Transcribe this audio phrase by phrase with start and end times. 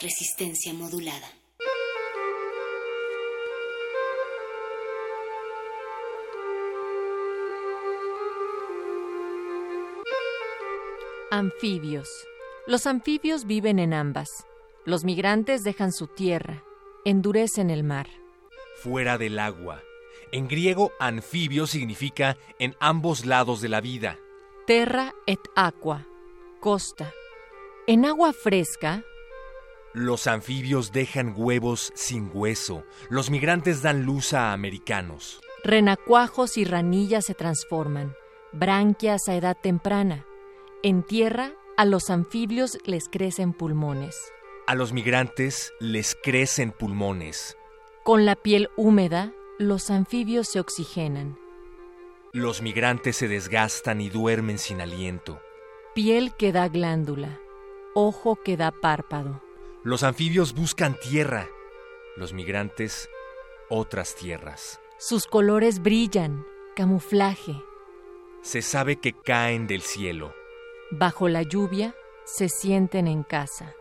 [0.00, 1.26] Resistencia modulada.
[11.32, 12.08] Anfibios.
[12.68, 14.28] Los anfibios viven en ambas.
[14.84, 16.62] Los migrantes dejan su tierra,
[17.04, 18.06] endurecen el mar.
[18.76, 19.82] Fuera del agua.
[20.30, 24.16] En griego, anfibio significa en ambos lados de la vida.
[24.64, 26.06] Terra et aqua.
[26.60, 27.12] Costa.
[27.88, 29.02] En agua fresca.
[29.98, 32.84] Los anfibios dejan huevos sin hueso.
[33.10, 35.40] Los migrantes dan luz a americanos.
[35.64, 38.14] Renacuajos y ranillas se transforman.
[38.52, 40.24] Branquias a edad temprana.
[40.84, 44.16] En tierra, a los anfibios les crecen pulmones.
[44.68, 47.56] A los migrantes les crecen pulmones.
[48.04, 51.36] Con la piel húmeda, los anfibios se oxigenan.
[52.32, 55.40] Los migrantes se desgastan y duermen sin aliento.
[55.92, 57.40] Piel que da glándula,
[57.96, 59.42] ojo que da párpado.
[59.84, 61.48] Los anfibios buscan tierra.
[62.16, 63.08] Los migrantes
[63.68, 64.80] otras tierras.
[64.98, 66.44] Sus colores brillan,
[66.74, 67.62] camuflaje.
[68.42, 70.34] Se sabe que caen del cielo.
[70.90, 71.94] Bajo la lluvia
[72.24, 73.74] se sienten en casa.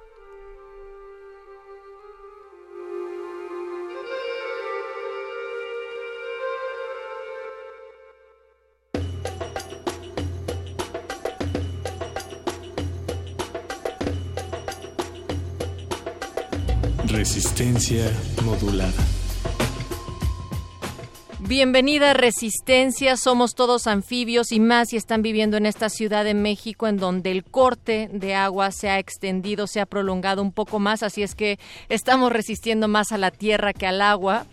[17.28, 18.10] Resistencia
[18.46, 19.04] modulada.
[21.40, 26.88] Bienvenida Resistencia, somos todos anfibios y más si están viviendo en esta Ciudad de México
[26.88, 31.04] en donde el corte de agua se ha extendido, se ha prolongado un poco más,
[31.04, 34.46] así es que estamos resistiendo más a la tierra que al agua.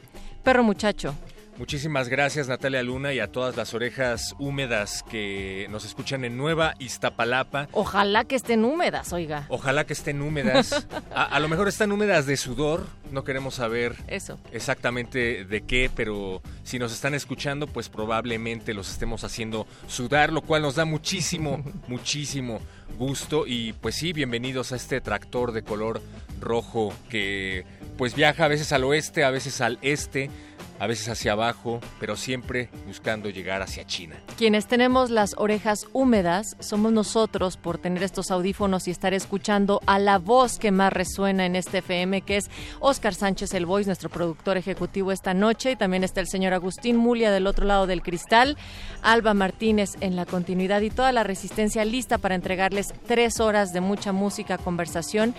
[0.42, 1.14] Perro muchacho,
[1.56, 6.74] Muchísimas gracias Natalia Luna y a todas las orejas húmedas que nos escuchan en Nueva
[6.80, 7.68] Iztapalapa.
[7.70, 9.46] ojalá que estén húmedas, oiga.
[9.48, 10.86] Ojalá que estén húmedas.
[11.14, 14.40] A, a lo mejor están húmedas de sudor, no queremos saber Eso.
[14.50, 20.42] exactamente de qué, pero si nos están escuchando, pues probablemente los estemos haciendo sudar, lo
[20.42, 22.60] cual nos da muchísimo, muchísimo
[22.98, 23.46] gusto.
[23.46, 26.02] Y pues sí, bienvenidos a este tractor de color
[26.40, 27.64] rojo que
[27.96, 30.30] pues viaja a veces al oeste, a veces al este,
[30.78, 34.16] a veces hacia abajo, pero siempre buscando llegar hacia China.
[34.36, 39.98] Quienes tenemos las orejas húmedas somos nosotros por tener estos audífonos y estar escuchando a
[39.98, 44.10] la voz que más resuena en este FM, que es Oscar Sánchez El Voice, nuestro
[44.10, 45.72] productor ejecutivo esta noche.
[45.72, 48.56] Y también está el señor Agustín Mulia del otro lado del cristal,
[49.02, 53.80] Alba Martínez en la continuidad y toda la resistencia lista para entregarles tres horas de
[53.80, 55.34] mucha música, conversación.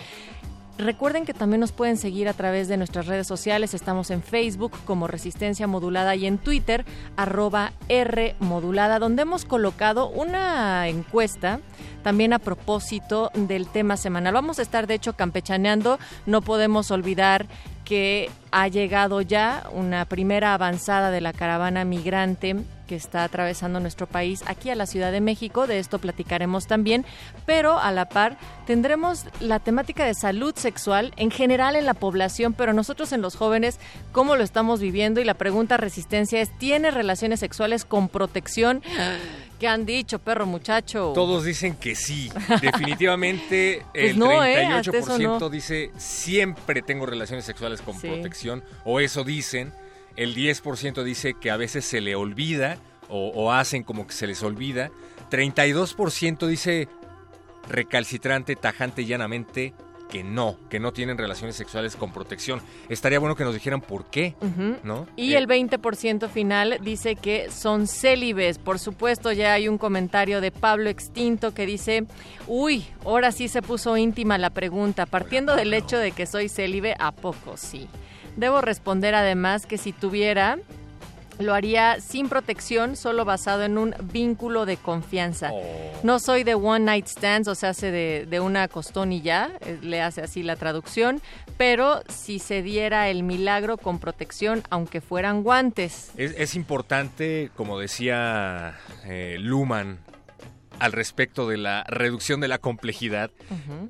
[0.78, 3.74] Recuerden que también nos pueden seguir a través de nuestras redes sociales.
[3.74, 6.84] Estamos en Facebook como Resistencia Modulada y en Twitter
[7.16, 11.62] arroba R Modulada, donde hemos colocado una encuesta
[12.04, 14.34] también a propósito del tema semanal.
[14.34, 15.98] Vamos a estar, de hecho, campechaneando.
[16.26, 17.48] No podemos olvidar
[17.86, 24.08] que ha llegado ya una primera avanzada de la caravana migrante que está atravesando nuestro
[24.08, 25.68] país aquí a la Ciudad de México.
[25.68, 27.06] De esto platicaremos también,
[27.46, 32.54] pero a la par tendremos la temática de salud sexual en general en la población,
[32.54, 33.80] pero nosotros en los jóvenes,
[34.12, 35.22] ¿cómo lo estamos viviendo?
[35.22, 38.82] Y la pregunta resistencia es, ¿tiene relaciones sexuales con protección?
[39.60, 41.14] ¿Qué han dicho, perro muchacho?
[41.16, 42.30] Todos dicen que sí.
[42.62, 44.66] Definitivamente Pues el no, ¿eh?
[44.66, 45.50] Hasta 38% eso no.
[45.50, 48.08] dice siempre tengo relaciones sexuales con Sí.
[48.08, 49.72] protección, o eso dicen.
[50.16, 52.78] El 10% dice que a veces se le olvida,
[53.10, 54.92] o, o hacen como que se les olvida.
[55.30, 56.88] 32% dice
[57.70, 59.74] recalcitrante, tajante y llanamente,
[60.10, 62.62] que no, que no tienen relaciones sexuales con protección.
[62.90, 64.36] Estaría bueno que nos dijeran por qué,
[64.84, 65.08] ¿no?
[65.16, 68.60] Y Eh, el 20% final dice que son célibes.
[68.60, 72.06] Por supuesto, ya hay un comentario de Pablo Extinto que dice,
[72.48, 76.96] uy, ahora sí se puso íntima la pregunta, partiendo del hecho de que soy célibe,
[77.00, 77.88] ¿a poco sí?
[78.36, 80.58] Debo responder además que si tuviera,
[81.40, 85.50] lo haría sin protección, solo basado en un vínculo de confianza.
[85.52, 85.62] oh,
[86.04, 89.52] No soy de one night stands, o sea, hace de, de una costón y ya,
[89.62, 91.22] eh, le hace así la traducción,
[91.58, 96.12] pero si se diera el milagro con protección, aunque fueran guantes.
[96.18, 99.98] Es, es importante, como decía eh, Luhmann,
[100.80, 103.32] al respecto de la reducción de la complejidad,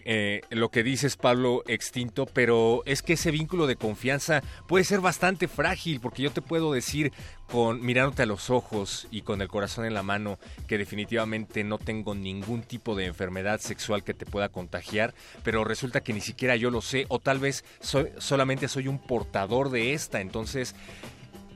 [0.06, 5.02] eh, lo que dices, Pablo, extinto, pero es que ese vínculo de confianza puede ser
[5.02, 7.12] bastante frágil, porque yo te puedo decir,
[7.48, 11.78] con mirándote a los ojos y con el corazón en la mano, que definitivamente no
[11.78, 16.56] tengo ningún tipo de enfermedad sexual que te pueda contagiar, pero resulta que ni siquiera
[16.56, 20.76] yo lo sé, o tal vez soy, solamente soy un portador de esta, entonces...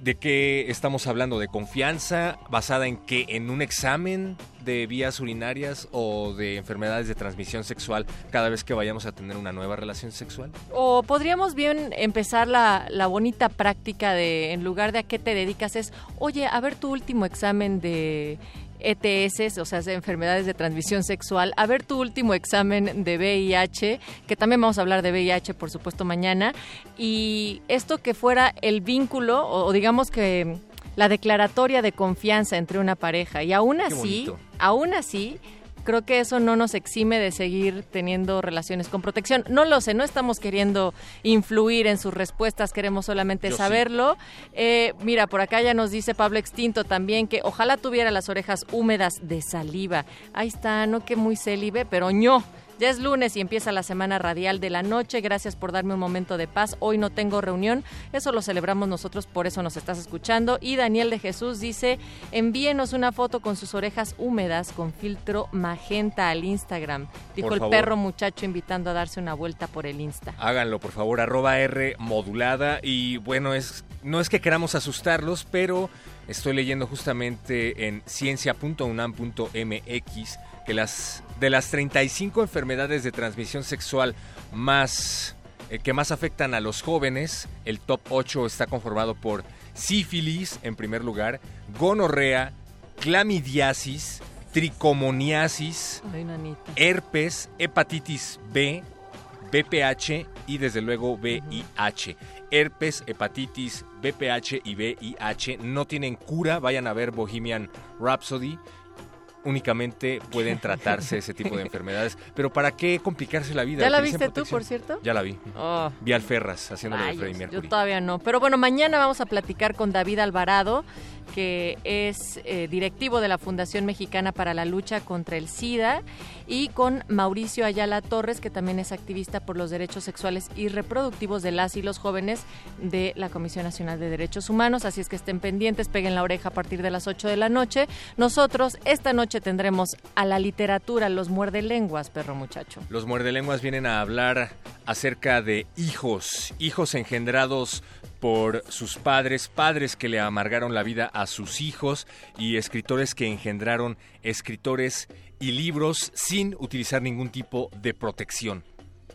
[0.02, 1.40] ¿De qué estamos hablando?
[1.40, 4.38] ¿De confianza basada en que en un examen
[4.69, 9.36] de vías urinarias o de enfermedades de transmisión sexual cada vez que vayamos a tener
[9.36, 10.51] una nueva relación sexual?
[10.71, 15.33] O podríamos bien empezar la, la bonita práctica de, en lugar de a qué te
[15.33, 18.38] dedicas, es, oye, a ver tu último examen de
[18.80, 24.00] ETS, o sea, de enfermedades de transmisión sexual, a ver tu último examen de VIH,
[24.27, 26.54] que también vamos a hablar de VIH, por supuesto, mañana,
[26.95, 30.60] y esto que fuera el vínculo, o, o digamos que
[31.00, 35.40] la declaratoria de confianza entre una pareja, y aún así, aún así,
[35.86, 39.46] creo que eso no nos exime de seguir teniendo relaciones con protección.
[39.48, 40.94] No lo sé, no estamos queriendo
[41.24, 43.60] influir en sus respuestas, queremos solamente Yo sí.
[43.60, 44.18] saberlo.
[44.51, 48.66] Eh, mira, por acá ya nos dice Pablo Extinto también que ojalá tuviera las orejas
[48.74, 50.04] húmedas de saliva.
[50.34, 52.44] Ahí está, no que muy célibe, pero ño.
[52.80, 55.20] Ya es lunes y empieza la semana radial de la noche.
[55.20, 56.78] Gracias por darme un momento de paz.
[56.80, 57.84] Hoy no tengo reunión.
[58.14, 60.58] Eso lo celebramos nosotros, por eso nos estás escuchando.
[60.62, 62.00] Y Daniel de Jesús dice,
[62.31, 67.08] envíenos una foto con sus orejas húmedas con filtro magenta al Instagram.
[67.36, 67.76] Dijo Por el favor.
[67.76, 70.34] perro muchacho invitando a darse una vuelta por el Insta.
[70.38, 72.80] Háganlo, por favor, arroba R modulada.
[72.81, 75.90] Y bueno, es, no es que queramos asustarlos, pero
[76.30, 84.15] estoy leyendo justamente en ciencia.unam.mx que las de las 35 enfermedades de transmisión sexual
[84.51, 85.36] más
[85.69, 89.44] eh, que más afectan a los jóvenes, el top 8 está conformado por
[89.74, 91.39] sífilis en primer lugar,
[91.77, 92.53] gonorrea,
[93.00, 94.21] clamidiasis,
[94.51, 98.83] tricomoniasis, Ay, herpes, hepatitis B,
[99.51, 102.18] BPH y desde luego VIH.
[102.51, 106.59] Herpes, hepatitis, BPH y VIH no tienen cura.
[106.59, 107.69] Vayan a ver Bohemian
[108.00, 108.57] Rhapsody.
[109.44, 112.18] Únicamente pueden tratarse ese tipo de enfermedades.
[112.36, 113.81] Pero ¿para qué complicarse la vida?
[113.81, 115.00] ¿Ya la viste tú, por cierto?
[115.03, 115.38] Ya la vi.
[115.57, 115.91] Oh.
[116.01, 117.68] Vi al Ferras haciéndolo de Freddie yo Mercury.
[117.69, 118.19] todavía no.
[118.19, 120.83] Pero bueno, mañana vamos a platicar con David Alvarado,
[121.34, 126.02] que es eh, directivo de la Fundación Mexicana para la Lucha contra el SIDA,
[126.48, 131.44] y con Mauricio Ayala Torres, que también es activista por los derechos sexuales y reproductivos
[131.44, 132.42] de las y los jóvenes
[132.81, 134.84] de la Comisión Nacional de Derechos Humanos.
[134.84, 137.50] Así es que estén pendientes, peguen la oreja a partir de las 8 de la
[137.50, 137.88] noche.
[138.18, 142.81] Nosotros esta noche tendremos a la literatura, los muerde lenguas, perro muchacho.
[142.90, 144.52] Los muerdelenguas vienen a hablar
[144.86, 147.84] acerca de hijos, hijos engendrados
[148.19, 152.07] por sus padres, padres que le amargaron la vida a sus hijos
[152.38, 155.07] y escritores que engendraron escritores
[155.39, 158.64] y libros sin utilizar ningún tipo de protección.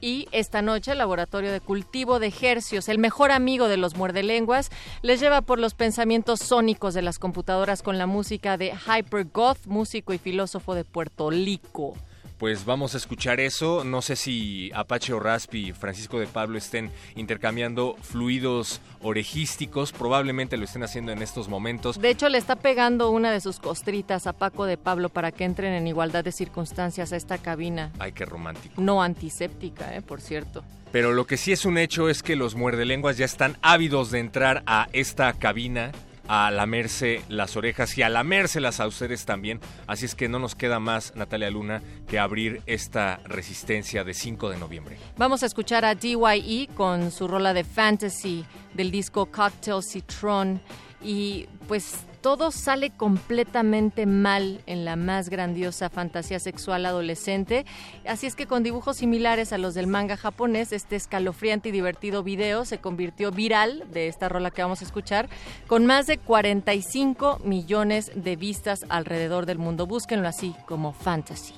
[0.01, 4.71] Y esta noche el Laboratorio de Cultivo de Hercios, el mejor amigo de los muerdelenguas,
[5.03, 10.13] les lleva por los pensamientos sónicos de las computadoras con la música de Hypergoth, músico
[10.13, 11.95] y filósofo de Puerto Rico.
[12.39, 13.85] Pues vamos a escuchar eso.
[13.85, 19.93] No sé si Apache o Raspi y Francisco de Pablo estén intercambiando fluidos orejísticos.
[19.93, 22.01] Probablemente lo estén haciendo en estos momentos.
[22.01, 25.45] De hecho, le está pegando una de sus costritas a Paco de Pablo para que
[25.45, 27.93] entren en igualdad de circunstancias a esta cabina.
[27.99, 28.75] Ay, qué romántico.
[28.81, 30.65] No antiséptica, eh, por cierto.
[30.91, 34.21] Pero lo que sí es un hecho es que los muerdelenguas ya están ávidos de
[34.21, 35.93] entrar a esta cabina
[36.29, 39.61] a lamerse las orejas y a lamérselas a ustedes también.
[39.87, 44.51] Así es que no nos queda más, Natalia Luna, que abrir esta resistencia de 5
[44.51, 44.97] de noviembre.
[45.17, 50.61] Vamos a escuchar a DYE con su rola de Fantasy del disco Cocktail Citron
[51.03, 57.67] y pues todo sale completamente mal en la más grandiosa fantasía sexual adolescente.
[58.09, 62.23] Así es que con dibujos similares a los del manga japonés, este escalofriante y divertido
[62.23, 65.29] video se convirtió viral de esta rola que vamos a escuchar,
[65.67, 69.87] con más de 45 millones de vistas alrededor del mundo.
[69.87, 71.53] Búsquenlo así como Fantasy.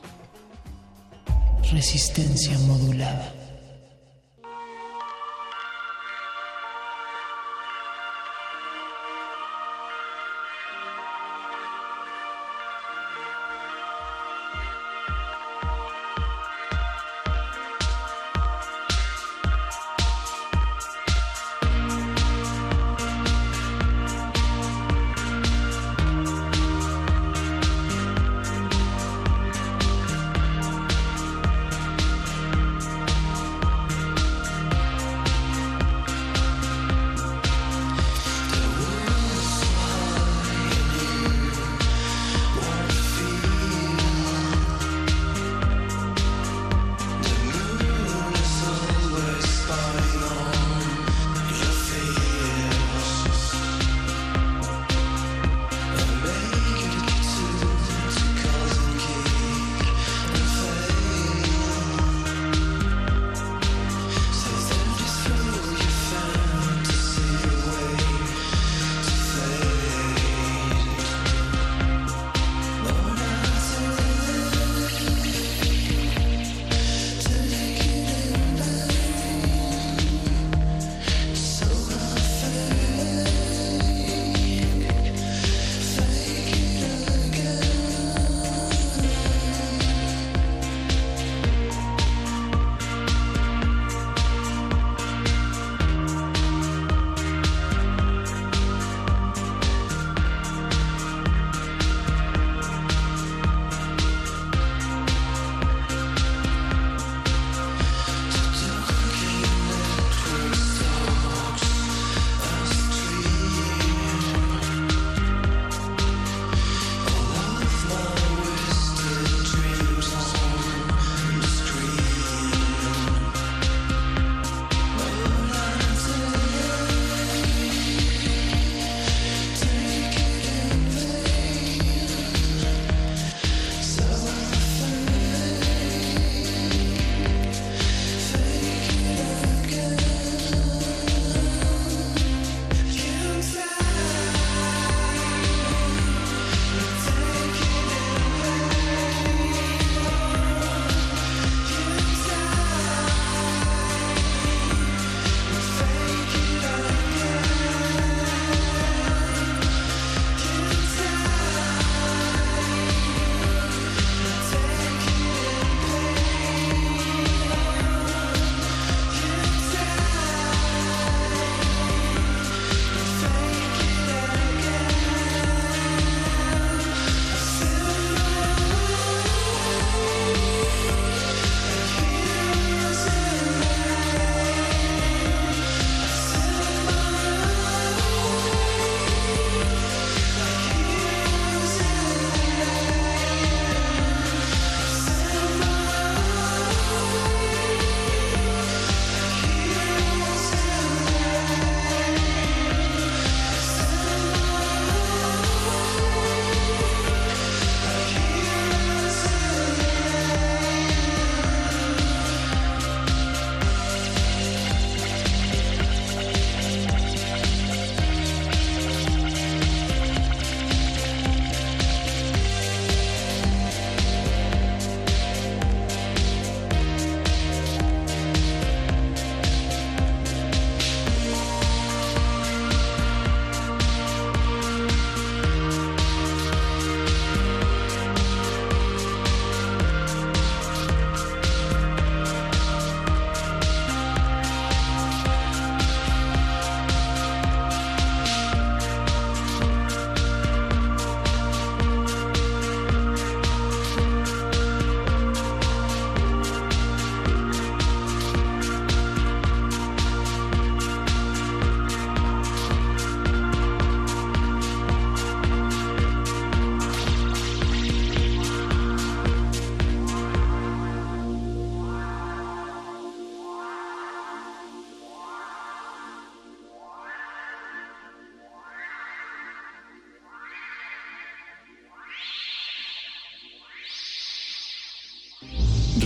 [1.70, 3.45] Resistencia modulada.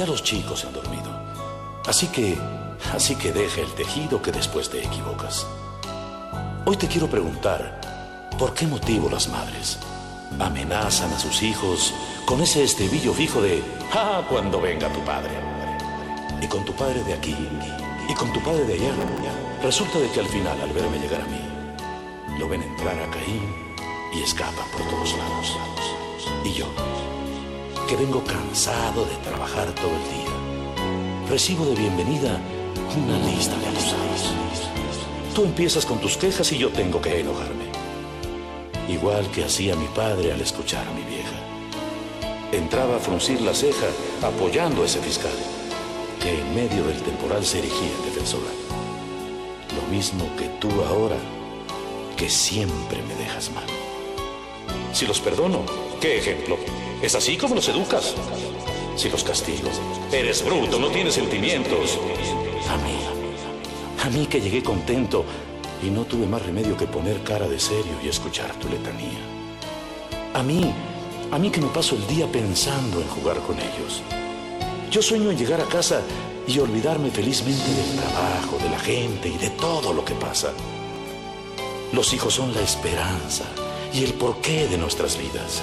[0.00, 1.10] Ya los chicos han dormido.
[1.86, 2.38] Así que,
[2.94, 5.46] así que deja el tejido que después te equivocas.
[6.64, 9.78] Hoy te quiero preguntar, ¿por qué motivo las madres
[10.38, 11.92] amenazan a sus hijos
[12.24, 15.32] con ese estribillo fijo de, ah, cuando venga tu padre?
[16.40, 17.36] Y con tu padre de aquí,
[18.08, 18.94] y con tu padre de allá.
[19.62, 23.54] Resulta de que al final, al verme llegar a mí, lo ven entrar a Caín
[24.14, 25.58] y escapan por todos lados.
[26.42, 26.64] Y yo,
[27.90, 32.40] que vengo cansado de trabajar todo el día, recibo de bienvenida
[32.96, 34.32] una lista de acusados.
[35.34, 37.64] Tú empiezas con tus quejas y yo tengo que enojarme.
[38.88, 41.34] Igual que hacía mi padre al escuchar a mi vieja.
[42.52, 43.88] Entraba a fruncir la ceja
[44.22, 45.34] apoyando a ese fiscal,
[46.22, 48.52] que en medio del temporal se erigía en defensora.
[49.74, 51.18] Lo mismo que tú ahora,
[52.16, 53.66] que siempre me dejas mal.
[54.92, 55.64] Si los perdono,
[56.00, 56.56] ¿qué ejemplo?
[57.02, 58.14] ¿Es así como los educas?
[58.94, 59.70] Si los castigo,
[60.12, 61.98] eres bruto, no tienes sentimientos.
[62.68, 62.98] A mí,
[64.04, 65.24] a mí que llegué contento
[65.82, 69.18] y no tuve más remedio que poner cara de serio y escuchar tu letanía.
[70.34, 70.74] A mí,
[71.30, 74.02] a mí que me paso el día pensando en jugar con ellos.
[74.90, 76.02] Yo sueño en llegar a casa
[76.46, 80.52] y olvidarme felizmente del trabajo, de la gente y de todo lo que pasa.
[81.94, 83.44] Los hijos son la esperanza
[83.94, 85.62] y el porqué de nuestras vidas.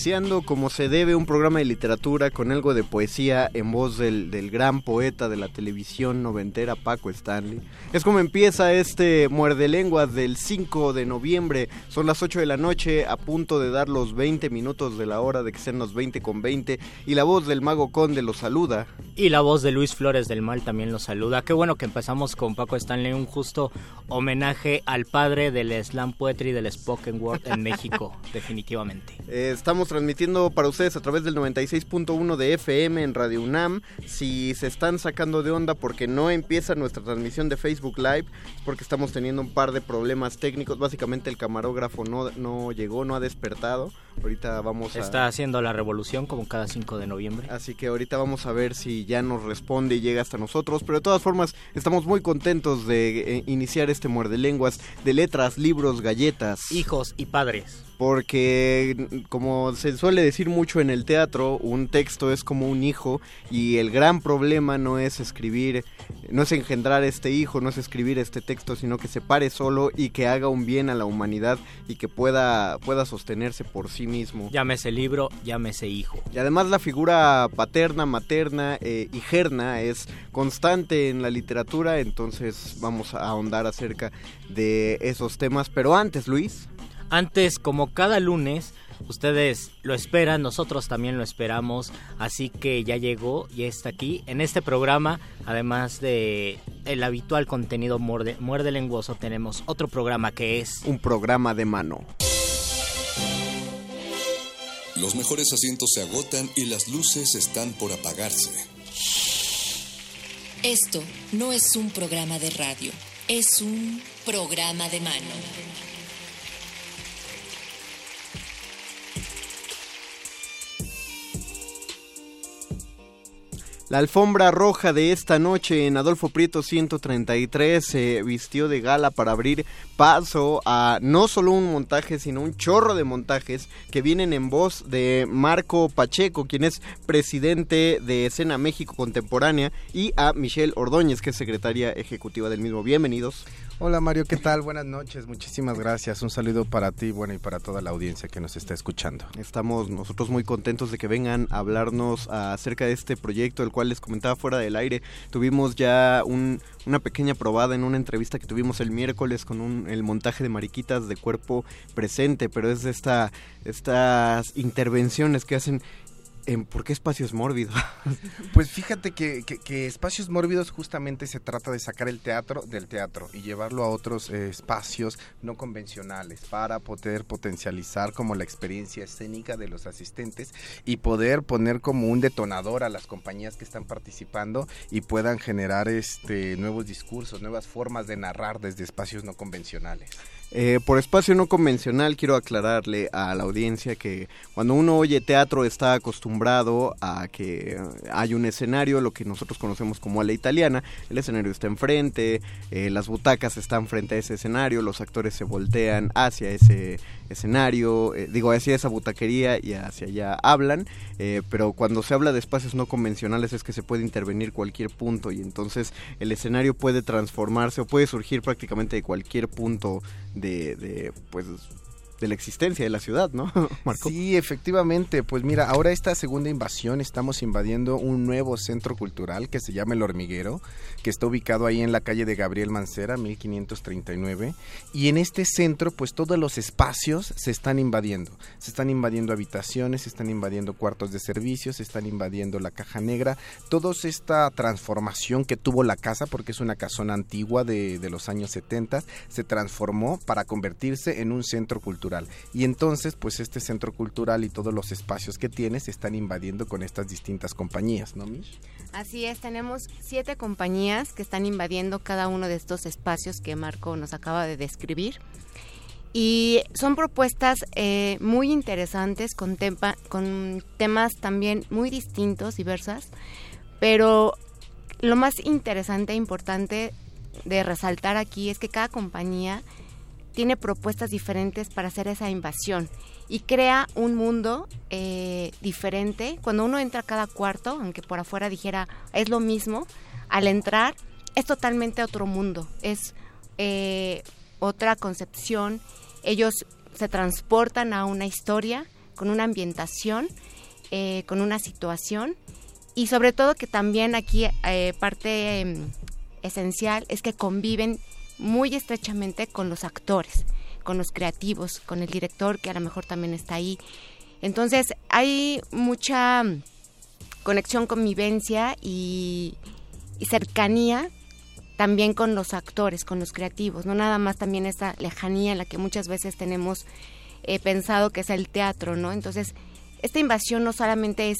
[0.00, 4.30] Iniciando como se debe un programa de literatura con algo de poesía en voz del,
[4.30, 7.60] del, gran poeta de la televisión noventera Paco Stanley.
[7.92, 11.68] Es como empieza este muerde lenguas del 5 de noviembre.
[11.90, 15.20] Son las 8 de la noche a punto de dar los 20 minutos de la
[15.20, 18.32] hora de que sean los 20 con 20 y la voz del mago conde lo
[18.32, 18.86] saluda.
[19.16, 21.42] Y la voz de Luis Flores del Mal también lo saluda.
[21.42, 23.70] Qué bueno que empezamos con Paco Stanley, un justo
[24.08, 29.12] homenaje al padre del slam poetry del spoken word en México, definitivamente.
[29.28, 33.82] Eh, estamos transmitiendo para ustedes a través del 96.1 de FM en Radio UNAM.
[34.06, 38.26] Si se están sacando de onda porque no empieza nuestra transmisión de Facebook Live,
[38.64, 40.78] porque estamos teniendo un par de problemas técnicos.
[40.78, 43.92] Básicamente el camarógrafo no, no llegó, no ha despertado.
[44.22, 45.00] Ahorita vamos a...
[45.00, 47.48] Está haciendo la revolución como cada 5 de noviembre.
[47.50, 50.84] Así que ahorita vamos a ver si ya nos responde y llega hasta nosotros.
[50.84, 55.58] Pero de todas formas, estamos muy contentos de eh, iniciar este muerde lenguas de letras,
[55.58, 56.70] libros, galletas.
[56.70, 62.44] Hijos y padres porque como se suele decir mucho en el teatro, un texto es
[62.44, 65.84] como un hijo y el gran problema no es escribir,
[66.30, 69.90] no es engendrar este hijo, no es escribir este texto, sino que se pare solo
[69.94, 71.58] y que haga un bien a la humanidad
[71.88, 74.48] y que pueda, pueda sostenerse por sí mismo.
[74.50, 76.22] Llámese libro, llámese hijo.
[76.32, 82.78] Y además la figura paterna, materna eh, y gerna es constante en la literatura, entonces
[82.80, 84.10] vamos a ahondar acerca
[84.48, 85.68] de esos temas.
[85.68, 86.66] Pero antes, Luis.
[87.10, 88.72] Antes, como cada lunes,
[89.08, 94.22] ustedes lo esperan, nosotros también lo esperamos, así que ya llegó, ya está aquí.
[94.26, 100.60] En este programa, además de el habitual contenido muerde, muerde lenguoso, tenemos otro programa que
[100.60, 100.82] es...
[100.84, 102.04] Un programa de mano.
[104.94, 108.50] Los mejores asientos se agotan y las luces están por apagarse.
[110.62, 112.92] Esto no es un programa de radio,
[113.26, 115.70] es un programa de mano.
[123.90, 129.32] La alfombra roja de esta noche en Adolfo Prieto 133 se vistió de gala para
[129.32, 134.48] abrir paso a no solo un montaje, sino un chorro de montajes que vienen en
[134.48, 141.20] voz de Marco Pacheco, quien es presidente de Escena México Contemporánea, y a Michelle Ordóñez,
[141.20, 142.84] que es secretaria ejecutiva del mismo.
[142.84, 143.44] Bienvenidos.
[143.82, 144.60] Hola Mario, ¿qué tal?
[144.60, 146.20] Buenas noches, muchísimas gracias.
[146.20, 149.24] Un saludo para ti, bueno, y para toda la audiencia que nos está escuchando.
[149.38, 153.79] Estamos nosotros muy contentos de que vengan a hablarnos acerca de este proyecto, el cual
[153.84, 155.02] les comentaba fuera del aire.
[155.30, 160.42] Tuvimos ya una pequeña probada en una entrevista que tuvimos el miércoles con el montaje
[160.42, 161.64] de mariquitas de cuerpo
[161.94, 163.32] presente, pero es esta,
[163.64, 165.82] estas intervenciones que hacen
[166.56, 167.74] ¿Por qué espacios mórbidos?
[168.52, 169.44] Pues fíjate que,
[169.86, 174.30] espacios mórbidos justamente se trata de sacar el teatro del teatro y llevarlo a otros
[174.30, 180.52] eh, espacios no convencionales para poder potencializar como la experiencia escénica de los asistentes
[180.84, 185.88] y poder poner como un detonador a las compañías que están participando y puedan generar
[185.88, 190.10] este nuevos discursos, nuevas formas de narrar desde espacios no convencionales.
[190.52, 195.64] Eh, por espacio no convencional quiero aclararle a la audiencia que cuando uno oye teatro
[195.64, 200.82] está acostumbrado a que hay un escenario, lo que nosotros conocemos como a la italiana,
[201.08, 205.44] el escenario está enfrente, eh, las butacas están frente a ese escenario, los actores se
[205.44, 210.86] voltean hacia ese escenario, eh, digo hacia esa butaquería y hacia allá hablan,
[211.50, 215.30] pero cuando se habla de espacios no convencionales es que se puede intervenir cualquier punto
[215.30, 220.02] y entonces el escenario puede transformarse o puede surgir prácticamente de cualquier punto
[220.40, 221.46] de, de pues
[222.20, 223.50] de la existencia de la ciudad, ¿no,
[223.84, 224.10] Marco?
[224.10, 225.22] Sí, efectivamente.
[225.22, 229.94] Pues mira, ahora esta segunda invasión estamos invadiendo un nuevo centro cultural que se llama
[229.94, 230.60] El Hormiguero,
[231.02, 234.54] que está ubicado ahí en la calle de Gabriel Mancera, 1539.
[234.92, 238.32] Y en este centro, pues todos los espacios se están invadiendo.
[238.58, 243.00] Se están invadiendo habitaciones, se están invadiendo cuartos de servicios, se están invadiendo la caja
[243.00, 243.38] negra.
[243.70, 248.28] Toda esta transformación que tuvo la casa, porque es una casona antigua de, de los
[248.28, 252.09] años 70, se transformó para convertirse en un centro cultural
[252.52, 256.66] y entonces, pues este centro cultural y todos los espacios que tiene se están invadiendo
[256.66, 258.58] con estas distintas compañías, ¿no, Mish?
[258.92, 263.96] Así es, tenemos siete compañías que están invadiendo cada uno de estos espacios que Marco
[263.96, 265.20] nos acaba de describir.
[266.12, 269.56] Y son propuestas eh, muy interesantes con,
[270.08, 273.10] con temas también muy distintos, diversas,
[273.78, 274.34] pero
[275.00, 276.92] lo más interesante e importante
[277.44, 279.62] de resaltar aquí es que cada compañía
[280.32, 282.88] tiene propuestas diferentes para hacer esa invasión
[283.28, 286.38] y crea un mundo eh, diferente.
[286.42, 289.86] Cuando uno entra a cada cuarto, aunque por afuera dijera es lo mismo,
[290.28, 290.94] al entrar
[291.36, 293.14] es totalmente otro mundo, es
[293.58, 294.22] eh,
[294.58, 295.80] otra concepción.
[296.22, 300.28] Ellos se transportan a una historia con una ambientación,
[300.90, 302.34] eh, con una situación
[302.96, 304.48] y sobre todo que también aquí
[304.98, 305.92] parte em,
[306.42, 308.00] esencial es que conviven
[308.40, 310.44] muy estrechamente con los actores,
[310.82, 313.78] con los creativos, con el director que a lo mejor también está ahí.
[314.42, 316.42] Entonces hay mucha
[317.42, 319.54] conexión, convivencia y,
[320.18, 321.10] y cercanía
[321.76, 325.64] también con los actores, con los creativos, no nada más también esa lejanía en la
[325.64, 326.84] que muchas veces tenemos
[327.42, 329.12] eh, pensado que es el teatro, ¿no?
[329.12, 329.54] Entonces,
[330.02, 331.38] esta invasión no solamente es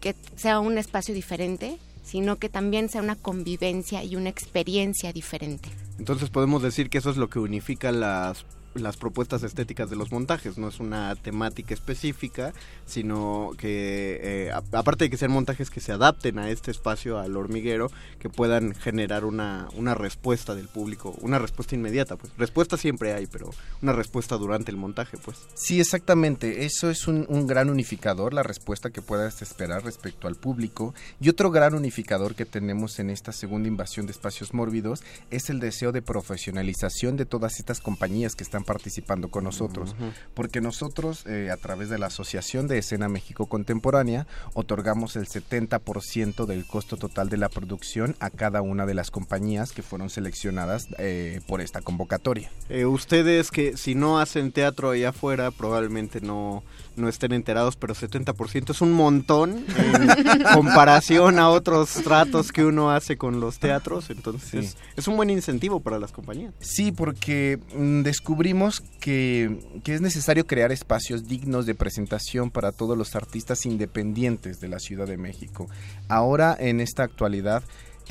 [0.00, 1.78] que sea un espacio diferente,
[2.12, 5.70] sino que también sea una convivencia y una experiencia diferente.
[5.98, 10.12] Entonces podemos decir que eso es lo que unifica las las propuestas estéticas de los
[10.12, 12.52] montajes, no es una temática específica,
[12.86, 17.36] sino que eh, aparte de que sean montajes que se adapten a este espacio, al
[17.36, 22.32] hormiguero, que puedan generar una, una respuesta del público, una respuesta inmediata, pues.
[22.36, 23.50] Respuesta siempre hay, pero
[23.82, 25.38] una respuesta durante el montaje, pues.
[25.54, 30.36] Sí, exactamente, eso es un, un gran unificador, la respuesta que puedas esperar respecto al
[30.36, 35.50] público, y otro gran unificador que tenemos en esta segunda invasión de espacios mórbidos es
[35.50, 39.94] el deseo de profesionalización de todas estas compañías que están participando con nosotros,
[40.34, 46.46] porque nosotros eh, a través de la Asociación de Escena México Contemporánea otorgamos el 70%
[46.46, 50.88] del costo total de la producción a cada una de las compañías que fueron seleccionadas
[50.98, 52.50] eh, por esta convocatoria.
[52.68, 56.62] Eh, ustedes que si no hacen teatro allá afuera probablemente no
[56.96, 62.90] no estén enterados, pero 70% es un montón en comparación a otros tratos que uno
[62.90, 66.54] hace con los teatros, entonces es un buen incentivo para las compañías.
[66.60, 72.96] Sí, porque mm, descubrimos que, que es necesario crear espacios dignos de presentación para todos
[72.96, 75.68] los artistas independientes de la Ciudad de México.
[76.08, 77.62] Ahora, en esta actualidad,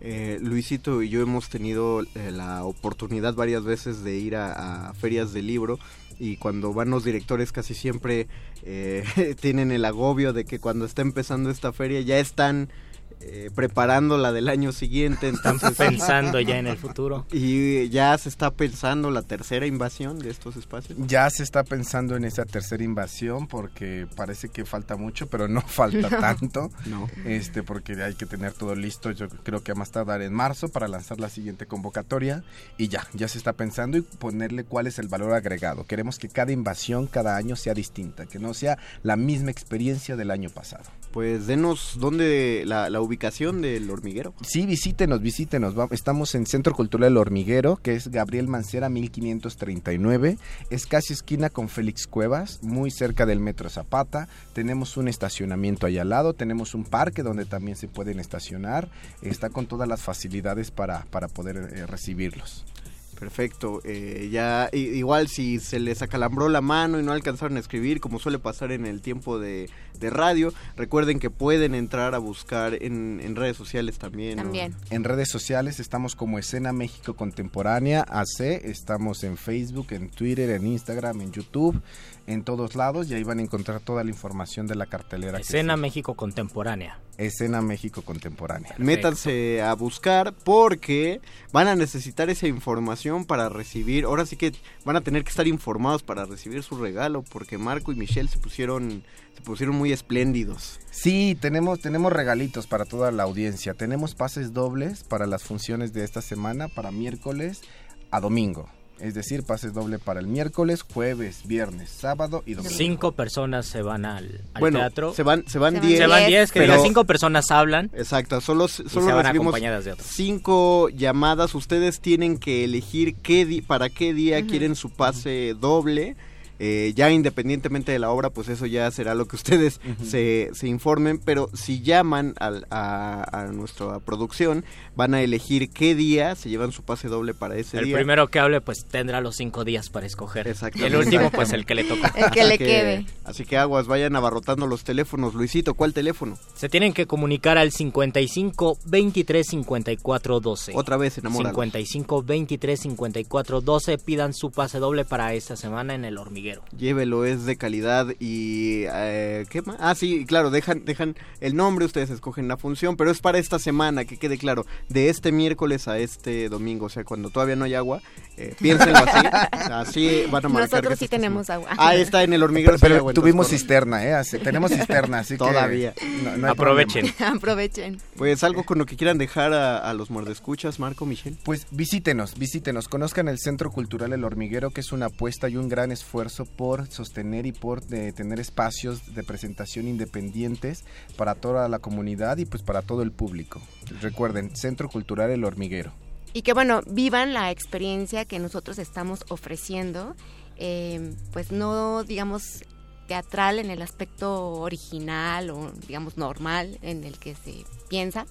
[0.00, 5.32] Eh, Luisito y yo hemos tenido eh, la oportunidad varias veces de ir a, ferias
[5.32, 5.78] de libro
[6.18, 8.28] y cuando van los directores casi siempre
[8.62, 9.04] eh,
[9.40, 12.68] tienen el agobio de que cuando está empezando esta feria ya están
[13.20, 15.28] eh, preparando la del año siguiente.
[15.28, 17.26] Entonces, Están pensando ya en el futuro.
[17.32, 20.98] Y ya se está pensando la tercera invasión de estos espacios.
[21.06, 25.60] Ya se está pensando en esa tercera invasión porque parece que falta mucho, pero no
[25.66, 26.18] falta no.
[26.18, 26.70] tanto.
[26.86, 27.08] No.
[27.24, 29.10] Este, porque hay que tener todo listo.
[29.10, 32.44] Yo creo que a más tardar en marzo para lanzar la siguiente convocatoria.
[32.78, 35.84] Y ya, ya se está pensando y ponerle cuál es el valor agregado.
[35.84, 40.30] Queremos que cada invasión, cada año sea distinta, que no sea la misma experiencia del
[40.30, 40.84] año pasado.
[41.12, 44.34] Pues denos dónde la, la ubicación del hormiguero.
[44.42, 45.74] Sí, visítenos, visítenos.
[45.90, 50.38] Estamos en Centro Cultural El Hormiguero, que es Gabriel Mancera 1539.
[50.70, 54.28] Es casi esquina con Félix Cuevas, muy cerca del Metro Zapata.
[54.52, 58.88] Tenemos un estacionamiento ahí al lado, tenemos un parque donde también se pueden estacionar.
[59.22, 62.64] Está con todas las facilidades para, para poder eh, recibirlos.
[63.18, 63.80] Perfecto.
[63.84, 68.18] Eh, ya igual si se les acalambró la mano y no alcanzaron a escribir, como
[68.18, 73.20] suele pasar en el tiempo de, de radio, recuerden que pueden entrar a buscar en,
[73.22, 74.36] en redes sociales también.
[74.36, 74.72] También.
[74.72, 74.78] ¿no?
[74.90, 80.66] En redes sociales estamos como Escena México Contemporánea AC, estamos en Facebook, en Twitter, en
[80.66, 81.80] Instagram, en YouTube,
[82.26, 85.38] en todos lados y ahí van a encontrar toda la información de la cartelera.
[85.38, 86.98] Escena México Contemporánea.
[87.18, 88.68] Escena México Contemporánea.
[88.68, 88.84] Perfecto.
[88.84, 91.20] Métanse a buscar porque
[91.52, 94.52] van a necesitar esa información para recibir, ahora sí que
[94.84, 98.38] van a tener que estar informados para recibir su regalo porque Marco y Michelle se
[98.38, 99.02] pusieron
[99.36, 100.80] se pusieron muy espléndidos.
[100.90, 103.74] Sí, tenemos tenemos regalitos para toda la audiencia.
[103.74, 107.60] Tenemos pases dobles para las funciones de esta semana para miércoles
[108.10, 108.68] a domingo.
[108.98, 112.74] Es decir, pases doble para el miércoles, jueves, viernes, sábado y domingo.
[112.74, 115.12] Cinco personas se van al, al bueno, teatro.
[115.12, 115.98] Se van, se van diez.
[115.98, 116.82] Se van diez, que pero...
[116.82, 117.90] cinco personas hablan.
[117.92, 120.08] Exacto, solo, se solo van recibimos acompañadas de otros.
[120.08, 121.54] cinco llamadas.
[121.54, 124.48] Ustedes tienen que elegir qué para qué día uh -huh.
[124.48, 125.60] quieren su pase uh -huh.
[125.60, 126.16] doble.
[126.58, 130.04] Eh, ya independientemente de la obra, pues eso ya será lo que ustedes uh -huh.
[130.04, 134.64] se, se, informen, pero si llaman al, a, a, nuestra producción,
[134.94, 137.94] van a elegir qué día se llevan su pase doble para ese el día.
[137.94, 140.48] El primero que hable, pues tendrá los cinco días para escoger.
[140.48, 140.78] Exacto.
[140.78, 142.12] Y el último, pues el que le toca.
[142.16, 143.06] el que le quede.
[143.24, 145.34] Así que aguas, vayan abarrotando los teléfonos.
[145.34, 146.38] Luisito, ¿cuál teléfono?
[146.54, 150.72] Se tienen que comunicar al 55 23 54 12.
[150.74, 151.54] Otra vez, enamorado.
[151.54, 153.98] 55 23 54 12.
[153.98, 156.62] Pidan su pase doble para esta semana en el hormiguero hormiguero.
[156.76, 158.84] Llévelo, es de calidad y...
[158.92, 159.76] eh, ¿Qué más?
[159.80, 163.58] Ah, sí, claro, dejan, dejan el nombre, ustedes escogen la función, pero es para esta
[163.58, 167.64] semana, que quede claro, de este miércoles a este domingo, o sea, cuando todavía no
[167.64, 168.00] hay agua,
[168.36, 169.26] eh, piénsenlo así,
[169.72, 170.68] así van a marcar.
[170.70, 171.70] que Nosotros sí tenemos semana.
[171.72, 171.84] agua.
[171.84, 172.76] Ah, está en el hormiguero.
[172.80, 174.14] Pero, entonces, tuvimos cisterna, ¿eh?
[174.14, 175.38] Así- tenemos cisterna, así que...
[175.38, 175.94] Todavía.
[176.22, 177.06] no- no hay Aprovechen.
[177.24, 177.98] Aprovechen.
[178.16, 181.36] Pues algo con lo que quieran dejar a, a los muerdescuchas, Marco, Michelle.
[181.44, 185.68] Pues visítenos, visítenos, conozcan el Centro Cultural El Hormiguero, que es una apuesta y un
[185.68, 190.84] gran esfuerzo por sostener y por eh, tener espacios de presentación independientes
[191.16, 193.60] para toda la comunidad y pues para todo el público.
[194.00, 195.92] Recuerden, Centro Cultural El Hormiguero.
[196.32, 200.14] Y que bueno, vivan la experiencia que nosotros estamos ofreciendo,
[200.56, 202.62] eh, pues no digamos
[203.06, 208.26] teatral en el aspecto original o digamos normal en el que se piensa,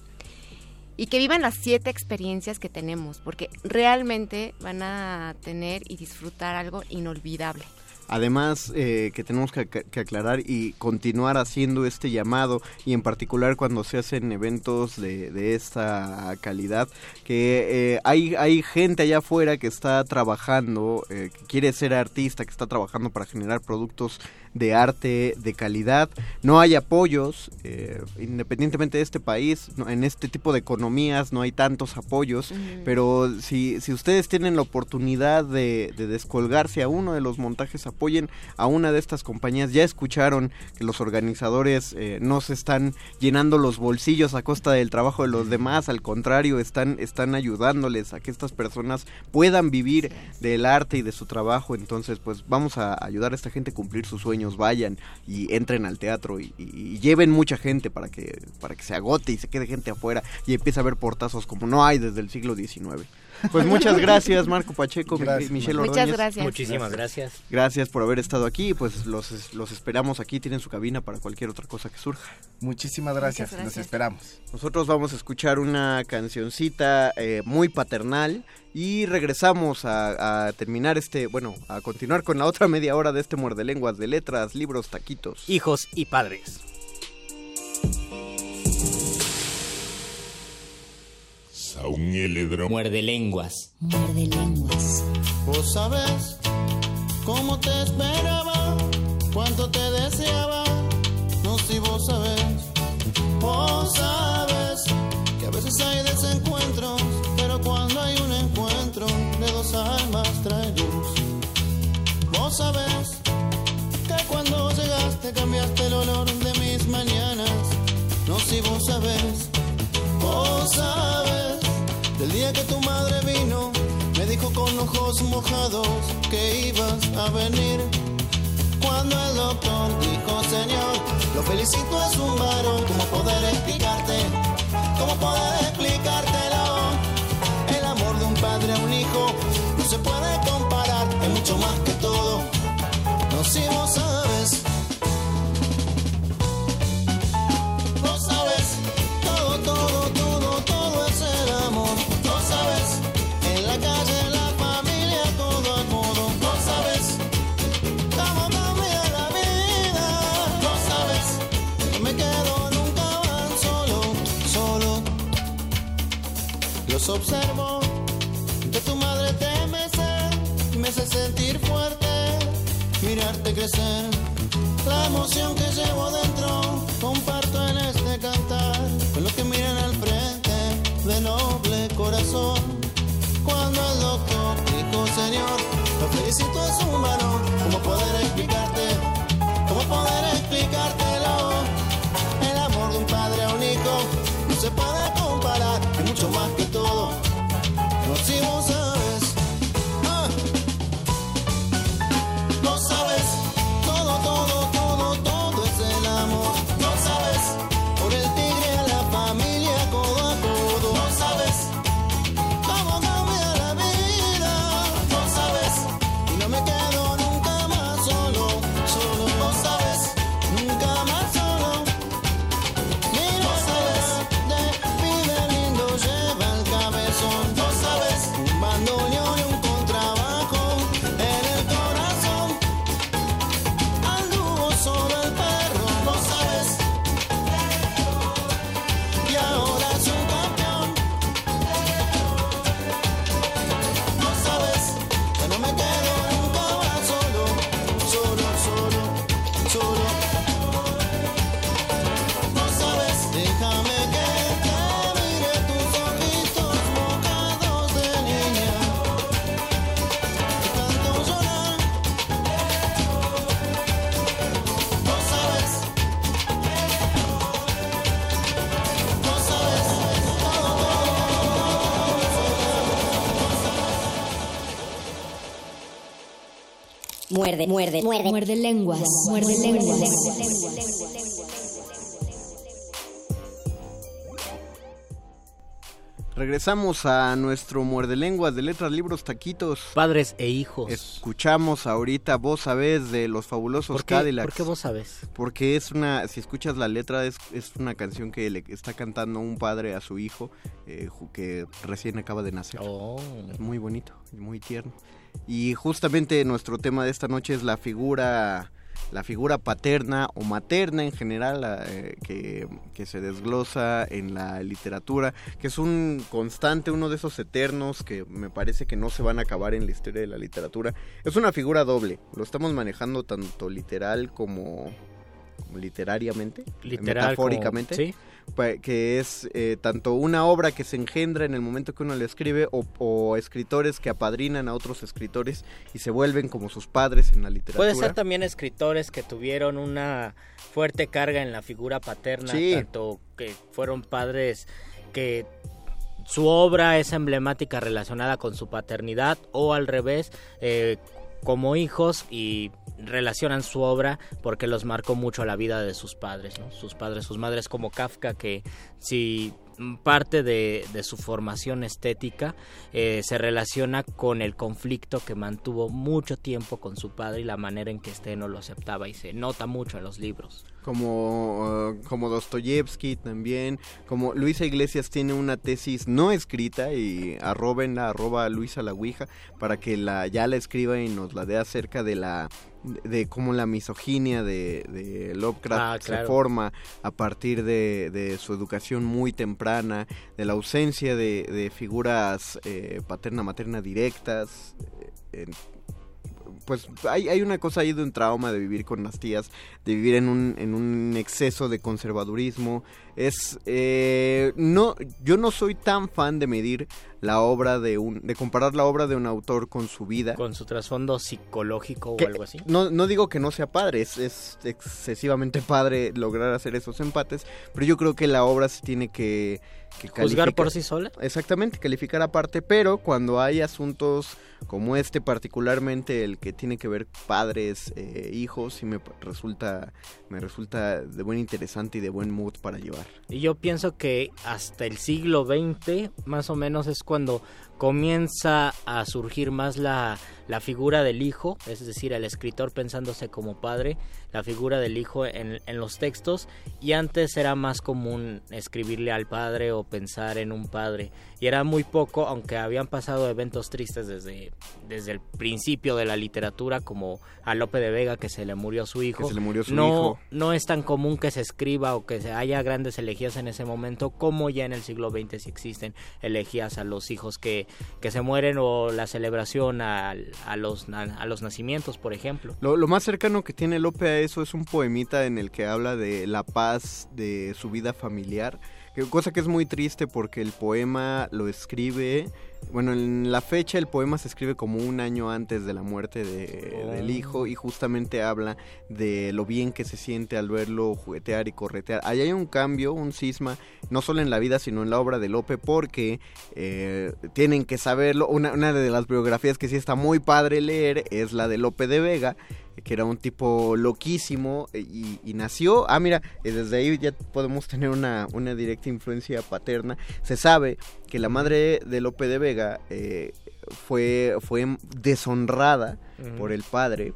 [0.96, 6.56] y que vivan las siete experiencias que tenemos, porque realmente van a tener y disfrutar
[6.56, 7.64] algo inolvidable.
[8.08, 9.60] Además, eh, que tenemos que,
[9.98, 15.54] aclarar y continuar haciendo este llamado, y en particular cuando se hacen eventos de, de
[15.54, 16.88] esta calidad,
[17.24, 22.44] que eh, hay, hay gente allá afuera que está trabajando, eh, que quiere ser artista,
[22.44, 24.20] que está trabajando para generar productos
[24.58, 26.08] de arte de calidad.
[26.42, 31.40] No hay apoyos, eh, independientemente de este país, no- en este tipo de economías no
[31.42, 32.52] hay tantos apoyos,
[32.84, 37.86] pero si, si ustedes tienen la oportunidad de, de descolgarse a uno de los montajes,
[37.86, 39.72] apoyen a una de estas compañías.
[39.72, 44.90] Ya escucharon que los organizadores eh, no se están llenando los bolsillos a costa del
[44.90, 50.12] trabajo de los demás, al contrario, están, están ayudándoles a que estas personas puedan vivir
[50.40, 51.74] del arte y de su trabajo.
[51.74, 55.86] Entonces, pues vamos a ayudar a esta gente a cumplir sus sueños, vayan y entren
[55.86, 56.52] al teatro y,
[57.00, 60.54] lleven mucha gente para que, para que se agote y se quede gente afuera y
[60.54, 63.06] empiece a haber portazos como no hay desde el siglo XIX.
[63.52, 66.16] Pues muchas gracias Marco Pacheco, Gracias, Michelle Muchas Ordóñez.
[66.16, 66.44] gracias.
[66.44, 67.32] Muchísimas gracias.
[67.50, 71.50] Gracias por haber estado aquí, pues los, los esperamos aquí, tienen su cabina para cualquier
[71.50, 72.30] otra cosa que surja.
[72.60, 73.76] Muchísimas gracias, Muchas gracias.
[73.76, 74.40] los esperamos.
[74.52, 78.44] Nosotros vamos a escuchar una cancioncita eh, muy paternal
[78.74, 83.20] y regresamos a, a terminar este, bueno, a continuar con la otra media hora de
[83.20, 85.48] este muerde lenguas de letras, libros, taquitos.
[85.48, 86.60] Hijos y padres.
[92.68, 93.72] Muerde lenguas.
[93.80, 95.04] Muerde lenguas.
[95.46, 96.36] Vos sabes
[97.24, 98.76] cómo te esperaba,
[99.32, 100.64] cuánto te deseaba.
[101.42, 102.42] No si vos sabes,
[103.40, 104.82] vos sabes
[105.38, 107.02] que a veces hay desencuentros,
[107.36, 109.06] pero cuando hay un encuentro
[109.40, 111.06] de dos almas trae luz.
[112.32, 113.20] Vos sabes
[114.08, 117.50] que cuando llegaste cambiaste el olor de mis mañanas.
[118.26, 119.50] No si vos sabes,
[120.20, 121.65] vos sabes
[122.26, 123.70] del día que tu madre vino,
[124.18, 125.88] me dijo con ojos mojados
[126.30, 127.80] que ibas a venir.
[128.82, 130.94] Cuando el doctor dijo, Señor,
[131.34, 134.16] lo felicito es un varón, ¿cómo poder explicarte?
[134.98, 136.64] ¿Cómo poder explicártelo?
[137.78, 139.26] El amor de un padre a un hijo
[139.78, 142.40] no se puede comparar, es mucho más que todo.
[143.30, 143.60] No si
[167.08, 167.80] observo,
[168.72, 172.06] que tu madre te mece, me hace sentir fuerte,
[173.02, 174.10] mirarte crecer.
[174.86, 178.80] La emoción que llevo dentro comparto en este cantar
[179.14, 180.56] con los que miran al frente
[181.04, 182.60] de noble corazón.
[183.44, 185.58] Cuando el doctor dijo, Señor,
[186.00, 188.86] lo felicito es un varón, ¿cómo poder explicarte?
[189.68, 191.34] ¿Cómo poder explicártelo?
[192.50, 193.94] El amor de un padre a un hijo
[194.48, 195.80] no se puede comparar,
[277.46, 278.28] Muerde, muerde, muerde.
[278.28, 279.08] Muerde lenguas.
[279.28, 280.10] Muerde lenguas.
[286.34, 289.80] Regresamos a nuestro muerde lenguas de letras, libros, taquitos.
[289.94, 290.90] Padres e hijos.
[290.90, 294.46] Escuchamos ahorita Vos Sabés de los fabulosos ¿Por qué, Cadillacs.
[294.46, 295.20] ¿Por qué vos sabes?
[295.32, 299.38] Porque es una, si escuchas la letra, es, es una canción que le está cantando
[299.38, 300.50] un padre a su hijo
[300.88, 302.80] eh, que recién acaba de nacer.
[302.82, 303.20] Oh.
[303.52, 304.92] Es muy bonito, muy tierno.
[305.46, 308.70] Y justamente nuestro tema de esta noche es la figura,
[309.12, 315.34] la figura paterna o materna en general eh, que, que se desglosa en la literatura,
[315.60, 319.38] que es un constante, uno de esos eternos que me parece que no se van
[319.38, 320.94] a acabar en la historia de la literatura.
[321.24, 324.92] Es una figura doble, lo estamos manejando tanto literal como,
[325.64, 328.14] como literariamente, Literal como- metafóricamente sí.
[328.82, 332.24] Que es eh, tanto una obra que se engendra en el momento que uno le
[332.24, 337.32] escribe o, o escritores que apadrinan a otros escritores y se vuelven como sus padres
[337.32, 337.76] en la literatura.
[337.76, 340.34] Puede ser también escritores que tuvieron una
[340.72, 342.72] fuerte carga en la figura paterna, Sí.
[342.74, 344.66] tanto que fueron padres
[345.12, 345.44] que
[346.24, 350.96] su obra es emblemática relacionada con su paternidad o al revés, eh,
[351.44, 356.60] como hijos y relacionan su obra porque los marcó mucho la vida de sus padres,
[356.70, 358.62] sus padres, sus madres como Kafka que
[358.98, 359.52] si
[360.02, 362.54] parte de, de su formación estética
[362.92, 367.56] eh, se relaciona con el conflicto que mantuvo mucho tiempo con su padre y la
[367.56, 370.64] manera en que este no lo aceptaba y se nota mucho en los libros.
[370.82, 378.10] como, uh, como Dostoyevsky también, como Luisa Iglesias tiene una tesis no escrita y arrobenla,
[378.10, 379.26] arroba Luisa la Ouija,
[379.58, 382.48] para que la, ya la escriba y nos la dé acerca de la
[383.04, 386.72] de cómo la misoginia de, de Lovecraft Ah, se forma
[387.02, 390.06] a partir de, de su educación muy temprana,
[390.36, 394.74] de la ausencia de, de figuras eh, paterna-materna directas,
[395.32, 395.46] eh,
[396.64, 399.50] pues hay, hay una cosa ahí de un trauma de vivir con las tías,
[399.84, 402.84] de vivir en un, en un exceso de conservadurismo.
[403.16, 406.86] Es eh, no, yo no soy tan fan de medir
[407.22, 410.34] la obra de un, de comparar la obra de un autor con su vida.
[410.34, 412.58] Con su trasfondo psicológico Que- o algo así.
[412.66, 417.46] No, no digo que no sea padre, es, es excesivamente padre lograr hacer esos empates,
[417.74, 419.60] pero yo creo que la obra se tiene que,
[420.00, 421.10] que Juzgar por sí sola.
[421.20, 424.36] Exactamente, calificar aparte, pero cuando hay asuntos
[424.66, 429.92] como este, particularmente el que tiene que ver padres, eh, hijos, sí me resulta,
[430.28, 433.06] me resulta de buen interesante y de buen mood para llevar.
[433.28, 437.42] Y yo pienso que hasta el siglo XX, más o menos, es cuando
[437.78, 440.18] comienza a surgir más la,
[440.48, 443.96] la figura del hijo, es decir, el escritor pensándose como padre,
[444.32, 446.48] la figura del hijo en, en los textos,
[446.80, 451.10] y antes era más común escribirle al padre o pensar en un padre,
[451.40, 454.52] y era muy poco, aunque habían pasado eventos tristes desde,
[454.88, 458.86] desde el principio de la literatura, como a Lope de Vega que se le murió
[458.86, 459.28] su hijo.
[459.28, 460.18] se le murió su no, hijo.
[460.30, 463.64] no es tan común que se escriba o que se haya grandes elegías en ese
[463.64, 467.66] momento como ya en el siglo XX si existen elegías a los hijos que,
[468.00, 472.56] que se mueren o la celebración al- a, los, a los nacimientos, por ejemplo.
[472.60, 475.66] Lo, lo más cercano que tiene Lope a eso es un poemita en el que
[475.66, 478.75] habla de la paz de su vida familiar, que-
[479.10, 482.30] cosa que es muy triste porque el poema lo escribe,
[482.72, 486.24] bueno, en la fecha el poema se escribe como un año antes de la muerte
[486.24, 486.90] de- Oh.
[486.92, 488.56] del hijo y justamente habla
[488.88, 492.00] de lo bien que se siente al verlo juguetear y corretear.
[492.04, 493.58] Ahí hay un cambio, un cisma,
[493.90, 496.18] no solo en la vida sino en la obra de Lope porque
[496.54, 498.26] eh, tienen que saberlo.
[498.26, 501.86] Una, una de las biografías que sí está muy padre leer es la de Lope
[501.86, 502.36] de Vega,
[502.84, 507.12] que era un tipo loquísimo eh, y, y nació, ah mira, eh, desde ahí ya
[507.12, 509.96] podemos tener una, una directa influencia paterna.
[510.22, 513.32] Se sabe que la madre de Lope de Vega eh,
[513.68, 515.98] fue, fue deshonrada
[516.38, 517.12] por el padre.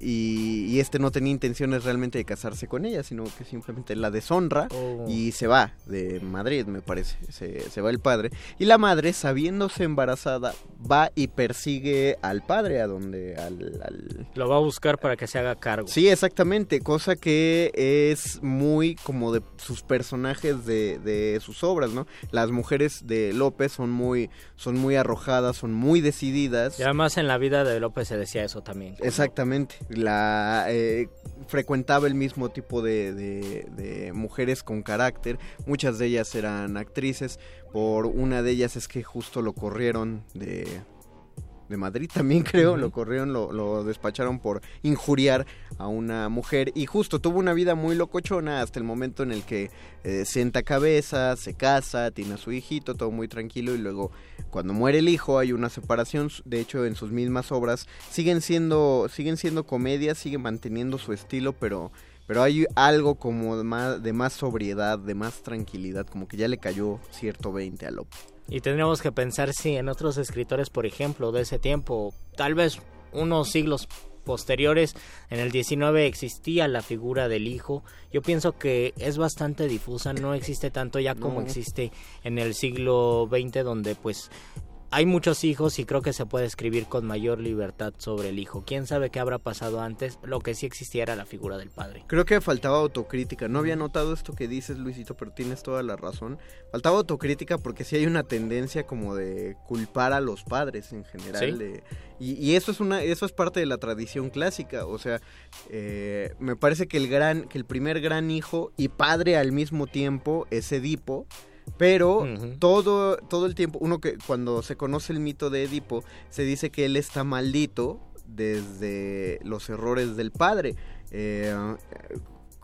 [0.00, 4.10] Y, y este no tenía intenciones realmente de casarse con ella, sino que simplemente la
[4.10, 5.04] deshonra Oh.
[5.08, 7.16] y se va de Madrid, me parece.
[7.30, 8.30] Se, se va el padre.
[8.58, 10.54] Y la madre, sabiéndose embarazada,
[10.90, 13.36] va y persigue al padre, a donde...
[13.36, 15.88] Al, al- Lo va a buscar para que se haga cargo.
[15.88, 22.06] Sí, exactamente, cosa que es muy como de sus personajes de, de sus obras, ¿no?
[22.30, 26.78] Las mujeres de López son muy, son muy arrojadas, son muy decididas.
[26.78, 28.94] Y además en la vida de López se decía eso también.
[29.00, 31.08] Exactamente, la eh,
[31.46, 37.38] frecuentaba el mismo tipo de, de- de mujeres con carácter, muchas de ellas eran actrices,
[37.72, 40.66] por una de ellas es que justo lo corrieron de,
[41.68, 45.46] de Madrid también creo, lo corrieron, lo, lo, despacharon por injuriar
[45.78, 46.72] a una mujer.
[46.74, 49.70] Y justo tuvo una vida muy locochona hasta el momento en el que
[50.04, 54.10] eh, sienta cabeza, se casa, tiene a su hijito, todo muy tranquilo y luego
[54.50, 59.08] cuando muere el hijo hay una separación, de hecho en sus mismas obras siguen siendo,
[59.12, 61.92] siguen siendo comedias, sigue manteniendo su estilo, pero
[62.28, 66.46] pero hay algo como de más, de más sobriedad, de más tranquilidad, como que ya
[66.46, 68.37] le cayó cierto 20 a Lope.
[68.48, 72.80] Y tendríamos que pensar si en otros escritores, por ejemplo, de ese tiempo, tal vez
[73.12, 73.88] unos siglos
[74.24, 74.94] posteriores,
[75.30, 77.82] en el 19 existía la figura del hijo.
[78.12, 81.92] Yo pienso que es bastante difusa, no existe tanto ya como existe
[82.24, 84.30] en el siglo XX, donde pues
[84.90, 88.64] hay muchos hijos y creo que se puede escribir con mayor libertad sobre el hijo.
[88.66, 90.18] ¿Quién sabe qué habrá pasado antes?
[90.22, 92.04] Lo que sí existiera la figura del padre.
[92.06, 93.48] Creo que faltaba autocrítica.
[93.48, 96.38] No había notado esto que dices, Luisito, pero tienes toda la razón.
[96.72, 101.82] Faltaba autocrítica porque sí hay una tendencia como de culpar a los padres en general.
[102.18, 104.86] y, eso es una, eso es parte de la tradición clásica.
[104.86, 105.20] O sea,
[105.68, 109.86] eh, me parece que el gran, que el primer gran hijo y padre al mismo
[109.86, 111.26] tiempo es Edipo
[111.76, 112.26] pero
[112.58, 116.70] todo, todo el tiempo, uno que cuando se conoce el mito de Edipo, se dice
[116.70, 120.76] que él está maldito desde los errores del padre.
[121.10, 121.54] Eh,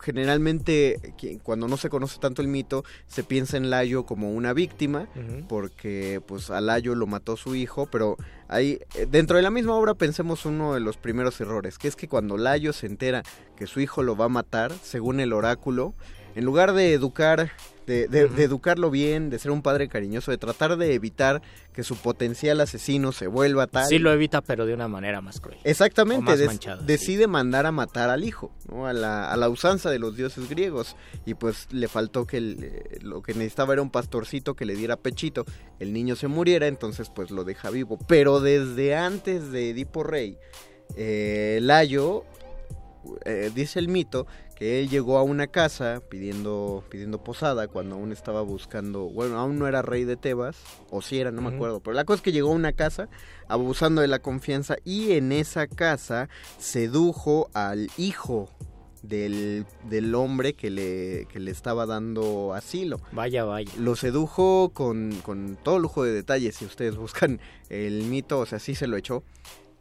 [0.04, 1.00] generalmente
[1.42, 5.08] cuando no se conoce tanto el mito se piensa en Layo como una víctima
[5.48, 9.94] porque pues a Layo lo mató su hijo pero ahí dentro de la misma obra
[9.94, 13.22] pensemos uno de los primeros errores que es que cuando Layo se entera
[13.56, 15.94] que su hijo lo va a matar según el oráculo
[16.34, 17.52] en lugar de educar
[17.86, 22.60] de, educarlo bien, de ser un padre cariñoso, de tratar de evitar que su potencial
[22.60, 23.86] asesino se vuelva tal.
[23.86, 25.58] Sí lo evita, pero de una manera más cruel.
[25.64, 26.36] Exactamente,
[26.84, 30.96] decide mandar a matar al hijo, a, la, a, la, usanza de los dioses griegos.
[31.26, 34.96] Y pues le faltó que eh, lo que necesitaba era un pastorcito que le diera
[34.96, 35.44] pechito,
[35.78, 37.98] el niño se muriera, entonces pues lo deja vivo.
[38.06, 40.38] Pero desde antes de Edipo Rey,
[40.96, 42.24] eh, Layo,
[43.24, 48.12] eh, dice el mito, que él llegó a una casa pidiendo, pidiendo posada cuando aún
[48.12, 50.56] estaba buscando, bueno, aún no era rey de Tebas,
[50.90, 53.08] o si era, no me acuerdo, pero la cosa es que llegó a una casa
[53.48, 56.28] abusando de la confianza y en esa casa
[56.58, 58.48] sedujo al hijo
[59.02, 63.00] del, del hombre que le, que le estaba dando asilo.
[63.12, 63.70] Vaya, vaya.
[63.78, 68.58] Lo sedujo con, con todo lujo de detalles, si ustedes buscan el mito, o sea,
[68.58, 69.22] sí se lo echó.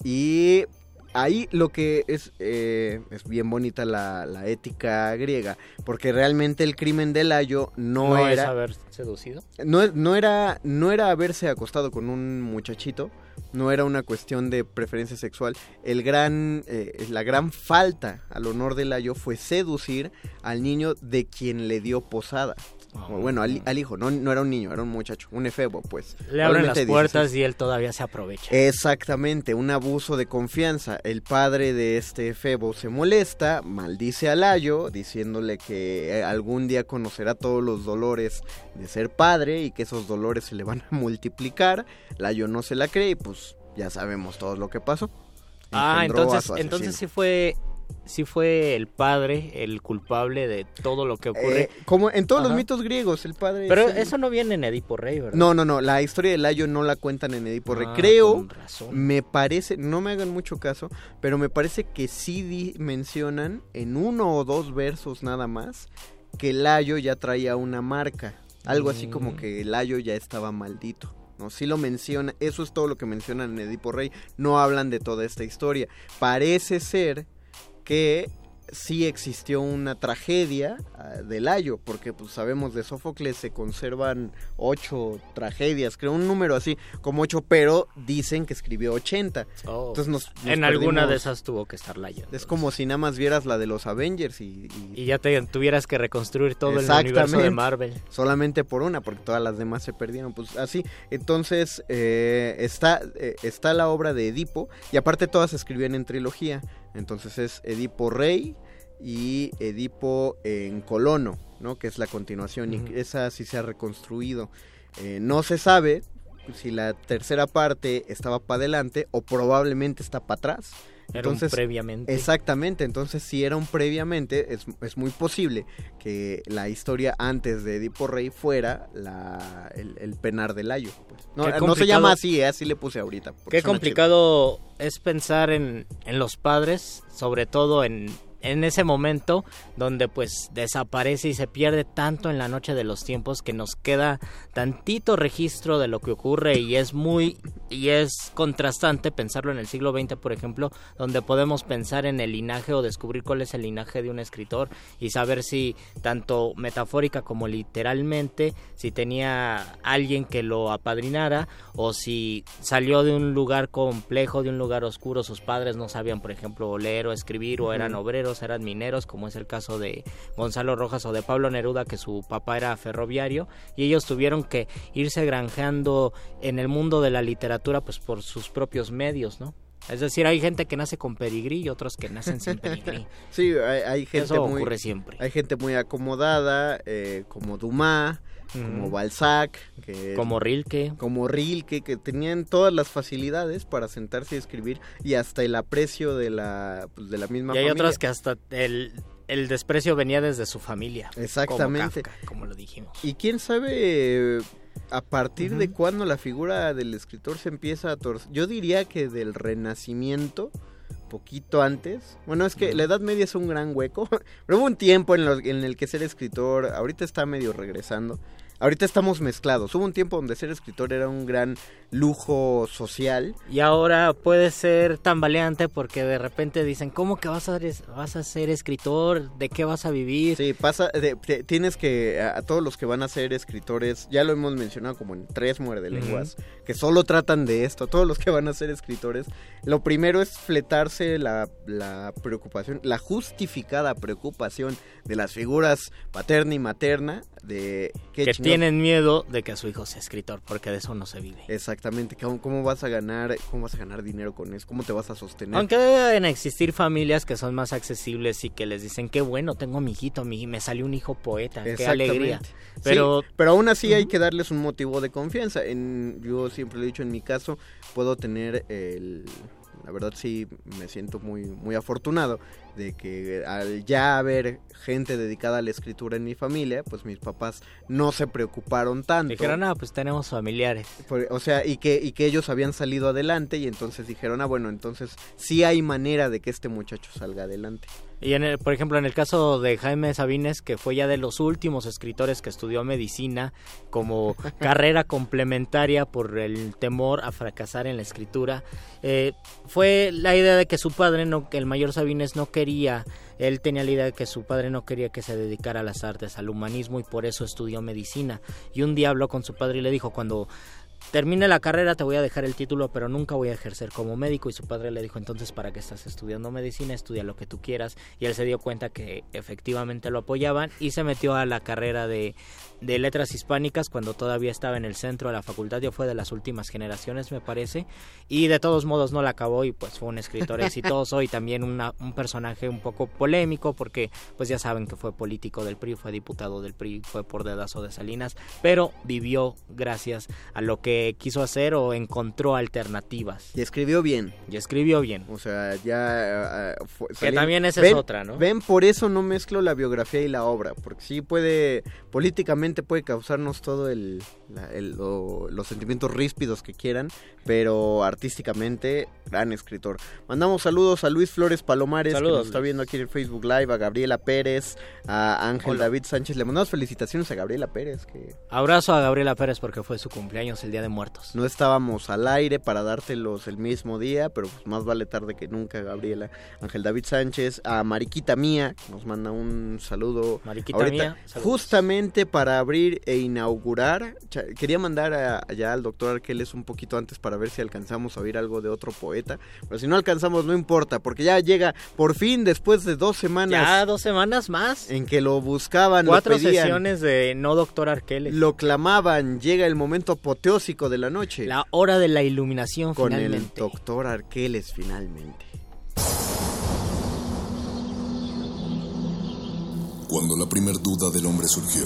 [0.03, 0.65] Y
[1.13, 7.13] ahí lo que es, eh, es bien bonita la, ética griega, porque realmente el crimen
[7.13, 8.43] del Layo no, ¿No era...
[8.43, 9.43] Es haber seducido?
[9.63, 13.09] No, no, era, no era haberse acostado con un muchachito,
[13.53, 15.55] no era una cuestión de preferencia sexual.
[15.83, 20.11] El gran, eh, la gran falta al honor del Layo fue seducir
[20.41, 22.55] al niño de quien le dio posada.
[23.09, 26.15] Bueno, al, hijo, no, no, era un niño, era un muchacho, un efebo, pues.
[26.31, 28.55] Le abren las puertas y él todavía se aprovecha.
[28.55, 30.99] Exactamente, un abuso de confianza.
[31.03, 36.83] El padre de este efebo se molesta, maldice a Layo, diciéndole que eh, algún día
[36.83, 38.43] conocerá todos los dolores
[38.75, 41.85] de ser padre y que esos dolores se le van a multiplicar.
[42.17, 45.09] Layo no se la cree y pues ya sabemos todo lo que pasó.
[45.71, 47.55] ah, entonces, entonces sí fue
[48.05, 51.61] sí fue el padre el culpable de todo lo que ocurre.
[51.61, 53.67] Eh, como en todos los mitos griegos, el padre.
[53.67, 55.37] Pero eso no viene en Edipo Rey, ¿verdad?
[55.37, 55.81] No, no, no.
[55.81, 57.87] La historia de Layo no la cuentan en Edipo Rey.
[57.89, 58.47] Ah, Creo,
[58.91, 60.89] me parece, no me hagan mucho caso,
[61.21, 65.87] pero me parece que sí mencionan en uno o dos versos nada más
[66.37, 68.35] que Layo ya traía una marca.
[68.65, 69.35] Algo así como mm.
[69.35, 71.13] que Layo ya estaba maldito.
[71.37, 71.49] ¿no?
[71.49, 74.99] Sí lo menciona, eso es todo lo que mencionan en Edipo Rey, no hablan de
[74.99, 75.87] toda esta historia.
[76.19, 77.27] Parece ser
[77.83, 78.29] que
[78.73, 85.19] sí existió una tragedia ah, del Layo, porque pues sabemos de Sófocles se conservan ocho
[85.33, 89.47] tragedias, creo un número así como ocho, pero dicen que escribió ochenta.
[89.59, 92.25] Entonces nos, en alguna de esas tuvo que estar Layo.
[92.31, 94.67] Es como si nada más vieras la de los Avengers y...
[94.95, 97.93] Y, ya te tuvieras que reconstruir todo el universo de Marvel.
[98.09, 100.33] Solamente por una, porque todas las demás se perdieron.
[100.33, 105.57] Pues así, entonces eh, está, eh, está la obra de Edipo y aparte todas se
[105.57, 106.61] escribían en trilogía.
[106.93, 108.55] Entonces es Edipo Rey
[108.99, 111.77] y Edipo en Colono, ¿no?
[111.77, 114.49] Que es la continuación y esa sí se ha reconstruido.
[115.01, 116.03] Eh, no se sabe
[116.53, 120.71] si la tercera parte estaba para adelante o probablemente está para atrás.
[121.13, 122.13] Entonces, previamente.
[122.13, 125.65] Exactamente, entonces si era un previamente, es, es, muy posible
[125.99, 130.91] que la historia antes de Edipo Rey fuera la, el, penar del Layo.
[131.07, 131.27] Pues.
[131.35, 132.47] No, se llama así, ¿eh?
[132.47, 133.33] así le puse ahorita.
[133.49, 138.07] Qué complicado es pensar en, en los padres, sobre todo en
[138.43, 139.43] en ese momento
[139.77, 143.75] donde pues desaparece y se pierde tanto en la noche de los tiempos que nos
[143.75, 144.19] queda
[144.53, 147.37] tantito registro de lo que ocurre y es muy
[147.69, 152.33] y es contrastante pensarlo en el siglo XX por ejemplo donde podemos pensar en el
[152.33, 154.69] linaje o descubrir cuál es el linaje de un escritor
[154.99, 162.43] y saber si tanto metafórica como literalmente si tenía alguien que lo apadrinara o si
[162.59, 166.77] salió de un lugar complejo de un lugar oscuro sus padres no sabían por ejemplo
[166.77, 168.01] leer o escribir o eran Ujú.
[168.41, 170.03] Eran mineros, como es el caso de
[170.35, 174.67] Gonzalo Rojas o de Pablo Neruda, que su papá era ferroviario, y ellos tuvieron que
[174.93, 179.53] irse granjeando en el mundo de la literatura pues por sus propios medios, ¿no?
[179.89, 183.05] Es decir, hay gente que nace con pedigrí y otros que nacen sin pedigrí.
[183.31, 185.17] Sí, hay, hay gente Eso muy, ocurre siempre.
[185.19, 188.21] Hay gente muy acomodada, eh, como Dumas,
[188.53, 188.89] como.
[188.89, 190.93] Balzac, que Como Rilke.
[190.97, 196.15] como Rilke, que tenían todas las facilidades para sentarse y escribir y hasta el aprecio
[196.15, 197.73] de la, pues, de la misma Y hay familia.
[197.83, 198.93] otras que hasta el,
[199.27, 201.09] el desprecio venía desde su familia.
[201.17, 202.01] Exactamente.
[202.03, 202.97] Como Kafka, como lo dijimos.
[203.03, 204.41] Y quién sabe eh,
[204.89, 208.31] a partir de cuándo la figura del escritor se empieza a torcer.
[208.31, 210.51] Yo diría que del Renacimiento,
[211.09, 212.17] poquito antes.
[212.25, 214.07] Bueno, es que la Edad Media es un gran hueco,
[214.45, 218.19] pero hubo un tiempo en, lo- en el que ser escritor, ahorita está medio regresando.
[218.59, 219.75] Ahorita estamos mezclados.
[219.75, 221.57] Hubo un tiempo donde ser escritor era un gran
[221.91, 223.35] lujo social.
[223.51, 227.59] Y ahora puede ser tambaleante porque de repente dicen, ¿cómo que vas a,
[227.95, 229.37] vas a ser escritor?
[229.37, 230.37] ¿De qué vas a vivir?
[230.37, 234.23] Sí, pasa, de- tienes que, a, a todos los que van a ser escritores, ya
[234.23, 236.35] lo hemos mencionado como en tres muerde lenguas,
[236.65, 239.27] que solo tratan de esto, todos los que van a ser escritores,
[239.63, 244.75] lo primero es fletarse la, la preocupación, la justificada preocupación
[245.05, 249.99] de las figuras paterna y materna, de que tienen miedo de que su hijo sea
[249.99, 251.43] escritor, porque de eso no se vive.
[251.49, 254.93] Exactamente, ¿cómo, cómo vas a ganar, cómo vas a ganar dinero con eso, cómo te
[254.93, 255.57] vas a sostener.
[255.57, 259.81] Aunque deben existir familias que son más accesibles y que les dicen, qué bueno, tengo
[259.81, 262.39] mi hijito, mi, me salió un hijo poeta, qué alegría.
[262.83, 265.63] Pero Sí, pero aún así hay que darles un motivo de confianza.
[265.65, 267.57] En, yo siempre lo he dicho, en mi caso,
[267.93, 269.25] puedo tener el...
[269.85, 270.47] La verdad sí
[270.79, 272.39] me siento muy, muy afortunado
[272.75, 277.19] de que al ya haber gente dedicada a la escritura en mi familia, pues mis
[277.19, 279.31] papás no se preocuparon tanto.
[279.31, 280.87] dijeron, ah, pues tenemos familiares.
[281.29, 284.69] O sea, y que, y que ellos habían salido adelante y entonces dijeron, ah, bueno,
[284.69, 287.87] entonces sí hay manera de que este muchacho salga adelante.
[288.23, 291.17] Y en el, por ejemplo, en el caso de Jaime Sabines, que fue ya de
[291.17, 293.51] los últimos escritores que estudió medicina
[293.89, 298.63] como carrera complementaria por el temor a fracasar en la escritura,
[299.01, 299.33] eh,
[299.65, 302.62] fue la idea de que su padre, no, el mayor Sabines no quería,
[303.37, 306.03] él tenía la idea de que su padre no quería que se dedicara a las
[306.03, 308.41] artes, al humanismo y por eso estudió medicina.
[308.73, 310.47] Y un día habló con su padre y le dijo, cuando
[311.11, 314.15] termine la carrera te voy a dejar el título, pero nunca voy a ejercer como
[314.15, 314.49] médico.
[314.49, 316.93] Y su padre le dijo, entonces, ¿para qué estás estudiando medicina?
[316.93, 317.97] Estudia lo que tú quieras.
[318.19, 322.07] Y él se dio cuenta que efectivamente lo apoyaban y se metió a la carrera
[322.07, 322.35] de,
[322.85, 325.81] de letras hispánicas cuando todavía estaba en el centro de la facultad.
[325.81, 327.85] Ya fue de las últimas generaciones, me parece.
[328.27, 331.63] Y de todos modos no la acabó y pues fue un escritor exitoso y también
[331.63, 335.95] una- un personaje un poco polémico porque pues ya saben que fue político del PRI,
[335.95, 341.15] fue diputado del PRI, fue por dedazo de Salinas, pero vivió gracias a lo que
[341.17, 343.51] quiso hacer o encontró alternativas.
[343.55, 344.33] Y escribió bien.
[344.49, 345.25] Y escribió bien.
[345.29, 346.71] O sea, ya...
[346.71, 348.37] eh, fue- Que también esa ven- es otra, ¿no?
[348.37, 353.03] Ven, por eso no mezclo la biografía y la obra, porque sí puede, políticamente puede
[353.03, 357.09] causarnos todo el, la- el- lo- los sentimientos ríspidos que quieran,
[357.45, 359.97] pero artísticamente, gran escritor.
[360.27, 363.43] Mandamos saludos a Luis Flores Palomares, Saludos, que nos está viendo aquí en el Facebook
[363.43, 365.83] Live, a Gabriela Pérez, a Ángel Hola.
[365.83, 366.37] David Sánchez.
[366.37, 370.63] Le mandamos felicitaciones a Gabriela Pérez, que Abrazo a Gabriela Pérez porque fue su cumpleaños
[370.63, 371.31] el Día de Muertos.
[371.35, 375.47] no estábamos al aire para dártelos el mismo día, pero pues más vale tarde que
[375.49, 376.31] nunca, Gabriela.
[376.61, 380.39] Ángel David Sánchez, a Mariquita Mía, que nos manda un saludo.
[380.45, 381.51] Mariquita ahorita, Mía, saludos.
[381.51, 384.15] justamente para abrir e inaugurar.
[384.57, 388.21] Quería mandar a- allá al doctor Arqueles un poquito antes para ver si alcanzamos a
[388.21, 389.37] oír algo de otro poeta.
[389.67, 393.61] Pero si no alcanzamos, no importa, porque ya llega por fin después de dos semanas.
[393.67, 394.89] Ya dos semanas más.
[394.89, 398.33] En que lo buscaban, Cuatro lo pedían, sesiones de no doctor Arqueles.
[398.33, 401.45] lo clamaban, llega el momento apoteósico de la noche.
[401.45, 403.51] La hora de la iluminación con finalmente.
[403.53, 405.45] el doctor Arqueles finalmente.
[410.09, 411.85] Cuando la primer duda del hombre surgió,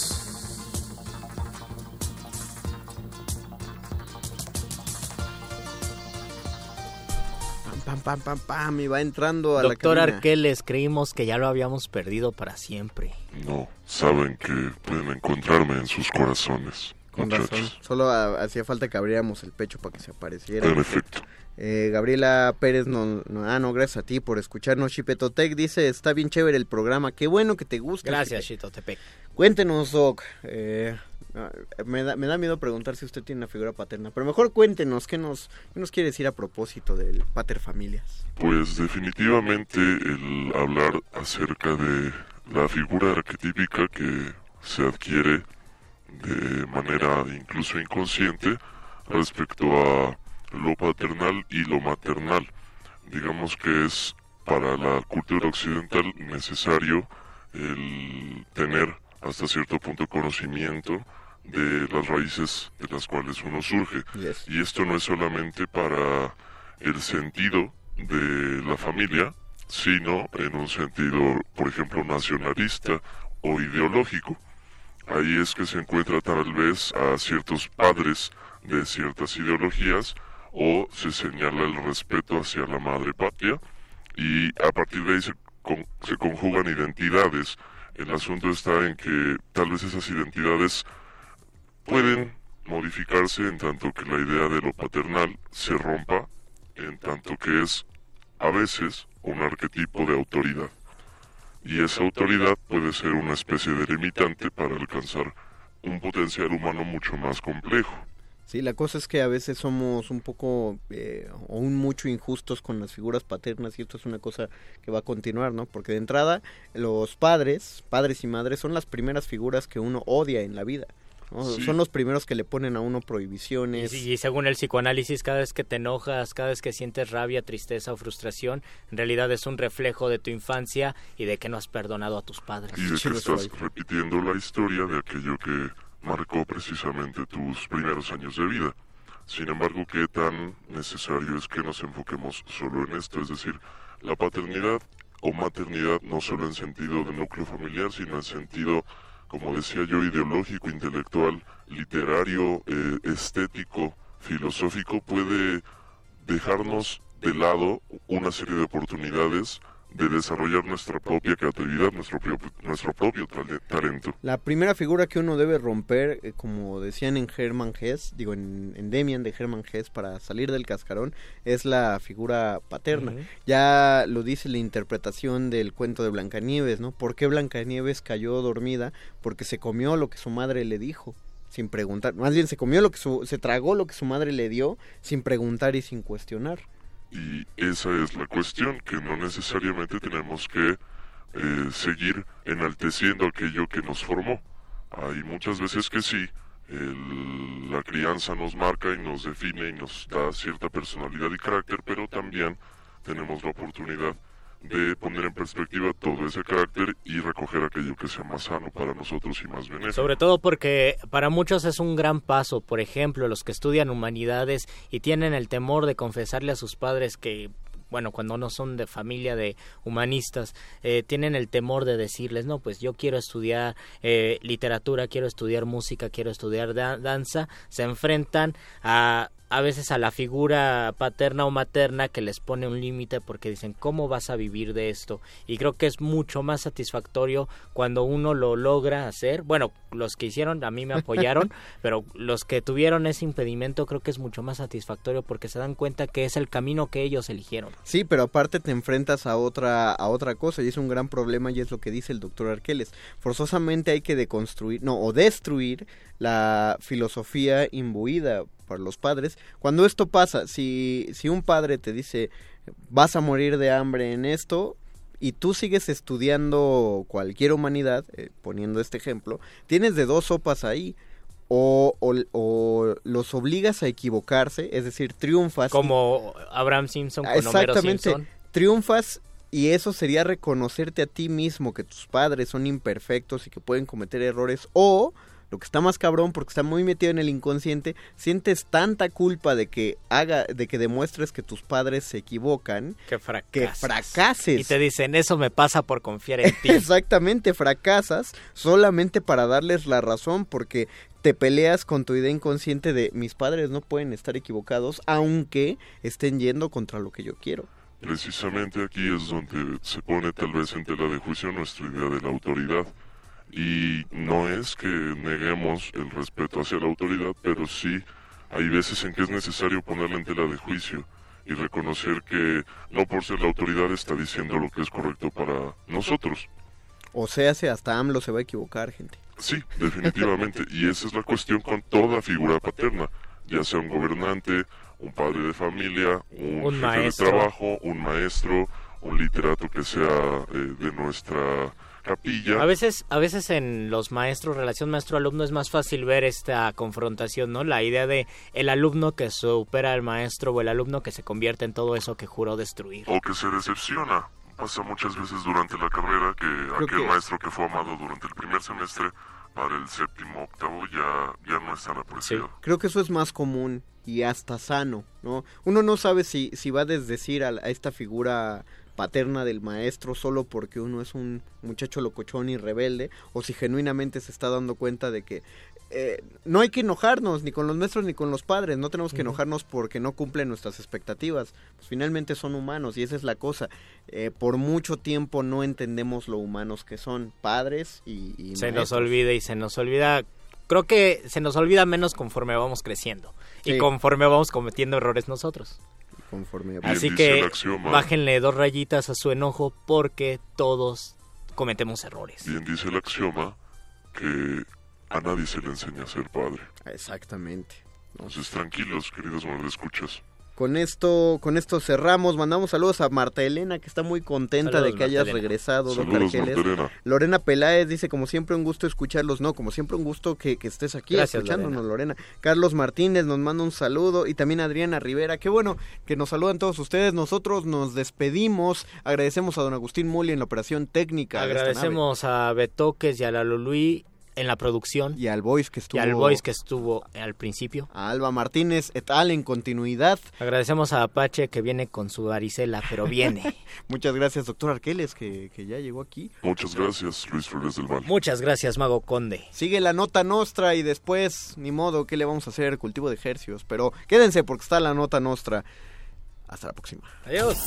[7.85, 10.17] Pam, pam, pam, pam, y va entrando a Doctor la cabina.
[10.17, 13.13] Arqueles, creímos que ya lo habíamos perdido para siempre.
[13.45, 16.95] No, saben que pueden encontrarme en sus corazones.
[17.11, 17.49] Con muchachos.
[17.51, 17.69] razón.
[17.81, 20.73] Solo ah, hacía falta que abriéramos el pecho para que se apareciera.
[20.73, 21.19] Perfecto.
[21.57, 24.93] Eh, Gabriela Pérez, no, no- ah, no, gracias a ti por escucharnos.
[24.93, 28.09] Chipetotec dice, está bien chévere el programa, qué bueno que te gusta.
[28.09, 28.97] Gracias, Chipe- Chitotepec.
[29.35, 30.23] Cuéntenos, Doc.
[30.43, 30.97] eh,
[31.85, 35.07] me, da, me da miedo preguntar si usted tiene una figura paterna, pero mejor cuéntenos,
[35.07, 38.25] ¿qué nos, qué nos quiere decir a propósito del pater familias?
[38.35, 42.11] Pues definitivamente el hablar acerca de
[42.51, 45.43] la figura arquetípica que se adquiere
[46.23, 48.57] de manera incluso inconsciente
[49.07, 50.17] respecto a
[50.51, 52.45] lo paternal y lo maternal.
[53.09, 54.15] Digamos que es
[54.45, 57.07] para la cultura occidental necesario
[57.53, 61.01] el tener hasta cierto punto conocimiento
[61.43, 64.03] de las raíces de las cuales uno surge.
[64.15, 64.45] Yes.
[64.47, 66.33] Y esto no es solamente para
[66.79, 69.33] el sentido de la familia,
[69.67, 73.01] sino en un sentido, por ejemplo, nacionalista
[73.41, 74.37] o ideológico.
[75.07, 78.31] Ahí es que se encuentra tal vez a ciertos padres
[78.63, 80.15] de ciertas ideologías
[80.53, 83.59] o se señala el respeto hacia la madre patria
[84.15, 87.57] y a partir de ahí se, con- se conjugan identidades.
[87.95, 90.85] El asunto está en que tal vez esas identidades
[91.85, 92.33] pueden
[92.65, 96.27] modificarse en tanto que la idea de lo paternal se rompa,
[96.75, 97.85] en tanto que es
[98.39, 100.69] a veces un arquetipo de autoridad.
[101.63, 105.33] Y esa autoridad puede ser una especie de limitante para alcanzar
[105.83, 107.93] un potencial humano mucho más complejo.
[108.45, 112.61] Sí, la cosa es que a veces somos un poco eh, o un mucho injustos
[112.61, 114.49] con las figuras paternas y esto es una cosa
[114.81, 115.65] que va a continuar, ¿no?
[115.65, 116.41] Porque de entrada
[116.73, 120.87] los padres, padres y madres son las primeras figuras que uno odia en la vida.
[121.31, 121.43] ¿No?
[121.43, 121.61] Sí.
[121.63, 123.93] Son los primeros que le ponen a uno Y, prohibiciones.
[123.93, 127.93] y según el psicoanálisis, cada vez que te enojas, cada vez que sientes rabia, tristeza
[127.93, 131.67] o frustración, en realidad es un reflejo de tu infancia y de que no has
[131.67, 132.77] perdonado a tus padres.
[132.77, 135.69] Y de que estás repitiendo la historia de aquello que
[136.01, 138.75] marcó precisamente tus primeros años de vida.
[139.25, 143.21] Sin embargo, ¿qué tan necesario es que nos enfoquemos solo en esto?
[143.21, 143.57] Es decir,
[144.01, 144.81] la paternidad
[145.21, 148.83] o maternidad no solo en sentido de núcleo familiar, sino en sentido,
[149.31, 155.63] como decía yo, ideológico, intelectual, literario, eh, estético, filosófico, puede
[156.27, 159.61] dejarnos de lado una serie de oportunidades
[159.93, 164.13] de desarrollar nuestra propia creatividad, nuestro propio, nuestro propio tale- talento.
[164.21, 168.73] La primera figura que uno debe romper, eh, como decían en Hermann Hesse, digo en,
[168.77, 171.13] en Demian de Hermann Hesse, para salir del cascarón,
[171.45, 173.13] es la figura paterna.
[173.45, 176.91] Ya lo dice la interpretación del cuento de Blancanieves, ¿no?
[176.91, 178.93] ¿Por qué Blancanieves cayó dormida?
[179.21, 181.15] Porque se comió lo que su madre le dijo,
[181.49, 182.13] sin preguntar.
[182.13, 184.77] Más bien se comió lo que su, se tragó lo que su madre le dio,
[185.01, 186.59] sin preguntar y sin cuestionar.
[187.11, 190.77] Y esa es la cuestión, que no necesariamente tenemos que
[191.33, 194.41] eh, seguir enalteciendo aquello que nos formó.
[194.91, 196.29] Hay muchas veces que sí,
[197.69, 202.07] la crianza nos marca y nos define y nos da cierta personalidad y carácter, pero
[202.07, 202.57] también
[203.03, 204.15] tenemos la oportunidad
[204.61, 208.93] de poner en perspectiva todo ese carácter y recoger aquello que sea más sano para
[208.93, 209.93] nosotros y más benéfico.
[209.93, 212.61] Sobre todo porque para muchos es un gran paso.
[212.61, 217.17] Por ejemplo, los que estudian humanidades y tienen el temor de confesarle a sus padres
[217.17, 217.49] que,
[217.89, 220.53] bueno, cuando no son de familia de humanistas,
[220.83, 225.65] eh, tienen el temor de decirles, no, pues yo quiero estudiar eh, literatura, quiero estudiar
[225.65, 227.49] música, quiero estudiar da- danza.
[227.67, 232.79] Se enfrentan a a veces a la figura paterna o materna que les pone un
[232.79, 236.61] límite porque dicen cómo vas a vivir de esto y creo que es mucho más
[236.61, 239.43] satisfactorio cuando uno lo logra hacer.
[239.43, 243.99] Bueno los que hicieron a mí me apoyaron pero los que tuvieron ese impedimento creo
[243.99, 247.29] que es mucho más satisfactorio porque se dan cuenta que es el camino que ellos
[247.29, 247.71] eligieron.
[247.83, 251.51] Sí, pero aparte te enfrentas a otra a otra cosa y es un gran problema
[251.51, 252.93] y es lo que dice el doctor Arqueles.
[253.19, 255.87] Forzosamente hay que deconstruir, no, o destruir
[256.21, 259.39] la filosofía imbuida por los padres.
[259.57, 262.29] Cuando esto pasa, si, si un padre te dice
[262.91, 264.77] vas a morir de hambre en esto
[265.19, 270.95] y tú sigues estudiando cualquier humanidad, eh, poniendo este ejemplo, tienes de dos sopas ahí.
[271.53, 275.69] O, o, o los obligas a equivocarse, es decir, triunfas.
[275.69, 278.03] como Abraham Simpson con Homero Exactamente.
[278.03, 279.19] Simpson Triunfas
[279.49, 283.85] y eso sería reconocerte a ti mismo que tus padres son imperfectos y que pueden
[283.85, 285.13] cometer errores o
[285.51, 289.53] lo que está más cabrón porque está muy metido en el inconsciente, sientes tanta culpa
[289.53, 293.51] de que haga de que demuestres que tus padres se equivocan que fracasas.
[293.51, 294.59] que fracases.
[294.61, 299.85] y te dicen eso me pasa por confiar en ti Exactamente, fracasas solamente para darles
[299.85, 300.87] la razón porque
[301.21, 306.39] te peleas con tu idea inconsciente de mis padres no pueden estar equivocados aunque estén
[306.39, 307.67] yendo contra lo que yo quiero.
[307.99, 312.19] Precisamente aquí es donde se pone tal vez en tela de juicio nuestra idea de
[312.19, 312.87] la autoridad.
[313.51, 318.01] Y no es que neguemos el respeto hacia la autoridad, pero sí
[318.49, 321.05] hay veces en que es necesario ponerla en tela de juicio
[321.45, 325.73] y reconocer que no por ser la autoridad está diciendo lo que es correcto para
[325.87, 326.47] nosotros.
[327.13, 329.17] O sea, si hasta AMLO se va a equivocar, gente.
[329.37, 330.63] Sí, definitivamente.
[330.69, 333.09] y esa es la cuestión con toda figura paterna,
[333.47, 334.65] ya sea un gobernante,
[334.99, 338.69] un padre de familia, un, jefe de trabajo, un maestro,
[339.01, 342.61] un literato que sea eh, de nuestra capilla.
[342.61, 347.51] A veces, a veces en los maestros, relación maestro-alumno, es más fácil ver esta confrontación,
[347.51, 347.63] ¿no?
[347.63, 351.65] La idea de el alumno que supera al maestro o el alumno que se convierte
[351.65, 353.05] en todo eso que juró destruir.
[353.07, 354.27] O que se decepciona.
[354.57, 358.61] Pasa muchas veces durante la carrera que aquel maestro que fue amado durante el primer
[358.61, 359.09] semestre
[359.53, 362.49] para el séptimo octavo ya, ya no es tan apreciado.
[362.61, 365.43] Creo que eso es más común y hasta sano, ¿no?
[365.63, 368.65] Uno no sabe si, si va a desdecir a, a esta figura
[369.01, 374.21] paterna del maestro solo porque uno es un muchacho locochón y rebelde o si genuinamente
[374.21, 375.41] se está dando cuenta de que
[375.89, 379.15] eh, no hay que enojarnos ni con los maestros ni con los padres, no tenemos
[379.15, 383.33] que enojarnos porque no cumplen nuestras expectativas, pues finalmente son humanos y esa es la
[383.33, 383.69] cosa.
[384.07, 388.55] Eh, por mucho tiempo no entendemos lo humanos que son padres y...
[388.55, 390.21] se nos olvida y se nos olvida,
[390.67, 393.33] creo que se nos olvida menos conforme vamos creciendo
[393.65, 395.81] y conforme vamos cometiendo errores nosotros.
[396.31, 397.47] Conforme Así que
[397.83, 401.17] bájenle dos rayitas a su enojo porque todos
[401.55, 402.45] cometemos errores.
[402.47, 403.57] Bien dice el axioma
[404.13, 404.63] que
[405.09, 406.63] a nadie se le enseña a ser padre.
[406.85, 407.75] Exactamente.
[408.13, 410.23] Entonces tranquilos, queridos escuchas.
[410.61, 412.37] Con esto, con esto cerramos.
[412.37, 417.39] Mandamos saludos a Marta Elena, que está muy contenta de que hayas regresado, saludos, Lorena
[417.39, 419.41] Peláez dice, como siempre, un gusto escucharlos.
[419.41, 422.15] No, como siempre, un gusto que, estés aquí escuchándonos, Lorena.
[422.41, 425.39] Carlos Martínez nos manda un saludo y también Adriana Rivera.
[425.39, 427.11] Qué bueno que nos saludan todos ustedes.
[427.11, 428.85] Nosotros nos despedimos.
[429.03, 431.41] Agradecemos a don Agustín Muli en la operación técnica.
[431.41, 434.03] Agradecemos a Betoques y a la Luis
[434.35, 435.15] en la producción.
[435.17, 435.99] Y al Voice que estuvo.
[435.99, 437.89] Y al Voice que estuvo al principio.
[437.93, 440.19] A Alba Martínez et al en continuidad.
[440.39, 443.55] Agradecemos a Apache que viene con su varicela, pero viene.
[443.87, 446.31] Muchas gracias, doctor Arqueles, que, que, ya llegó aquí.
[446.41, 448.03] Muchas gracias, Luis Flores del Val.
[448.05, 449.45] Muchas gracias, Mago Conde.
[449.51, 452.77] Sigue la nota nostra y después, ni modo, ¿qué le vamos a hacer?
[452.77, 453.63] Cultivo de ejercicios.
[453.65, 455.63] Pero quédense porque está la nota nostra.
[456.47, 457.03] Hasta la próxima.
[457.25, 457.57] Adiós.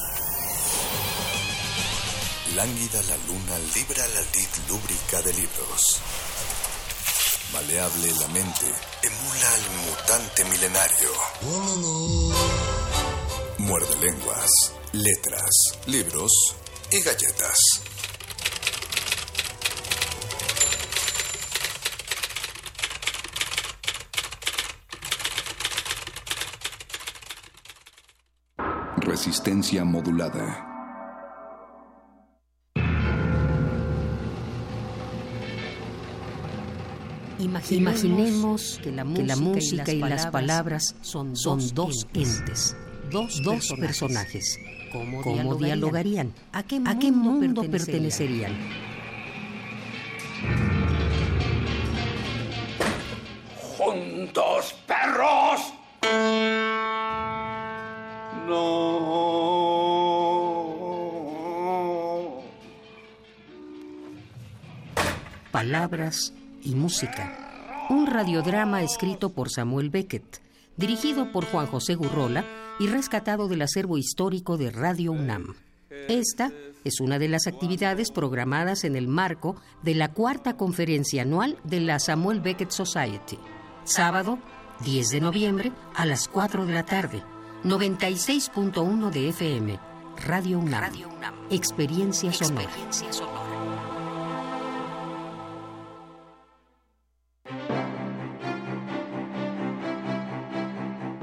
[2.54, 6.00] Lánguida la luna libra la lid lúbrica de libros.
[7.54, 8.66] Maleable la mente,
[9.02, 11.10] emula al mutante milenario.
[13.58, 14.50] Muerde lenguas,
[14.92, 16.32] letras, libros
[16.90, 17.58] y galletas.
[28.96, 30.73] Resistencia modulada.
[37.38, 41.34] Imaginemos, que, la música, y, las palabras son,
[41.74, 42.76] dos entes,
[43.10, 43.40] dos,
[43.78, 44.58] personajes.
[44.92, 46.32] ¿Cómo, dialogarían?
[46.52, 48.52] ¿A qué mundo, pertenecerían?
[53.76, 55.74] ¡Juntos, perros!
[58.46, 58.84] No.
[65.50, 66.32] Palabras
[66.64, 67.86] y música.
[67.90, 70.40] Un radiodrama escrito por Samuel Beckett,
[70.76, 72.44] dirigido por Juan José Gurrola
[72.80, 75.54] y rescatado del acervo histórico de Radio UNAM.
[76.08, 76.50] Esta
[76.84, 81.80] es una de las actividades programadas en el marco de la cuarta conferencia anual de
[81.80, 83.38] la Samuel Beckett Society.
[83.84, 84.38] Sábado,
[84.84, 87.22] 10 de noviembre, a las 4 de la tarde.
[87.64, 89.78] 96.1 de FM.
[90.26, 90.92] Radio UNAM.
[91.50, 92.70] Experiencia sonora.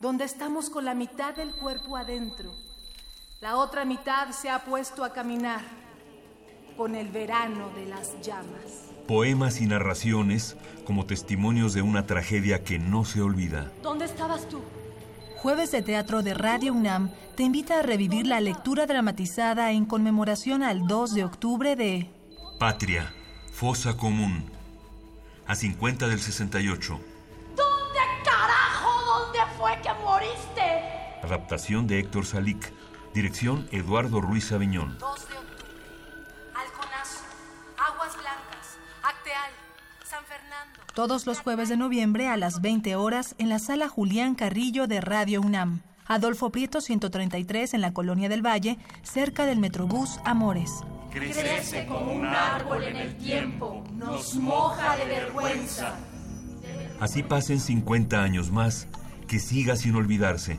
[0.00, 2.52] donde estamos con la mitad del cuerpo adentro.
[3.40, 5.60] La otra mitad se ha puesto a caminar
[6.76, 8.84] con el verano de las llamas.
[9.08, 13.72] poemas y narraciones como testimonios de una tragedia que no se olvida.
[13.82, 14.60] ¿Dónde estabas tú?
[15.36, 20.62] Jueves de Teatro de Radio UNAM te invita a revivir la lectura dramatizada en conmemoración
[20.62, 22.10] al 2 de octubre de
[22.58, 23.14] Patria,
[23.50, 24.44] Fosa Común,
[25.46, 27.00] a 50 del 68.
[31.28, 32.72] Adaptación de Héctor Salic.
[33.12, 34.96] Dirección Eduardo Ruiz Aviñón.
[34.98, 35.74] 2 de octubre.
[36.54, 37.20] Halconazo.
[37.76, 38.78] Aguas Blancas.
[39.02, 39.52] Acteal.
[40.04, 40.80] San Fernando.
[40.94, 45.02] todos los jueves de noviembre a las 20 horas en la sala Julián Carrillo de
[45.02, 45.82] Radio UNAM.
[46.06, 50.80] Adolfo Prieto 133 en la Colonia del Valle, cerca del Metrobús Amores.
[51.12, 53.84] Crece como un árbol en el tiempo.
[53.92, 55.94] Nos moja de vergüenza.
[57.00, 58.88] Así pasen 50 años más,
[59.26, 60.58] que siga sin olvidarse.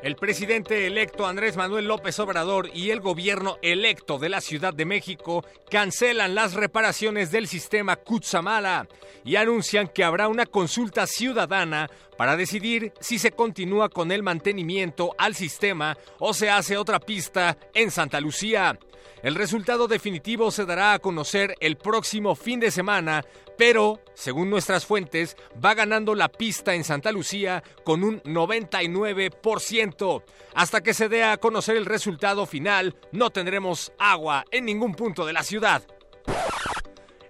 [0.00, 4.84] El presidente electo Andrés Manuel López Obrador y el gobierno electo de la Ciudad de
[4.84, 8.86] México cancelan las reparaciones del sistema Kutsamala
[9.24, 15.16] y anuncian que habrá una consulta ciudadana para decidir si se continúa con el mantenimiento
[15.18, 18.78] al sistema o se hace otra pista en Santa Lucía.
[19.22, 23.24] El resultado definitivo se dará a conocer el próximo fin de semana,
[23.56, 30.22] pero, según nuestras fuentes, va ganando la pista en Santa Lucía con un 99%.
[30.54, 35.26] Hasta que se dé a conocer el resultado final, no tendremos agua en ningún punto
[35.26, 35.82] de la ciudad.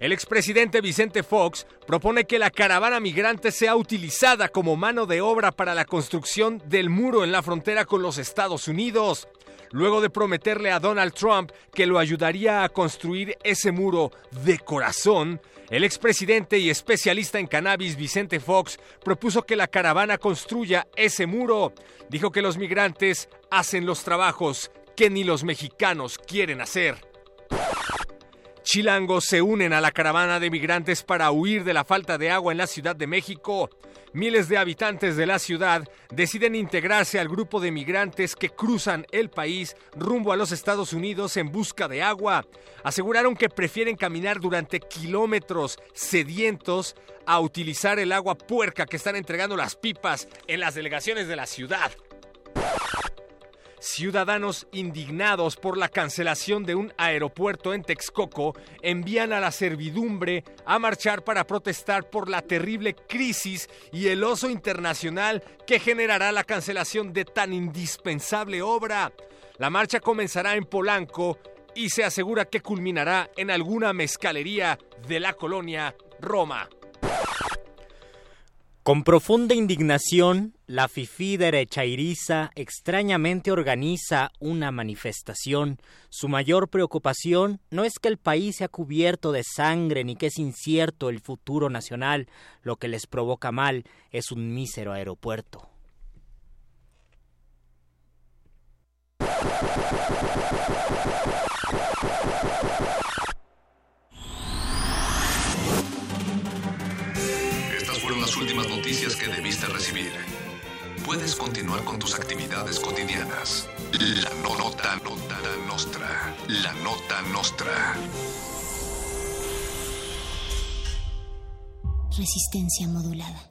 [0.01, 5.51] El expresidente Vicente Fox propone que la caravana migrante sea utilizada como mano de obra
[5.51, 9.26] para la construcción del muro en la frontera con los Estados Unidos.
[9.70, 14.10] Luego de prometerle a Donald Trump que lo ayudaría a construir ese muro
[14.42, 15.40] de corazón,
[15.70, 21.74] el expresidente y especialista en cannabis Vicente Fox propuso que la caravana construya ese muro.
[22.08, 26.96] Dijo que los migrantes hacen los trabajos que ni los mexicanos quieren hacer.
[28.62, 32.52] Chilangos se unen a la caravana de migrantes para huir de la falta de agua
[32.52, 33.70] en la Ciudad de México.
[34.12, 39.30] Miles de habitantes de la ciudad deciden integrarse al grupo de migrantes que cruzan el
[39.30, 42.46] país rumbo a los Estados Unidos en busca de agua.
[42.82, 46.96] Aseguraron que prefieren caminar durante kilómetros sedientos
[47.26, 51.46] a utilizar el agua puerca que están entregando las pipas en las delegaciones de la
[51.46, 51.92] ciudad.
[53.81, 60.79] Ciudadanos indignados por la cancelación de un aeropuerto en Texcoco envían a la servidumbre a
[60.79, 67.12] marchar para protestar por la terrible crisis y el oso internacional que generará la cancelación
[67.12, 69.12] de tan indispensable obra.
[69.59, 71.39] La marcha comenzará en Polanco
[71.74, 76.68] y se asegura que culminará en alguna mezcalería de la colonia Roma.
[78.89, 85.78] Con profunda indignación, la FIFI derechairiza extrañamente organiza una manifestación.
[86.09, 90.39] Su mayor preocupación no es que el país sea cubierto de sangre ni que es
[90.39, 92.28] incierto el futuro nacional.
[92.62, 95.68] Lo que les provoca mal es un mísero aeropuerto.
[108.29, 110.12] Las últimas noticias que debiste recibir.
[111.07, 113.66] Puedes continuar con tus actividades cotidianas.
[113.93, 116.37] La no- nota nota nostra.
[116.47, 117.97] La nota nostra.
[122.18, 123.51] Resistencia modulada.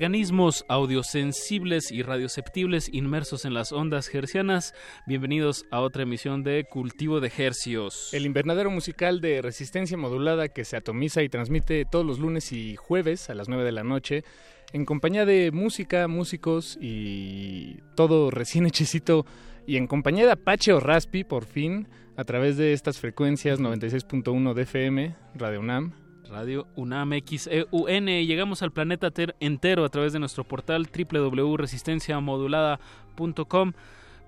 [0.00, 4.72] Organismos audiosensibles y radioceptibles inmersos en las ondas hercianas,
[5.06, 8.08] bienvenidos a otra emisión de Cultivo de Hercios.
[8.14, 12.76] El invernadero musical de resistencia modulada que se atomiza y transmite todos los lunes y
[12.76, 14.24] jueves a las 9 de la noche,
[14.72, 19.26] en compañía de música, músicos y todo recién hechecito,
[19.66, 24.54] y en compañía de Apache o Raspi, por fin, a través de estas frecuencias 96.1
[24.54, 25.92] de Radio UNAM,
[26.30, 33.72] Radio UNAM XEUN y llegamos al planeta entero a través de nuestro portal www.resistenciamodulada.com.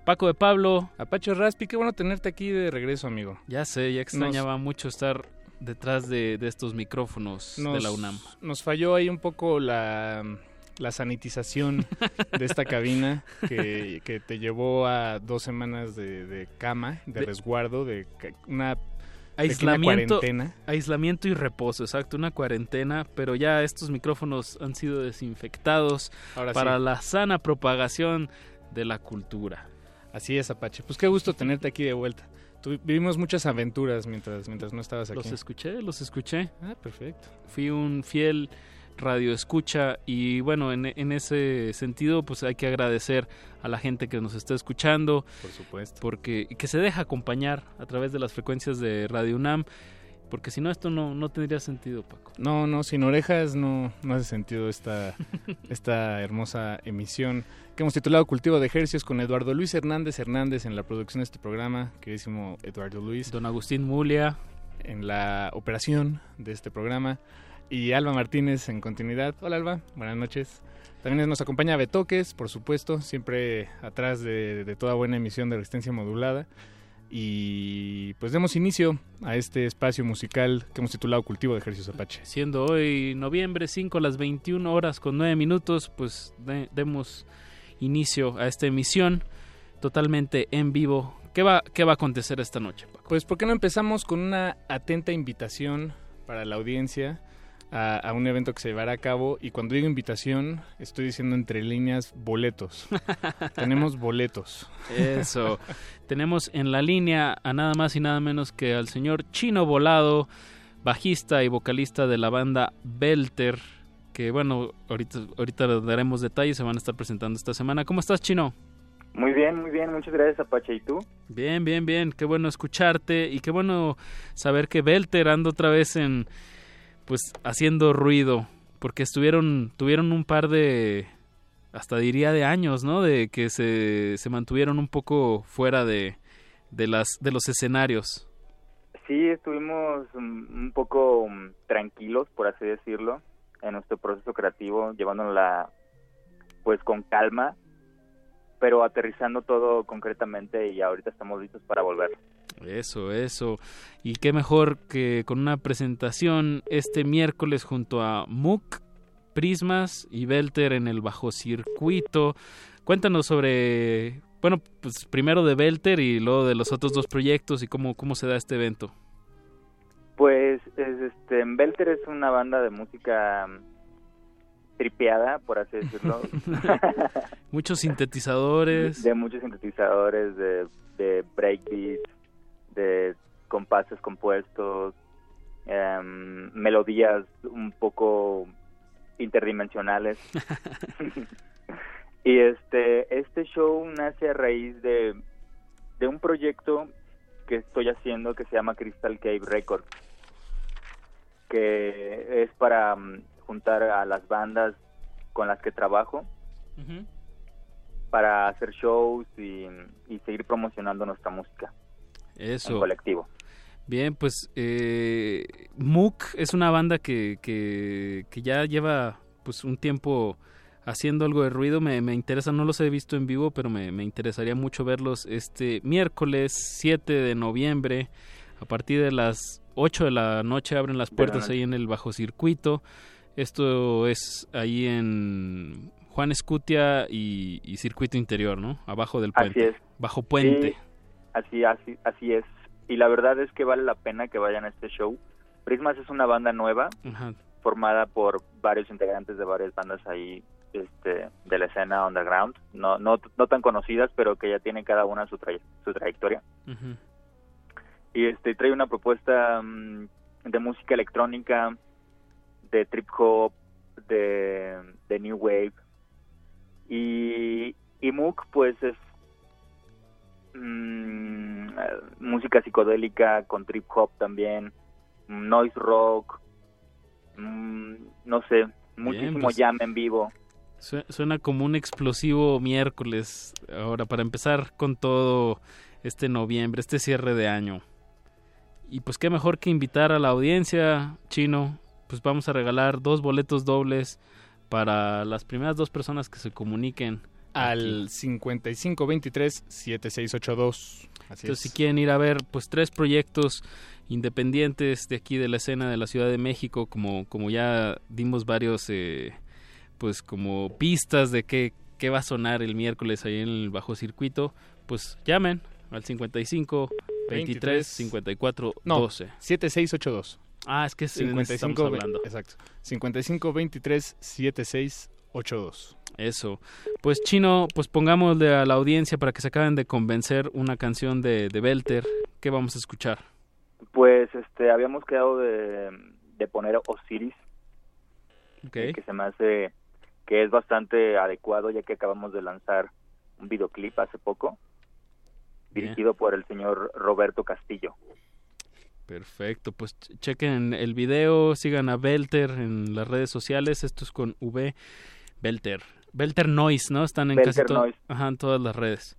[0.05, 0.89] Paco de Pablo.
[0.97, 3.39] Apache Raspi, qué bueno tenerte aquí de regreso, amigo.
[3.47, 5.25] Ya sé, ya extrañaba mucho estar
[5.61, 8.19] detrás de, estos micrófonos de la UNAM.
[8.41, 10.25] Nos falló ahí un poco la,
[10.91, 11.85] sanitización
[12.37, 18.07] de esta cabina que, te llevó a dos semanas de, cama, de, resguardo, de
[18.47, 18.77] una
[19.37, 20.21] aislamiento,
[20.65, 26.11] aislamiento y reposo, exacto, una cuarentena, pero ya estos micrófonos han sido desinfectados
[26.53, 28.29] para la sana propagación
[28.73, 29.67] de la cultura.
[30.13, 30.83] Así es, Apache.
[30.83, 32.27] Pues qué gusto tenerte aquí de vuelta.
[32.83, 35.17] vivimos muchas aventuras mientras, mientras no estabas aquí.
[35.17, 36.49] Los escuché, los escuché.
[36.61, 37.29] Ah, perfecto.
[37.47, 38.49] Fui un fiel
[38.97, 43.27] radio escucha y bueno, en, en, ese sentido pues hay que agradecer
[43.61, 45.25] a la gente que nos está escuchando.
[45.41, 45.99] Por supuesto.
[46.01, 49.65] Porque que se deja acompañar a través de las frecuencias de Radio UNAM.
[50.29, 52.31] Porque si no, esto no, no tendría sentido, Paco.
[52.39, 55.15] No, no, sin orejas no, no hace sentido esta,
[55.69, 60.75] esta hermosa emisión que hemos titulado Cultivo de Ejercicios con Eduardo Luis Hernández Hernández en
[60.75, 63.31] la producción de este programa, queridísimo Eduardo Luis.
[63.31, 64.37] Don Agustín Mulia.
[64.83, 67.19] En la operación de este programa
[67.73, 69.33] y Alba Martínez en continuidad.
[69.41, 70.61] Hola Alba, buenas noches.
[71.01, 76.45] También nos acompaña Betoques, por supuesto, siempre atrás de, toda buena emisión de resistencia modulada.
[77.09, 82.19] Y pues demos inicio a este espacio musical que hemos titulado Cultivo de Ejercicios Apache.
[82.23, 87.25] Siendo hoy noviembre 5 a las 21 horas con 9 minutos, pues demos
[87.79, 89.23] inicio a esta emisión
[89.81, 91.19] totalmente en vivo.
[91.33, 93.05] ¿Qué va, ¿Qué va a acontecer esta noche, Paco?
[93.09, 95.93] Pues ¿por qué no empezamos con una atenta invitación
[96.27, 97.19] para la audiencia?
[97.73, 101.63] A, un evento que se llevará a cabo y cuando digo invitación estoy diciendo entre
[101.63, 102.87] líneas boletos.
[103.55, 104.69] Tenemos boletos.
[104.95, 105.59] Eso.
[106.07, 110.27] Tenemos en la línea a nada más y nada menos que al señor Chino Volado,
[110.83, 113.57] bajista y vocalista de la banda Belter,
[114.13, 117.85] que bueno, ahorita, ahorita daremos detalles, se van a estar presentando esta semana.
[117.85, 118.53] ¿Cómo estás, Chino?
[119.15, 120.75] Muy bien, muy bien, muchas gracias Apache.
[120.75, 120.99] ¿Y tú?
[121.27, 123.97] Bien, bien, bien, qué bueno escucharte y qué bueno
[124.35, 126.27] saber que Belter anda otra vez en,
[127.05, 128.47] pues haciendo ruido,
[128.79, 131.07] porque estuvieron, tuvieron un par de,
[131.71, 133.01] hasta diría de años, ¿no?
[133.01, 136.17] De que se, se mantuvieron un poco fuera de,
[136.71, 138.27] de, las, de los escenarios.
[139.07, 143.21] Sí, estuvimos un poco mm, tranquilos, por así decirlo,
[143.61, 145.69] en nuestro proceso creativo, llevándola
[146.63, 147.55] pues con calma,
[148.59, 152.11] pero aterrizando todo concretamente y ahorita estamos listos para volver.
[152.67, 153.59] Eso, eso.
[154.03, 158.81] Y qué mejor que con una presentación este miércoles junto a MOOC,
[159.33, 162.35] Prismas y Belter en el bajo circuito.
[162.83, 167.67] Cuéntanos sobre, bueno, pues primero de Belter y luego de los otros dos proyectos y
[167.67, 168.93] cómo, cómo se da este evento.
[170.15, 173.47] Pues este, Belter es una banda de música
[174.77, 176.21] tripeada, por así decirlo.
[177.51, 179.01] muchos sintetizadores.
[179.01, 180.67] De muchos sintetizadores, de,
[180.97, 182.09] de breakbeats,
[182.73, 183.15] de
[183.47, 184.93] compases compuestos,
[185.65, 188.47] em, melodías un poco
[189.17, 190.17] interdimensionales.
[192.23, 195.15] y este, este show nace a raíz de,
[195.99, 196.87] de un proyecto
[197.47, 199.87] que estoy haciendo que se llama Crystal Cave Records,
[201.49, 204.75] que es para mm, juntar a las bandas
[205.33, 206.25] con las que trabajo
[208.09, 209.67] para hacer shows y
[210.25, 211.73] seguir promocionando nuestra música.
[212.37, 212.79] Eso.
[212.79, 213.27] colectivo.
[213.85, 215.45] Bien, pues eh,
[215.77, 220.37] Mook es una banda que, que, ya lleva pues un tiempo
[220.85, 221.81] haciendo algo de ruido.
[221.81, 225.25] Me, me interesa, no los he visto en vivo, pero me, me interesaría mucho verlos
[225.25, 228.09] este miércoles 7 de noviembre.
[228.61, 232.13] A partir de las 8 de la noche abren las puertas ahí en el bajo
[232.13, 232.81] circuito.
[233.35, 238.79] Esto es ahí en Juan Escutia y, y Circuito Interior, ¿no?
[238.85, 239.69] Abajo del Así puente.
[239.69, 239.75] es.
[239.97, 240.69] Bajo puente.
[240.69, 240.75] Sí,
[241.33, 242.45] así, así, así es.
[242.87, 245.17] Y la verdad es que vale la pena que vayan a este show.
[245.63, 247.33] Prismas es una banda nueva, Ajá.
[247.61, 250.43] formada por varios integrantes de varias bandas ahí
[250.73, 255.05] este, de la escena underground, no, no, no tan conocidas, pero que ya tienen cada
[255.05, 256.41] una su, tray- su trayectoria.
[258.13, 260.07] Y este trae una propuesta mm,
[260.45, 261.75] de música electrónica,
[262.71, 263.53] de trip hop,
[264.07, 264.77] de,
[265.07, 265.73] de new wave.
[266.89, 268.95] Y, y Mook, pues es
[270.53, 271.73] mm, eh,
[272.19, 274.71] música psicodélica con trip hop también,
[275.27, 276.39] noise rock,
[277.37, 277.93] mm,
[278.25, 278.65] no sé,
[278.97, 279.57] muchísimo pues.
[279.57, 280.31] jam en vivo.
[280.79, 283.53] Sue- Suena como un explosivo miércoles.
[283.73, 285.61] Ahora, para empezar con todo
[286.03, 287.81] este noviembre, este cierre de año.
[288.89, 291.79] Y pues qué mejor que invitar a la audiencia, chino.
[292.07, 294.19] Pues vamos a regalar dos boletos dobles
[294.69, 297.21] para las primeras dos personas que se comuniquen.
[297.53, 301.07] Al 5523-7682.
[301.29, 301.59] Así Entonces, es.
[301.59, 303.63] si quieren ir a ver, pues tres proyectos
[304.09, 308.45] independientes de aquí de la escena de la Ciudad de México, como, como ya dimos
[308.45, 309.33] varios, eh,
[309.97, 313.95] pues como pistas de qué, qué va a sonar el miércoles ahí en el bajo
[313.95, 314.53] circuito,
[314.85, 315.61] pues llamen
[315.91, 316.89] al 55
[317.29, 319.29] 23 54 No, 12.
[319.39, 320.39] 7682.
[320.65, 322.19] Ah, es que es en ese estamos hablando.
[322.23, 322.55] Exacto.
[322.81, 325.97] 55 23 7682.
[326.17, 326.59] Eso.
[327.01, 331.21] Pues chino, pues pongámosle a la audiencia para que se acaben de convencer una canción
[331.21, 332.05] de, de Belter.
[332.39, 333.19] ¿Qué vamos a escuchar?
[333.91, 335.89] Pues este habíamos quedado de,
[336.37, 337.33] de poner Osiris,
[338.65, 338.71] Ok.
[338.71, 339.71] que se me hace
[340.25, 342.91] que es bastante adecuado ya que acabamos de lanzar
[343.39, 344.57] un videoclip hace poco
[345.71, 345.87] Bien.
[345.87, 347.95] dirigido por el señor Roberto Castillo.
[349.05, 354.11] Perfecto, pues ch- chequen el video, sigan a Belter en las redes sociales, esto es
[354.13, 354.73] con V
[355.41, 355.81] Belter.
[356.13, 357.03] Belter Noise, ¿no?
[357.03, 357.97] Están en casi Belter to- Noise.
[358.07, 359.17] Ajá, en todas las redes.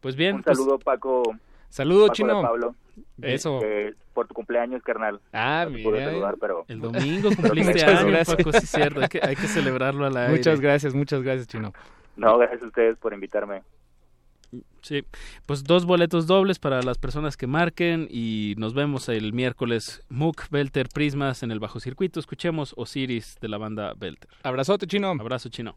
[0.00, 1.22] Pues bien, Un pues, saludo Paco.
[1.68, 2.36] Saludo, Paco Chino.
[2.38, 2.74] de Pablo.
[3.22, 3.60] Eso.
[3.62, 5.20] Eh, por tu cumpleaños, carnal.
[5.32, 6.04] Ah, No mira.
[6.10, 8.36] saludar, pero el domingo cumpliste Muchas años, gracias.
[8.36, 10.32] Paco, sí es cierto, hay que, hay que celebrarlo al aire.
[10.36, 11.72] Muchas gracias, muchas gracias, Chino.
[12.16, 13.62] No, gracias a ustedes por invitarme.
[14.82, 15.02] Sí,
[15.46, 20.42] pues dos boletos dobles para las personas que marquen y nos vemos el miércoles Mook
[20.50, 22.20] Belter Prismas en el bajo circuito.
[22.20, 24.28] Escuchemos Osiris de la banda Belter.
[24.42, 25.08] Abrazote, Chino.
[25.12, 25.76] Abrazo, chino.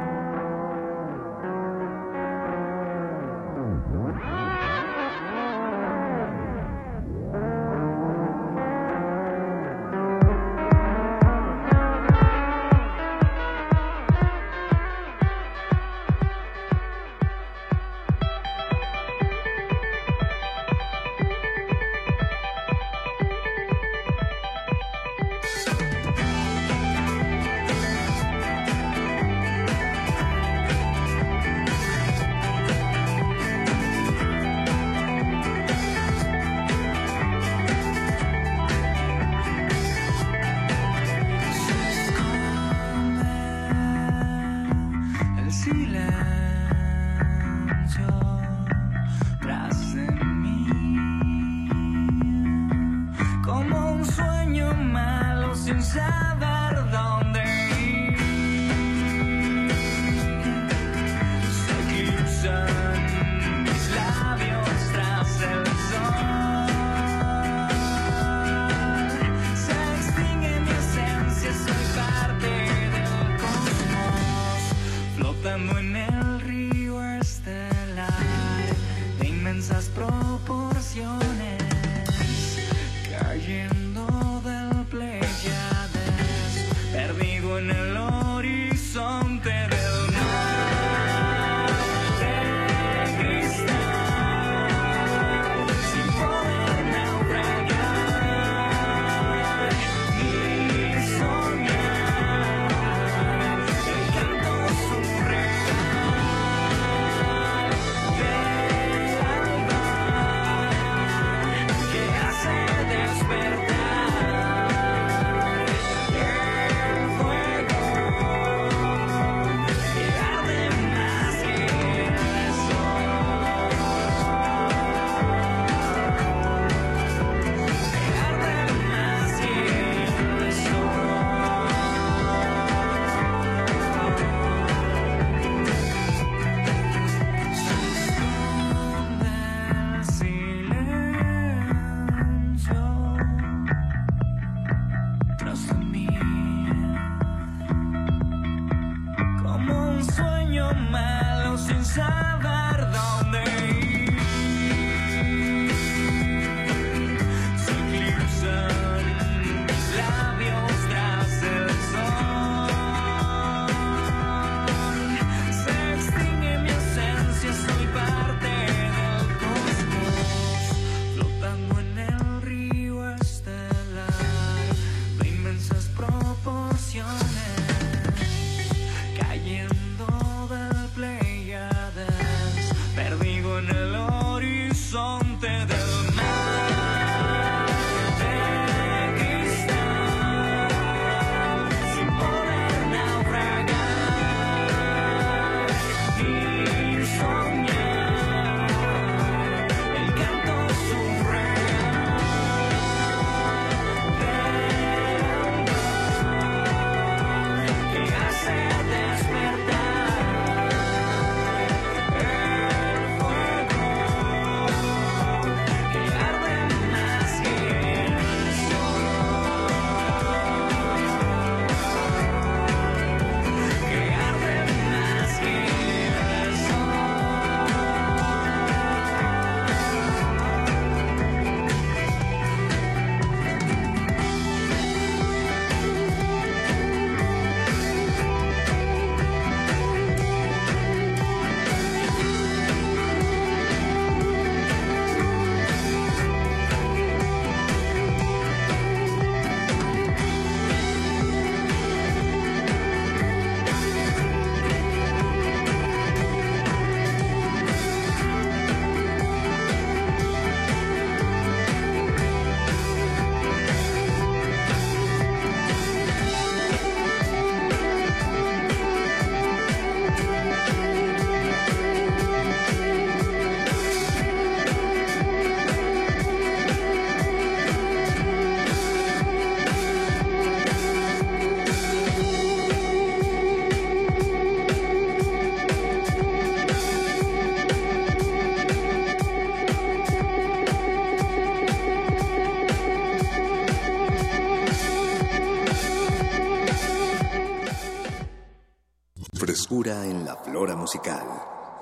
[299.71, 301.25] Oscura en la flora musical.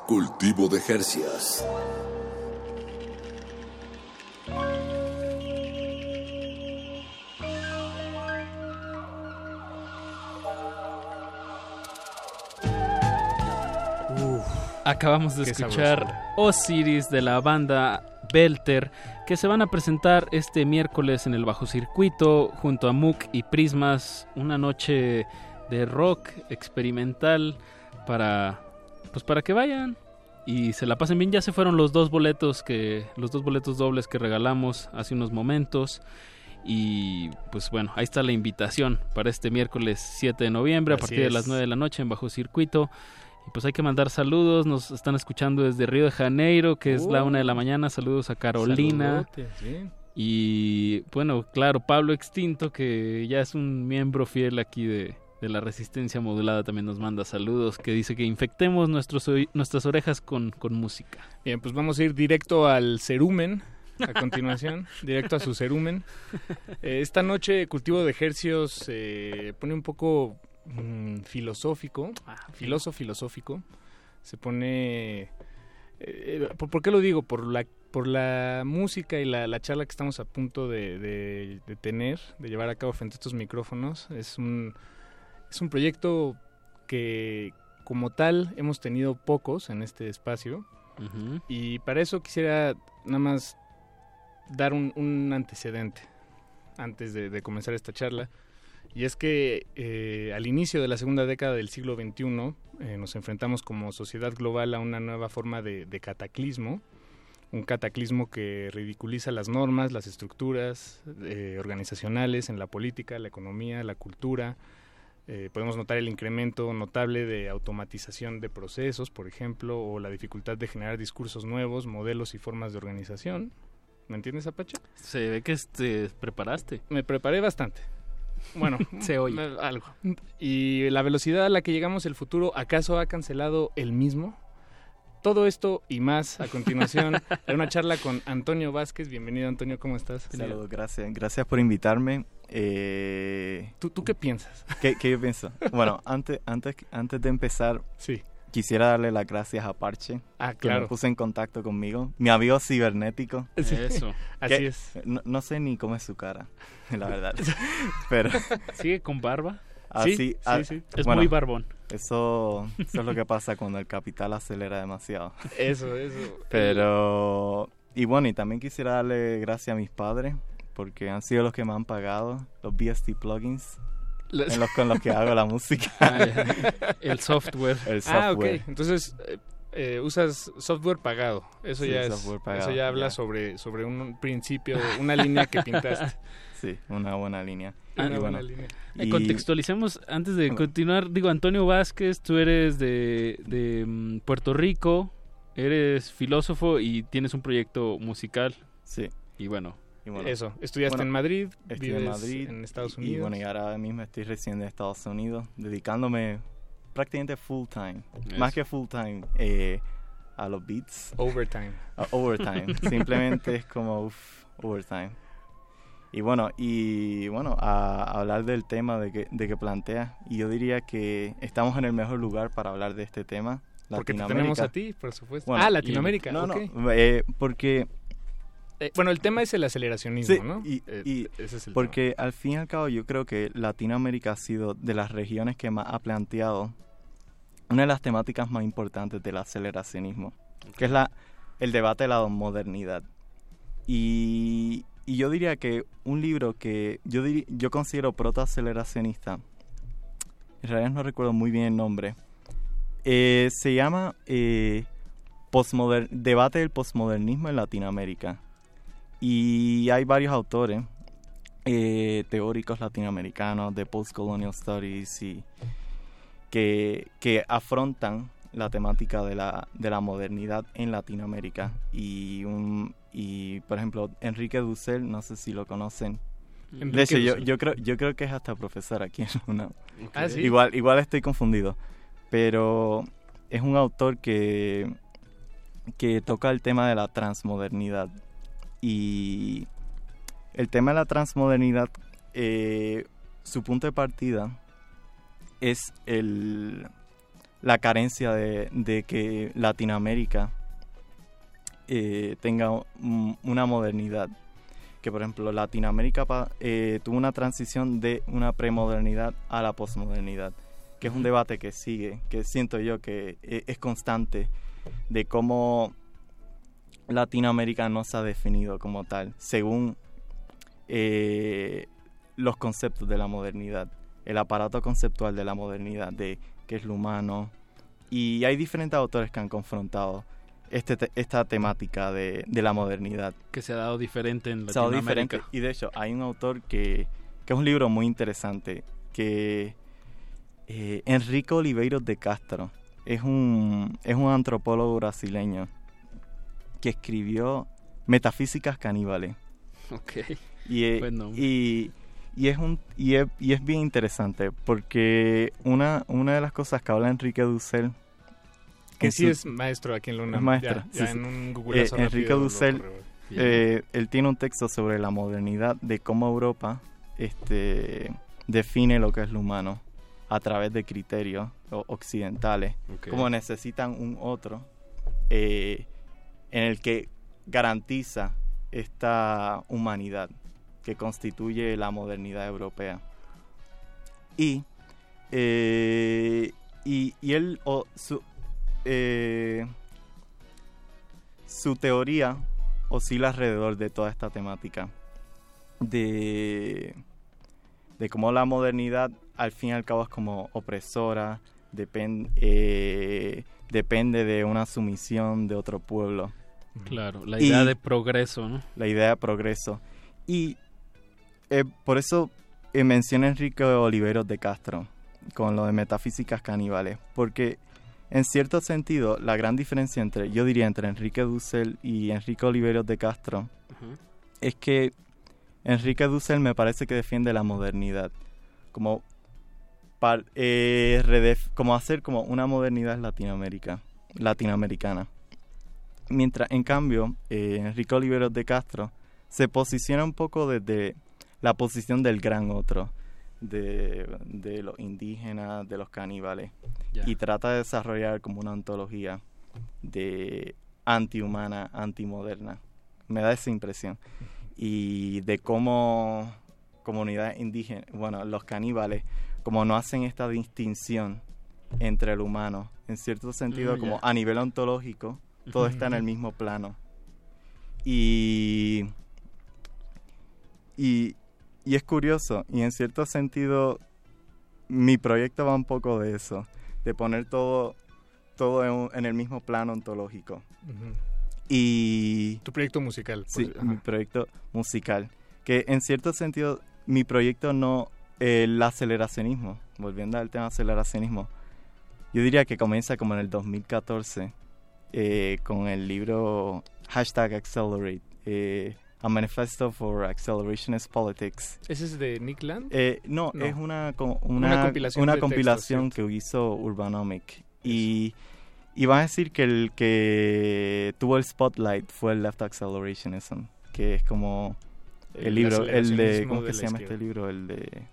[0.05, 1.65] Cultivo de Jercias.
[14.85, 16.33] Acabamos de Qué escuchar sabrosura.
[16.37, 18.91] Osiris de la banda Belter,
[19.25, 23.41] que se van a presentar este miércoles en el Bajo Circuito junto a Mook y
[23.41, 25.25] Prismas, una noche
[25.71, 27.57] de rock experimental
[28.09, 28.59] para
[29.11, 29.95] pues para que vayan
[30.47, 31.31] y se la pasen bien.
[31.31, 35.31] Ya se fueron los dos boletos que los dos boletos dobles que regalamos hace unos
[35.31, 36.01] momentos.
[36.65, 41.19] Y pues bueno, ahí está la invitación para este miércoles 7 de noviembre a partir
[41.19, 42.89] de las 9 de la noche en Bajo Circuito.
[43.47, 47.05] Y pues hay que mandar saludos, nos están escuchando desde Río de Janeiro, que es
[47.05, 47.27] la Uh.
[47.27, 47.91] una de la mañana.
[47.91, 49.27] Saludos a Carolina.
[50.15, 55.61] Y bueno, claro, Pablo Extinto, que ya es un miembro fiel aquí de, de la
[55.61, 60.73] resistencia modulada, también nos manda saludos, que dice que infectemos nuestros, nuestras orejas con, con
[60.73, 61.19] música.
[61.45, 63.61] Bien, pues vamos a ir directo al cerumen
[63.99, 66.03] a continuación, directo a su cerumen.
[66.81, 72.11] Eh, esta noche Cultivo de Ejercios se pone un poco mm, filosófico,
[72.53, 73.61] filoso filosófico.
[74.21, 75.21] Se pone...
[75.21, 75.29] eh,
[75.99, 77.23] eh, ¿por, por qué lo digo?
[77.23, 81.59] Por la, por la música y la, la charla que estamos a punto de, de-
[81.65, 84.09] de tener, de llevar a cabo frente a estos micrófonos.
[84.11, 84.73] Es un,
[85.49, 86.35] es un proyecto
[86.87, 87.53] que
[87.83, 90.65] como tal hemos tenido pocos en este espacio.
[91.47, 93.55] Y para eso quisiera nada más
[94.49, 96.01] dar un, un antecedente
[96.77, 98.29] antes de, de comenzar esta charla.
[98.93, 103.15] Y es que eh, al inicio de la segunda década del siglo XXI eh, nos
[103.15, 106.81] enfrentamos como sociedad global a una nueva forma de, de cataclismo,
[107.51, 113.83] un cataclismo que ridiculiza las normas, las estructuras eh, organizacionales en la política, la economía,
[113.83, 114.57] la cultura.
[115.31, 120.57] Eh, podemos notar el incremento notable de automatización de procesos, por ejemplo, o la dificultad
[120.57, 123.51] de generar discursos nuevos, modelos y formas de organización.
[124.07, 124.77] ¿Me entiendes, Apache?
[124.95, 126.81] Se ve que te preparaste.
[126.89, 127.79] Me preparé bastante.
[128.55, 129.39] Bueno, Se oye.
[129.61, 129.85] algo.
[130.39, 134.35] Y la velocidad a la que llegamos el futuro, ¿acaso ha cancelado el mismo?
[135.21, 137.15] Todo esto y más a continuación
[137.47, 139.09] en una charla con Antonio Vázquez.
[139.09, 140.29] Bienvenido, Antonio, ¿cómo estás?
[140.31, 141.13] Saludos, gracias.
[141.13, 142.25] Gracias por invitarme.
[142.47, 144.65] Eh, ¿Tú, ¿Tú qué piensas?
[144.81, 145.51] ¿Qué, qué yo pienso?
[145.71, 148.23] Bueno, antes, antes, antes de empezar, sí.
[148.51, 150.81] quisiera darle las gracias a Parche, Ah, que claro.
[150.81, 152.13] me puso en contacto conmigo.
[152.17, 153.45] Mi amigo cibernético.
[153.57, 154.13] Sí, Eso.
[154.39, 154.91] así Que es.
[155.03, 156.47] No, no sé ni cómo es su cara,
[156.91, 157.35] la verdad.
[158.09, 158.29] Pero...
[158.73, 159.59] ¿Sigue con barba?
[159.89, 160.83] Así, Sí, ah, sí, sí.
[160.95, 161.65] Es bueno, muy barbón.
[161.89, 165.33] Eso, eso es lo que pasa cuando el capital acelera demasiado.
[165.57, 166.37] Eso, eso.
[166.49, 170.35] Pero, y bueno, y también quisiera darle gracias a mis padres,
[170.73, 173.77] porque han sido los que me han pagado los BST plugins
[174.29, 175.91] Los- en los, con los que hago la música.
[175.99, 176.93] Ah.
[177.01, 177.77] El software.
[177.87, 178.61] El Ah, software.
[178.61, 178.67] ok.
[178.67, 179.37] Entonces, eh,
[179.71, 181.43] eh, usas software pagado.
[181.63, 185.61] Eso Sí, ya es, pagado, eso ya habla sobre, sobre un principio, una línea que
[185.63, 186.15] pintaste.
[186.59, 187.73] Sí, una buena línea.
[187.97, 188.67] Una buena bueno, línea.
[188.97, 191.11] Eh, y- Contextualicemos antes de continuar.
[191.11, 195.11] Digo, Antonio Vázquez, tú eres de, de mm, Puerto Rico,
[195.55, 198.55] eres filósofo y tienes un proyecto musical.
[198.83, 199.09] Sí.
[199.37, 199.75] Y bueno.
[200.05, 202.49] y bueno, Eso, estudiaste bueno, en Madrid, estudié en Madrid.
[202.49, 203.15] en Estados Unidos.
[203.17, 206.39] Y, bueno, y ahora mismo estoy recién en Estados Unidos, dedicándome
[206.93, 208.01] prácticamente full time.
[208.37, 209.79] Más que full time, eh,
[210.35, 211.13] a los beats.
[211.17, 211.71] Overtime.
[211.95, 212.65] A overtime.
[212.89, 215.11] Simplemente es como uf, overtime.
[216.11, 220.17] Y bueno, y bueno, a, a hablar del tema de que, de que plantea.
[220.29, 223.61] Y yo diría que estamos en el mejor lugar para hablar de este tema.
[223.89, 225.49] Porque te tenemos a ti, por supuesto.
[225.49, 226.55] Bueno, ah, y- Latinoamérica, no, ok.
[226.73, 227.87] no, eh, porque
[228.79, 230.61] Eh, bueno, el tema es el aceleracionismo, Sí, ¿no?
[230.65, 233.51] y, Eh, y ese es el porque al fin y al cabo yo creo que
[233.53, 236.73] Latinoamérica ha sido de las regiones que más ha planteado
[237.69, 240.33] una de las temáticas más importantes del aceleracionismo,
[240.77, 241.11] que es la,
[241.59, 243.03] el debate de la modernidad.
[243.85, 249.39] Y, y yo diría que un libro que yo, yo considero protoaceleracionista,
[250.61, 252.13] en realidad no recuerdo muy bien el nombre,
[253.03, 254.85] eh, se llama eh,
[256.11, 258.39] Debate del Postmodernismo en Latinoamérica.
[259.19, 260.83] Y hay varios autores
[261.65, 265.43] eh, teóricos latinoamericanos de Postcolonial Studies y
[266.51, 271.71] que, que afrontan la temática de la, de la modernidad en Latinoamérica.
[271.91, 276.19] Y, un, y, por ejemplo, Enrique Dussel, no sé si lo conocen.
[276.71, 279.69] Enrique de hecho, yo, yo, creo, yo creo que es hasta profesor aquí en una...
[280.13, 280.41] Ah, ¿sí?
[280.41, 281.75] Igual, igual estoy confundido.
[282.29, 283.03] Pero
[283.49, 284.93] es un autor que,
[285.97, 288.09] que toca el tema de la transmodernidad.
[288.81, 289.67] Y
[290.53, 291.89] el tema de la transmodernidad,
[292.33, 293.05] eh,
[293.43, 294.59] su punto de partida
[295.61, 296.87] es el,
[297.61, 300.51] la carencia de, de que Latinoamérica
[301.89, 304.29] eh, tenga un- una modernidad.
[305.01, 306.25] Que por ejemplo Latinoamérica
[306.59, 310.51] eh, tuvo una transición de una premodernidad a la posmodernidad,
[310.99, 314.49] que es un debate que sigue, que siento yo que eh, es constante,
[315.09, 315.93] de cómo
[317.07, 319.95] Latinoamérica no se ha definido como tal, según
[320.89, 321.87] eh,
[322.35, 323.87] los conceptos de la modernidad,
[324.25, 327.49] el aparato conceptual de la modernidad, de qué es lo humano.
[328.09, 330.23] Y hay diferentes autores que han confrontado
[330.71, 333.33] este te- esta temática de, de la modernidad.
[333.51, 335.37] Que se ha dado diferente en Se ha dado Latinoamérica.
[335.37, 335.57] diferente.
[335.57, 337.07] Y de hecho, hay un autor que,
[337.45, 338.83] que es un libro muy interesante,
[339.13, 339.73] que
[340.67, 342.71] eh, Enrico Oliveiros de Castro
[343.05, 345.67] es un, es un antropólogo brasileño
[346.81, 347.67] que escribió
[348.07, 349.35] Metafísicas Caníbales.
[349.91, 350.11] Ok.
[350.67, 351.41] Y, eh, Buen nombre.
[351.41, 351.91] y,
[352.35, 356.81] y es un y es, y es bien interesante porque una, una de las cosas
[356.83, 357.91] que habla Enrique Dussel
[358.99, 360.35] Que sí su- es maestro aquí en la UNAM.
[360.35, 361.17] es maestro, Ya, sí, ya sí.
[361.17, 362.83] en un googleazo Eh, Enrique Dussel,
[363.31, 366.81] eh, él tiene un texto sobre la modernidad, de cómo Europa
[367.17, 368.11] este,
[368.47, 369.81] define lo que es lo humano
[370.29, 373.09] a través de criterios occidentales, Ok.
[373.09, 374.65] como necesitan un otro
[375.29, 375.85] eh,
[376.51, 377.07] en el que
[377.45, 378.33] garantiza
[378.71, 380.29] esta humanidad
[380.83, 382.99] que constituye la modernidad europea.
[384.37, 384.63] Y,
[385.31, 386.51] eh,
[386.85, 388.21] y, y él, o su,
[388.91, 389.67] eh,
[391.45, 392.37] su teoría
[392.89, 394.89] oscila alrededor de toda esta temática
[395.79, 396.95] de,
[397.99, 401.39] de cómo la modernidad al fin y al cabo es como opresora,
[402.35, 406.31] eh, depende de una sumisión de otro pueblo.
[406.85, 408.61] Claro, la Y- idea de progreso, ¿no?
[408.75, 409.79] la idea de progreso.
[410.25, 410.57] Y
[411.51, 412.29] eh, por eso
[412.73, 414.87] eh, mencioné a Enrique Oliveros de Castro
[415.35, 417.59] con lo de metafísicas caníbales, porque
[418.11, 422.85] en cierto sentido la gran diferencia entre, yo diría, entre Enrique Dussel y Enrique Oliveros
[422.85, 423.49] de Castro
[424.41, 424.93] es que
[425.63, 428.11] Enrique Dussel me parece que defiende la modernidad,
[428.71, 429.03] como,
[429.99, 433.81] par- eh, como hacer como una modernidad Latinoamérica,
[434.15, 435.07] latinoamericana.
[436.09, 438.91] Mientras, en cambio, eh, Enrique Oliveros de Castro
[439.27, 440.95] se posiciona un poco desde
[441.41, 442.89] la posición del gran otro,
[443.41, 446.51] de, de los indígenas, de los caníbales,
[447.05, 449.21] y trata de desarrollar como una ontología
[449.81, 450.55] de
[450.85, 452.59] antihumana, antimoderna.
[453.07, 453.97] Me da esa impresión.
[454.55, 456.33] Y de cómo
[456.83, 459.03] comunidades indígenas, bueno, los caníbales,
[459.43, 461.21] como no hacen esta distinción
[461.79, 463.79] entre el humano, en cierto sentido, ya.
[463.79, 465.19] como a nivel ontológico,
[465.51, 466.75] todo está en el mismo plano.
[467.85, 468.85] Y,
[470.75, 471.15] y,
[471.69, 473.79] y es curioso, y en cierto sentido,
[474.69, 476.47] mi proyecto va un poco de eso,
[476.83, 477.75] de poner todo,
[478.37, 480.41] todo en, un- en el mismo plano ontológico.
[481.47, 482.37] Y...
[482.43, 483.25] Tu proyecto musical.
[483.27, 483.83] Sí, pues, mi ajá.
[483.83, 485.09] proyecto musical.
[485.43, 487.89] Que en cierto sentido, mi proyecto no...
[488.19, 491.29] El aceleracionismo, volviendo al tema aceleracionismo,
[492.13, 494.33] yo diría que comienza como en el 2014
[494.91, 501.59] eh, con el libro hashtag Accelerate, eh, A Manifesto for Accelerationist Politics.
[501.69, 502.67] ¿Ese es de Nick Land?
[502.71, 503.45] Eh, no, No.
[503.45, 507.43] es una, Una una, compilación una textos, que hizo Urbanomic.
[507.63, 508.13] Y,
[508.75, 513.95] y van a decir que el que tuvo el spotlight fue el Left Accelerationism, que
[513.95, 514.57] es como
[515.13, 516.93] el, El libro, el de, ¿cómo de que se llama izquierda.
[516.95, 517.29] este libro?
[517.29, 517.83] El de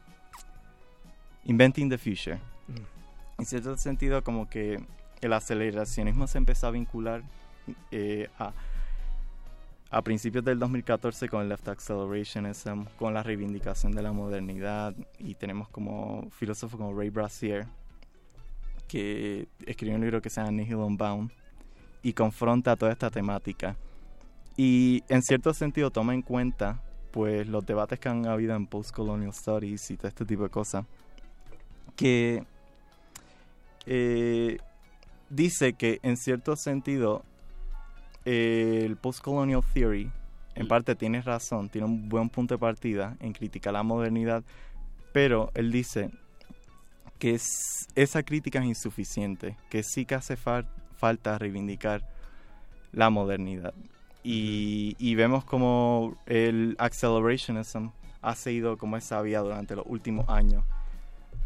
[1.45, 2.37] Inventing the Future.
[2.69, 3.41] Mm.
[3.41, 4.81] En cierto sentido, como que
[5.21, 7.23] el aceleracionismo se empezó a vincular
[7.91, 8.53] eh, a,
[9.91, 15.35] a principios del 2014 con el Left Accelerationism, con la reivindicación de la modernidad, y
[15.35, 17.67] tenemos como filósofo como Ray Brassier,
[18.89, 21.31] que escribió un libro que se llama Nihil Unbound,
[22.03, 23.77] y confronta toda esta temática.
[24.57, 29.33] Y en cierto sentido toma en cuenta pues los debates que han habido en Postcolonial
[29.33, 30.85] Studies y todo este tipo de cosas,
[31.97, 32.45] que
[33.87, 34.59] eh,
[35.31, 37.25] dice que en cierto sentido
[38.27, 40.11] eh, el postcolonial theory
[40.55, 44.43] en parte tiene razón, tiene un buen punto de partida en criticar la modernidad,
[45.13, 46.11] pero él dice
[47.19, 50.67] que es- esa crítica es insuficiente, que sí que hace fal-
[50.97, 52.03] falta reivindicar
[52.93, 53.73] la modernidad.
[54.23, 57.89] Y, y vemos como el accelerationism
[58.23, 60.65] ha seguido como esa vía durante los últimos años.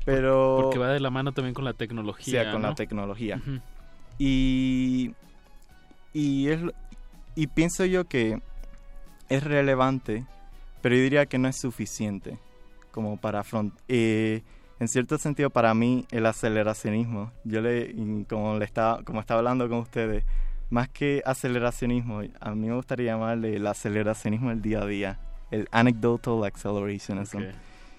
[0.05, 2.43] Pero Porque va de la mano también con la tecnología.
[2.44, 2.69] sea con ¿no?
[2.69, 3.36] la tecnología.
[3.36, 3.61] Ujú.
[4.19, 5.15] Y,
[6.12, 6.61] y, es,
[7.35, 8.41] y pienso yo que
[9.28, 10.24] es relevante,
[10.82, 12.39] pero yo diría que no es suficiente
[12.91, 13.78] como para afrontar.
[13.89, 14.43] en
[14.81, 17.95] en cierto sentido para mí el aceleracionismo, yo le,
[18.28, 20.24] como le estaba, como estaba hablando con ustedes,
[20.70, 25.20] más que aceleracionismo, a mí me gustaría llamarle el aceleracionismo del día a día,
[25.51, 27.39] el anecdotal accelerationism.
[27.39, 27.45] Ok.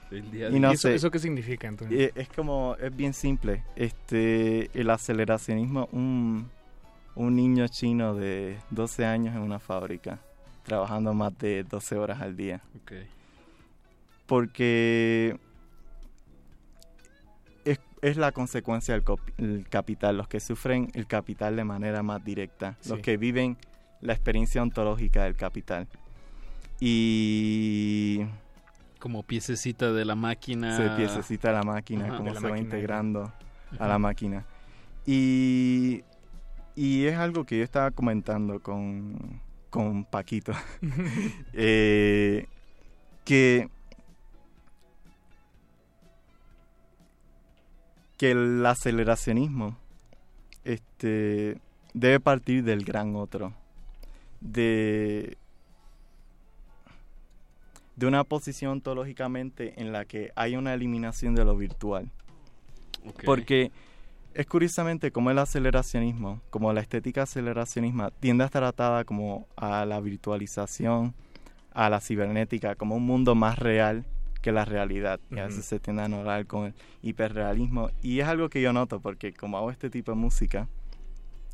[0.09, 1.97] El día a Y no ¿Y eso, sé, eso qué significa, Antonio?
[1.97, 3.63] eh, es como, es bien simple.
[3.75, 6.49] Este, el aceleracionismo, un,
[7.22, 10.19] un niño chino de 12 años en una fábrica,
[10.64, 12.61] trabajando más de 12 horas al día.
[14.26, 15.38] Porque
[17.65, 19.03] es, es la consecuencia del
[19.38, 23.02] el capital, los que sufren el capital de manera más directa, los Sí.
[23.03, 23.57] que viven
[24.02, 25.88] la experiencia ontológica del capital.
[26.80, 28.22] Y
[28.99, 30.76] Como piececita de la máquina.
[30.77, 32.18] se piececita la máquina, Ajá.
[32.18, 33.31] cómo De la se va integrando
[33.77, 34.45] a la máquina.
[35.06, 36.03] Y,
[36.76, 40.53] y es algo que yo estaba comentando con, con Paquito,
[41.53, 42.48] eh,
[43.26, 43.69] que,
[48.18, 49.77] que el aceleracionismo
[50.64, 51.57] este,
[51.93, 53.53] debe partir del gran otro,
[54.39, 55.38] de,
[57.95, 62.10] de una posición ontológicamente en la que hay una eliminación de lo virtual.
[63.26, 63.72] Porque
[64.33, 69.85] es curiosamente como el aceleracionismo, como la estética aceleracionismo, tiende a estar atada como a
[69.85, 71.13] la virtualización,
[71.73, 74.05] a la cibernética, como un mundo más real
[74.41, 75.19] que la realidad.
[75.29, 77.89] Y a veces se tiende a anotar con el hiperrealismo.
[78.01, 80.67] Y es algo que yo noto, porque como hago este tipo de música,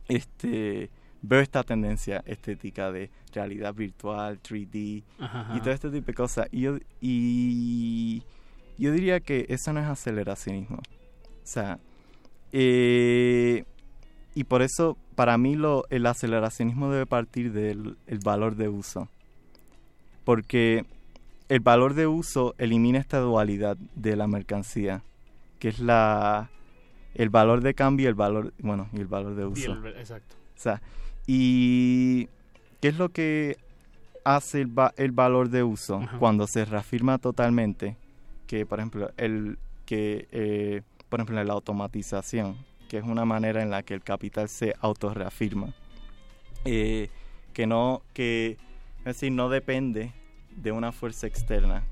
[0.07, 0.89] este
[1.21, 6.47] veo esta tendencia estética de realidad virtual, 3D Ajá, y todo este tipo de cosas.
[6.51, 8.23] Y yo, y
[8.77, 10.77] yo diría que eso no es aceleracionismo.
[10.77, 11.79] O sea,
[12.51, 13.63] eh,
[14.35, 19.09] y por eso para mí lo, el aceleracionismo debe partir del el valor de uso.
[20.23, 20.85] Porque
[21.49, 25.01] el valor de uso elimina esta dualidad de la mercancía,
[25.59, 26.49] que es la
[27.15, 29.73] el valor de cambio y el valor, bueno, y el valor de uso.
[29.73, 30.35] el- exacto.
[30.55, 30.81] O sea,
[31.25, 32.25] y
[32.79, 33.57] ¿qué es lo que
[34.23, 36.17] hace el, va- el valor de uso Ajá.
[36.19, 37.95] cuando se reafirma totalmente?
[38.45, 42.57] Que, por ejemplo, el que, eh, por ejemplo, la automatización,
[42.89, 45.73] que es una manera en la que el capital se autorreafirma,
[46.65, 47.09] eh,
[47.53, 48.57] que no, que,
[48.99, 50.13] es decir, no depende
[50.55, 51.83] de una fuerza externa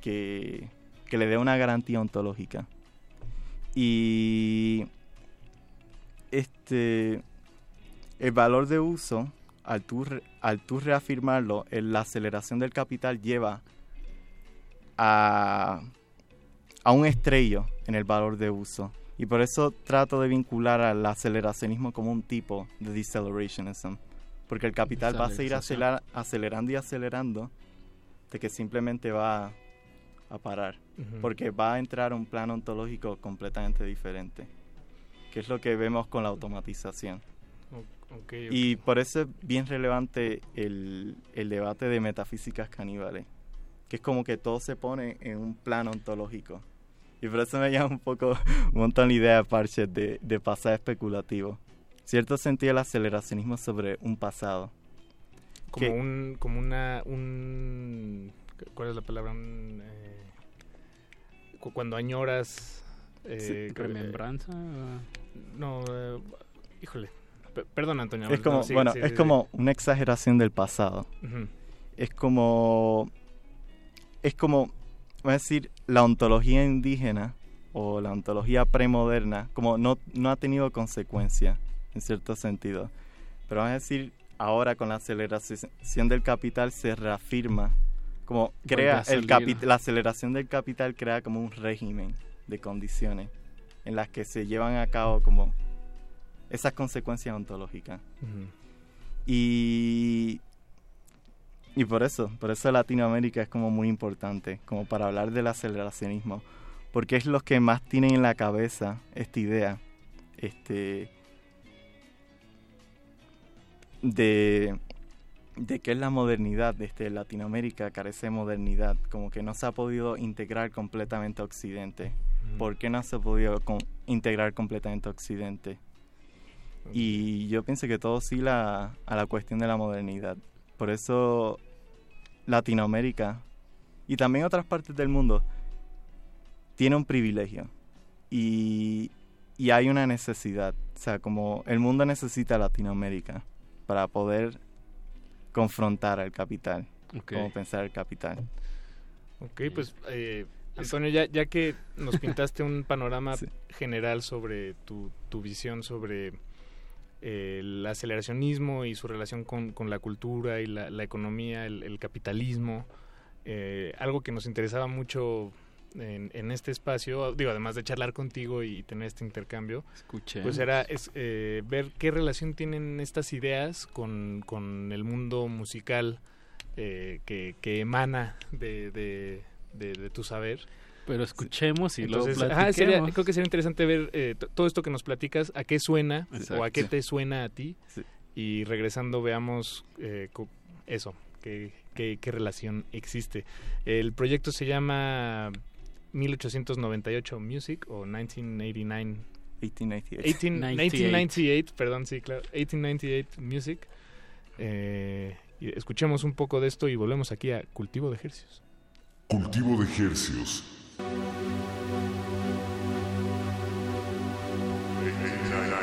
[0.00, 0.68] que,
[1.06, 2.66] que le dé una garantía ontológica.
[3.74, 4.86] Y
[6.30, 7.22] este
[8.18, 9.30] el valor de uso,
[9.64, 10.06] al tú,
[10.40, 13.60] al tú reafirmarlo, en la aceleración del capital lleva
[14.96, 15.82] a,
[16.86, 18.92] a un estrello en el valor de uso.
[19.18, 23.96] Y por eso trato de vincular al aceleracionismo como un tipo de decelerationism.
[24.46, 27.50] Porque el capital va a seguir acelerando y acelerando
[28.30, 29.50] de que simplemente va
[30.30, 30.78] a parar.
[31.20, 34.46] Porque va a entrar a un plano ontológico completamente diferente.
[35.32, 37.20] Que es lo que vemos con la automatización.
[38.52, 43.26] Y por eso es bien relevante el, el debate de metafísicas caníbales,
[43.88, 46.62] que es como que todo se pone en un plano ontológico.
[47.26, 48.38] Y por eso me llama un poco,
[48.72, 51.58] un montón la idea de Parche de, de pasado especulativo.
[52.04, 54.70] Cierto sentido el aceleracionismo sobre un pasado.
[55.70, 58.32] como que- un como una un
[58.74, 60.22] cuál es la palabra Un, eh,
[61.58, 62.84] cu- cuando añoras
[63.24, 64.52] eh, que- remembranza
[65.58, 66.18] no eh,
[66.80, 67.10] híjole
[67.54, 71.06] P- perdón Antonio Es no, como, bueno, es como una exageración del pasado.
[71.24, 71.48] Ujú.
[71.96, 73.10] Es como,
[74.22, 74.70] es como,
[75.30, 77.34] a decir, la ontología indígena
[77.72, 81.58] o la ontología premoderna, como no, no ha tenido consecuencia
[81.94, 82.90] en cierto sentido.
[83.48, 87.74] Pero vamos a decir, ahora con la aceleración del capital se reafirma,
[88.24, 89.26] como crea el
[89.60, 92.14] la aceleración del capital crea como un régimen
[92.46, 93.28] de condiciones
[93.84, 95.54] en las que se llevan a cabo como
[96.50, 98.00] esas consecuencias ontológicas.
[99.26, 100.40] Y,
[101.76, 106.42] y por eso, por eso Latinoamérica es como muy importante, como para hablar del aceleracionismo,
[106.92, 109.78] porque es los que más tienen en la cabeza esta idea,
[110.38, 111.10] este,
[114.02, 114.78] de,
[115.56, 119.72] de qué es la modernidad, este, Latinoamérica carece de modernidad, como que no se ha
[119.72, 122.12] podido integrar completamente a Occidente.
[122.58, 125.78] ¿Por qué no se ha podido con- integrar completamente a Occidente?
[126.92, 130.36] Y yo pienso que todo sí la, a la cuestión de la modernidad.
[130.76, 131.58] Por eso
[132.46, 133.42] Latinoamérica
[134.08, 135.42] y también otras partes del mundo
[136.76, 137.68] tiene un privilegio
[138.30, 139.10] y,
[139.56, 140.74] y hay una necesidad.
[140.94, 143.42] O sea, como el mundo necesita a Latinoamérica
[143.86, 144.58] para poder
[145.52, 146.86] confrontar al capital,
[147.16, 147.32] Ok.
[147.32, 148.38] como pensar el capital.
[149.40, 150.46] Ok, pues eh,
[150.76, 153.34] Antonio, ya, ya que nos pintaste un panorama
[153.70, 156.32] general sobre tu, tu visión sobre
[157.22, 161.98] el aceleracionismo y su relación con, con la cultura y la, la economía, el, el
[161.98, 162.86] capitalismo,
[163.44, 165.52] eh, algo que nos interesaba mucho
[165.94, 169.84] en, en este espacio, digo, además de charlar contigo y tener este intercambio,
[170.42, 176.18] pues era es, eh, ver qué relación tienen estas ideas con, con el mundo musical
[176.76, 180.60] eh, que, que emana de, de, de- de tu saber.
[181.06, 183.14] Pero escuchemos y luego Entonces, ajá, sería- platiquemos.
[183.14, 186.26] creo que sería interesante ver eh, todo esto que nos platicas, a qué suena
[186.58, 187.76] o a qué te suena a ti.
[188.34, 190.28] Y regresando veamos eh,
[190.86, 193.44] eso, qué, qué, qué relación existe.
[193.84, 195.52] El proyecto se llama
[196.12, 199.20] 1898 Music o 1989.
[199.60, 200.22] 1898.
[200.22, 202.42] 18 1998, perdón, sí, claro.
[202.52, 203.86] 1898 Music.
[204.58, 208.62] Eh, escuchemos un poco de esto y volvemos aquí a Cultivo de Ejercicios.
[209.28, 209.84] Cultivo de
[210.98, 211.36] Hercios.
[215.48, 215.75] Thank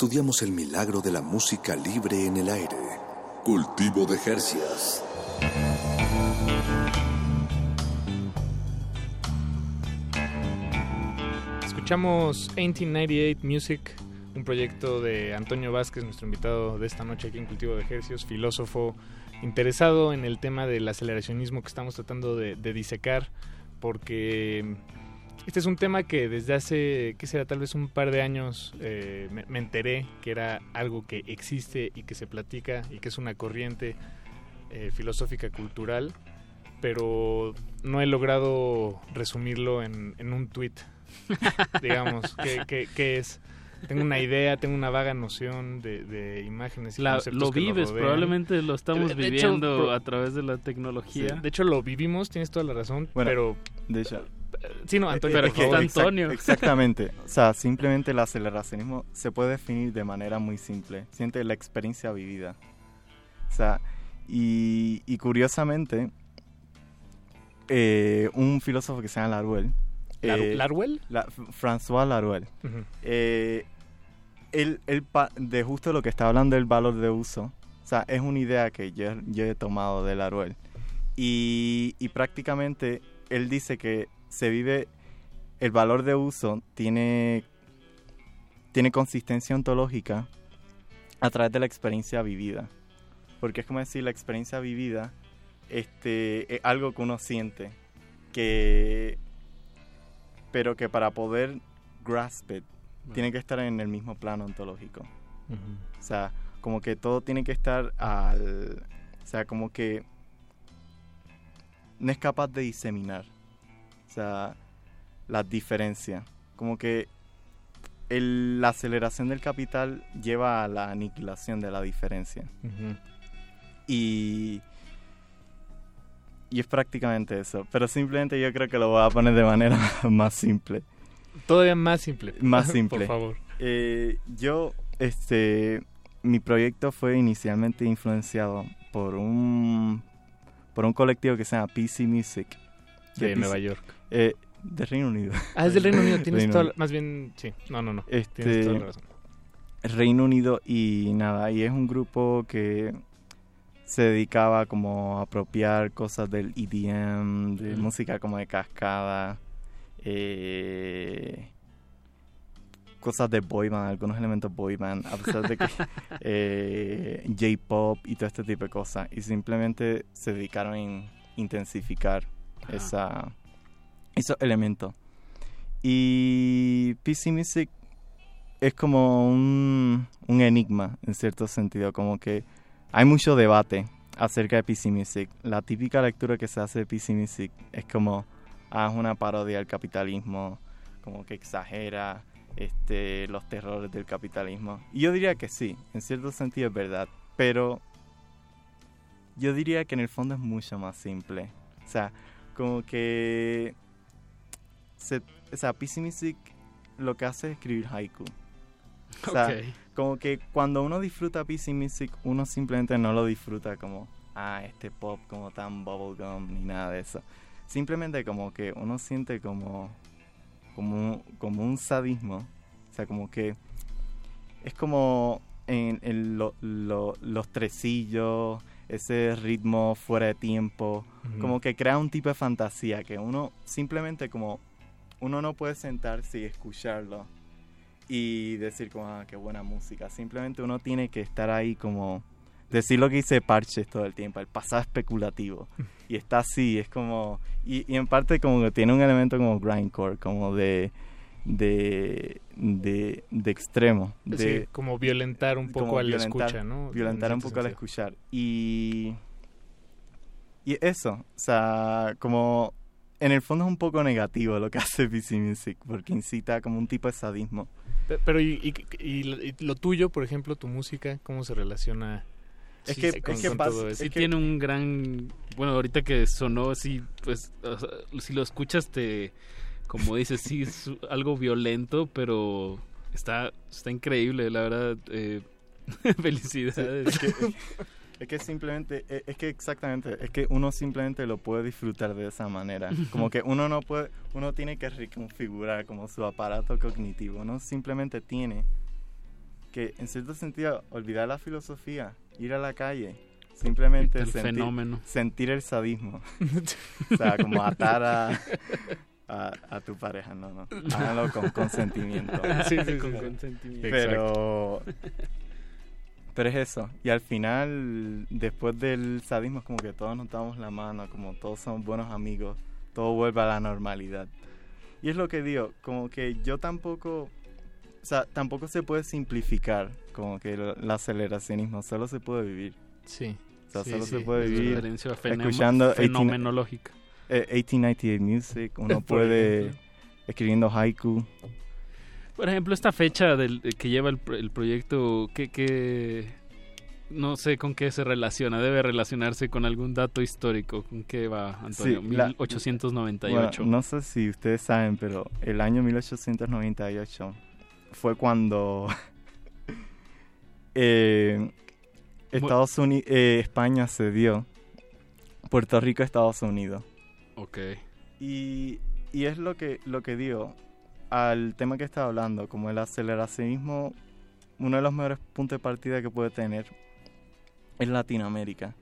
[0.00, 2.76] Estudiamos el milagro de la música libre en el aire.
[3.42, 5.02] Cultivo de Jercias.
[11.66, 13.96] Escuchamos 1898 Music,
[14.36, 18.24] un proyecto de Antonio Vázquez, nuestro invitado de esta noche aquí en Cultivo de Ejercicios,
[18.24, 18.94] filósofo
[19.42, 23.30] interesado en el tema del aceleracionismo que estamos tratando de, de disecar,
[23.80, 24.76] porque
[25.48, 27.46] este es un tema que desde hace, ¿qué será?
[27.46, 31.90] Tal vez un par de años eh, me, me enteré que era algo que existe
[31.94, 33.96] y que se platica y que es una corriente
[34.70, 36.12] eh, filosófica cultural,
[36.82, 40.72] pero no he logrado resumirlo en, en un tweet,
[41.82, 43.40] digamos, ¿qué, qué, qué es?
[43.86, 47.60] Tengo una idea, tengo una vaga noción de, de imágenes y La- conceptos lo que
[47.60, 51.36] vives, probablemente lo estamos De- de hecho, viviendo a través de la tecnología.
[51.36, 53.56] Sí, de hecho, lo vivimos, tienes toda la razón, Bueno, pero...
[53.88, 54.26] de hecho-
[54.86, 55.84] Sí, no, Antonio, Es por que favor.
[55.84, 57.10] exact- exactamente.
[57.24, 61.06] O sea, simplemente el aceleracionismo se puede definir de manera muy simple.
[61.12, 62.54] Siente la experiencia vivida.
[63.50, 63.80] O sea,
[64.28, 66.10] y, y curiosamente,
[67.68, 69.70] eh, un filósofo que se llama Laruelle.
[70.22, 71.00] Laru- ¿Laruelle?
[71.08, 72.46] La- François Laruelle.
[72.64, 72.84] Ujú.
[73.02, 73.64] eh,
[74.52, 75.04] él, él
[75.36, 77.52] de justo lo que está hablando del valor de uso.
[77.84, 80.56] O sea, es una idea que yo, yo he tomado de Laruelle.
[81.16, 84.88] Y, y prácticamente él dice que se vive,
[85.60, 87.44] el valor de uso tiene,
[88.72, 90.28] tiene consistencia ontológica
[91.20, 92.68] a través de la experiencia vivida.
[93.40, 95.12] Porque es como decir, la experiencia vivida
[95.68, 97.70] este, es algo que uno siente,
[98.32, 99.18] que,
[100.52, 101.60] pero que para poder
[102.04, 102.64] grasp it,
[103.12, 105.02] tiene que estar en el mismo plano ontológico.
[105.98, 108.86] O sea, como que todo tiene que estar al...
[109.22, 110.04] O sea, como que
[111.98, 113.24] no es capaz de diseminar.
[114.18, 114.54] Sea,
[115.28, 116.24] las diferencias.
[116.56, 117.06] Como que
[118.08, 122.42] el- la aceleración del capital lleva a la aniquilación de la diferencia.
[123.86, 124.60] Y...
[126.50, 127.66] Y es prácticamente eso.
[127.70, 129.78] Pero simplemente yo creo que lo voy a poner de manera
[130.10, 130.82] más simple.
[131.46, 132.34] Todavía más simple.
[132.40, 133.00] Más simple.
[133.00, 133.36] Por favor.
[133.60, 135.82] Eh, yo, este,
[136.22, 140.02] mi proyecto fue inicialmente influenciado por un,
[140.74, 142.48] por un colectivo que se llama PC Music.
[143.18, 143.82] De Nueva York.
[144.10, 145.32] Eh, de Reino Unido.
[145.54, 146.74] Ah, es del Reino Unido, tienes Reino toda Unido.
[146.76, 147.52] la- Más bien, sí.
[147.70, 148.04] No, no, no.
[148.08, 149.02] Este, Tienes toda la razón.
[149.82, 152.92] Reino Unido y nada, y es un grupo que
[153.84, 157.80] se dedicaba como a apropiar cosas del EDM, de Mm.
[157.80, 159.38] música como de cascada,
[160.04, 161.48] eh,
[163.00, 165.64] cosas de boy band, algunos elementos boy band, a pesar de que
[166.20, 172.24] eh, J-pop y todo este tipo de cosas, y simplemente se dedicaron en intensificar.
[172.68, 173.32] Esa,
[174.14, 174.94] esos elementos.
[175.82, 177.70] Y PC Music
[178.60, 182.44] es como un, un enigma en cierto sentido, como que
[182.90, 183.86] hay mucho debate
[184.18, 185.30] acerca de PC Music.
[185.42, 188.24] La típica lectura que se hace de PC Music es como,
[188.70, 190.58] ah, es una parodia del capitalismo,
[191.02, 192.24] como que exagera
[192.56, 194.80] este, los terrores del capitalismo.
[194.92, 197.80] Y yo diría que sí, en cierto sentido es verdad, pero
[199.36, 201.50] yo diría que en el fondo es mucho más simple.
[201.86, 202.12] O sea,
[202.58, 203.74] como que...
[204.96, 205.22] Se,
[205.52, 205.72] o sea,
[206.02, 206.36] Music
[206.98, 208.24] lo que hace es escribir haiku.
[209.26, 209.46] O sea,
[209.94, 214.90] como que cuando uno disfruta PC Music, uno simplemente no lo disfruta como, ah, este
[214.90, 217.22] pop como tan bubblegum ni nada de eso.
[217.66, 219.88] Simplemente como que uno siente como,
[220.74, 222.38] como, un- como un sadismo.
[222.90, 223.54] O sea, como que
[224.64, 231.04] es como en, en lo- lo- los tresillos, ese ritmo fuera de tiempo,
[231.40, 234.60] como que crea un tipo de fantasía que uno simplemente como
[235.20, 237.26] uno no puede sentarse y escucharlo
[238.08, 242.22] y decir como ah, qué buena música, simplemente uno tiene que estar ahí como
[242.70, 245.68] decir lo que dice Parches todo el tiempo, el pasado especulativo.
[246.10, 249.60] Y está así, es como y, y en parte como que tiene un elemento como
[249.60, 250.90] grindcore, como de
[251.44, 254.14] de, de, de extremo.
[254.24, 256.90] De, Sí, como violentar un poco al escucha, ¿no?
[256.90, 258.14] Violentar En un poco al escuchar.
[258.30, 259.14] Y,
[260.64, 262.74] y eso, o sea, como
[263.20, 266.78] en el fondo es un poco negativo lo que hace PC Music, porque incita como
[266.78, 267.68] un tipo de sadismo.
[268.06, 268.74] Pe- Pero, y, y-
[269.04, 272.24] y- y lo tuyo, por ejemplo, tu música, ¿cómo se relaciona
[272.86, 274.02] Es sí, que- sí, con, es que con pasa- todo eso?
[274.02, 275.32] Sí tiene un gran...
[275.56, 277.88] Bueno, ahorita que sonó así, pues, o sea,
[278.20, 279.32] si lo escuchas te...
[279.88, 282.78] Como dices, sí, es algo violento, pero
[283.14, 284.96] está, está increíble, la verdad.
[285.10, 285.40] Eh,
[286.22, 287.14] felicidades.
[287.14, 287.54] Sí, es, que,
[288.20, 292.28] es que simplemente, es, es que exactamente, es que uno simplemente lo puede disfrutar de
[292.28, 292.90] esa manera.
[293.10, 298.20] Como que uno no puede, uno tiene que reconfigurar como su aparato cognitivo, uno simplemente
[298.20, 298.64] tiene
[299.72, 303.16] que en cierto sentido olvidar la filosofía, ir a la calle,
[303.54, 305.00] simplemente El sentir, fenómeno.
[305.04, 306.20] sentir el sadismo.
[307.12, 308.40] o sea, como atar a,
[309.28, 310.68] a, a tu pareja, no, no.
[310.96, 312.40] Háganlo con consentimiento.
[312.68, 313.82] Sí, sí, Con consentimiento.
[313.82, 314.82] Pero,
[316.34, 316.90] pero es eso.
[317.04, 321.34] Y al final, después del sadismo, es como que todos nos damos la mano, como
[321.34, 322.56] todos somos buenos amigos,
[322.94, 324.28] todo vuelve a la normalidad.
[325.02, 329.90] Y es lo que digo, como que yo tampoco, o sea, tampoco se puede simplificar
[330.12, 332.74] como que el, el aceleracionismo, solo se puede vivir.
[333.04, 333.36] Sí.
[333.68, 336.92] O sea, Sí, solo sí, se puede vivir escuchando 18 fenomenológica.
[337.28, 339.72] Eh, 1898 Music, uno puede
[340.26, 341.24] escribiendo haiku.
[342.36, 346.26] Por ejemplo, esta fecha del, que lleva el, el proyecto, que, que
[347.10, 350.84] no sé con qué se relaciona, debe relacionarse con algún dato histórico.
[350.84, 352.00] ¿Con qué va, Antonio?
[352.02, 353.62] Sí, la- 1898.
[353.62, 357.34] Bueno, no sé si ustedes saben, pero el año 1898
[357.92, 358.86] fue cuando
[360.74, 361.50] eh,
[362.30, 364.46] Estados Unidos, España cedió
[365.50, 366.84] Puerto Rico a Estados Unidos.
[367.38, 367.58] Ok.
[368.20, 368.80] Y,
[369.12, 370.54] y es lo que, lo que digo
[371.08, 373.94] al tema que estaba hablando, como el aceleracionismo,
[374.58, 376.66] uno de los mejores puntos de partida que puede tener
[377.78, 378.74] es Latinoamérica.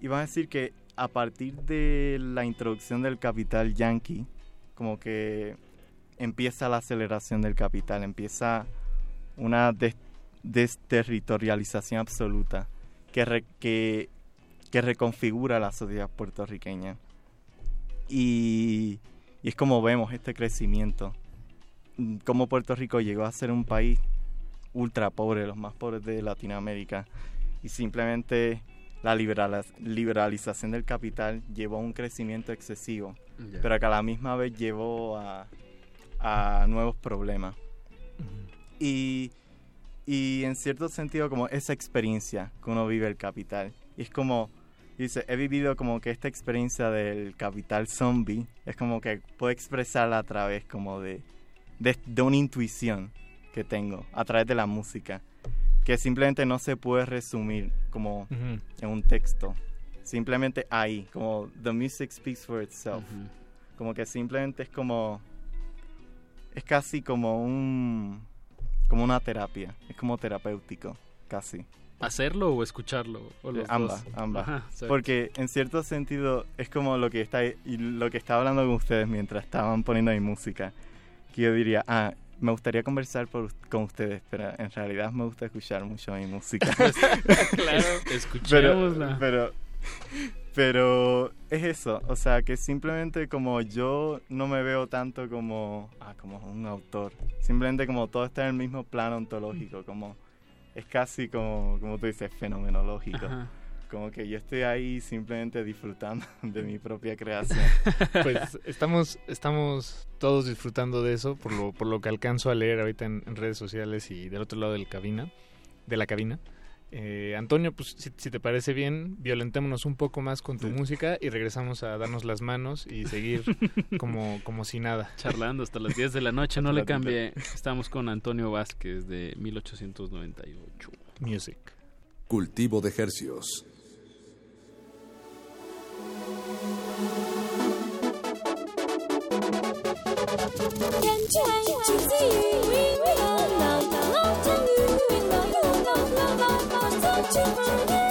[0.00, 4.26] Y van a decir que a partir de la introducción del capital yankee,
[4.74, 5.56] como que
[6.18, 8.66] empieza la aceleración del capital, empieza
[9.36, 9.96] una des-
[10.42, 12.68] desterritorialización absoluta
[13.12, 14.10] que, re- que,
[14.72, 16.96] que reconfigura la sociedad puertorriqueña.
[18.08, 19.00] Y,
[19.42, 21.14] y es como vemos este crecimiento,
[21.96, 23.98] mm, cómo Puerto Rico llegó a ser un país
[24.72, 27.06] ultra pobre, los más pobres de Latinoamérica,
[27.62, 28.62] y simplemente
[29.02, 33.16] la liberalización del capital llevó a un crecimiento excesivo,
[33.60, 35.48] pero que a la misma vez llevó a,
[36.20, 37.56] a nuevos problemas.
[38.78, 39.32] Y,
[40.06, 43.72] y en cierto sentido como esa experiencia que uno vive el capital.
[43.96, 44.50] Y es como,
[45.02, 50.18] dice, he vivido como que esta experiencia del capital zombie, es como que puedo expresarla
[50.18, 51.20] a través como de,
[51.78, 53.12] de, de una intuición
[53.52, 55.20] que tengo, a través de la música,
[55.84, 59.54] que simplemente no se puede resumir como en un texto.
[60.02, 63.04] Simplemente ahí, como the music speaks for itself.
[63.76, 65.20] Como que simplemente es como
[66.54, 68.20] es casi como un
[68.88, 70.96] como una terapia, es como terapéutico,
[71.28, 71.64] casi.
[72.02, 73.20] ¿Hacerlo o escucharlo?
[73.42, 74.14] O los Eh, ambas, dos?
[74.16, 74.42] ambas.
[74.48, 74.86] Ajá, exacto.
[74.88, 78.74] Porque en cierto sentido es como lo que está y lo que estaba hablando con
[78.74, 80.72] ustedes mientras estaban poniendo mi música,
[81.34, 85.46] que yo diría, ah, me gustaría conversar por- con ustedes, pero en realidad me gusta
[85.46, 86.66] escuchar mucho mi música.
[87.56, 89.16] Claro, escuchémosla.
[89.20, 89.52] Pero, pero,
[90.54, 96.14] pero es eso, o sea, que simplemente como yo no me veo tanto como, ah,
[96.20, 100.16] como un autor, simplemente como todo está en el mismo plano ontológico, como
[100.74, 103.26] es casi como, como tú dices, fenomenológico.
[103.26, 103.48] Ajá.
[103.90, 107.60] Como que yo estoy ahí simplemente disfrutando de mi propia creación.
[108.22, 112.80] Pues estamos, estamos todos disfrutando de eso, por lo, por lo que alcanzo a leer
[112.80, 115.30] ahorita en, en redes sociales y del otro lado del cabina,
[115.86, 116.38] de la cabina.
[116.94, 121.16] Eh, Antonio, pues si, si te parece bien, violentémonos un poco más con tu música
[121.22, 123.44] y regresamos a darnos las manos y seguir
[123.98, 125.10] como, como si nada.
[125.16, 127.32] Charlando hasta las 10 de la noche, no le cambie.
[127.36, 130.90] Estamos con Antonio Vázquez de 1898.
[131.20, 131.56] Music.
[132.28, 133.64] Cultivo de hercios.
[147.34, 148.01] Thank you.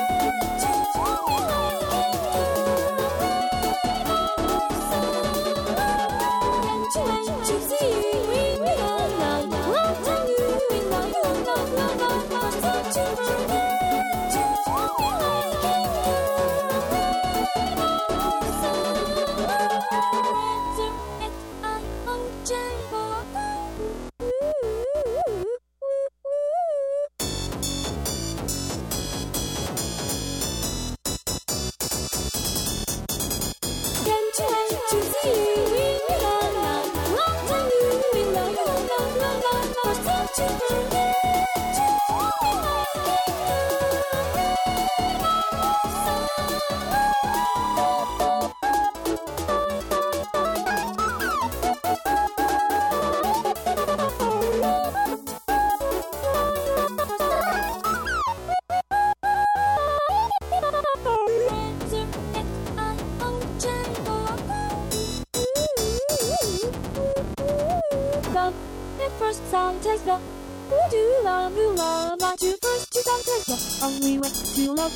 [74.82, 74.90] 玩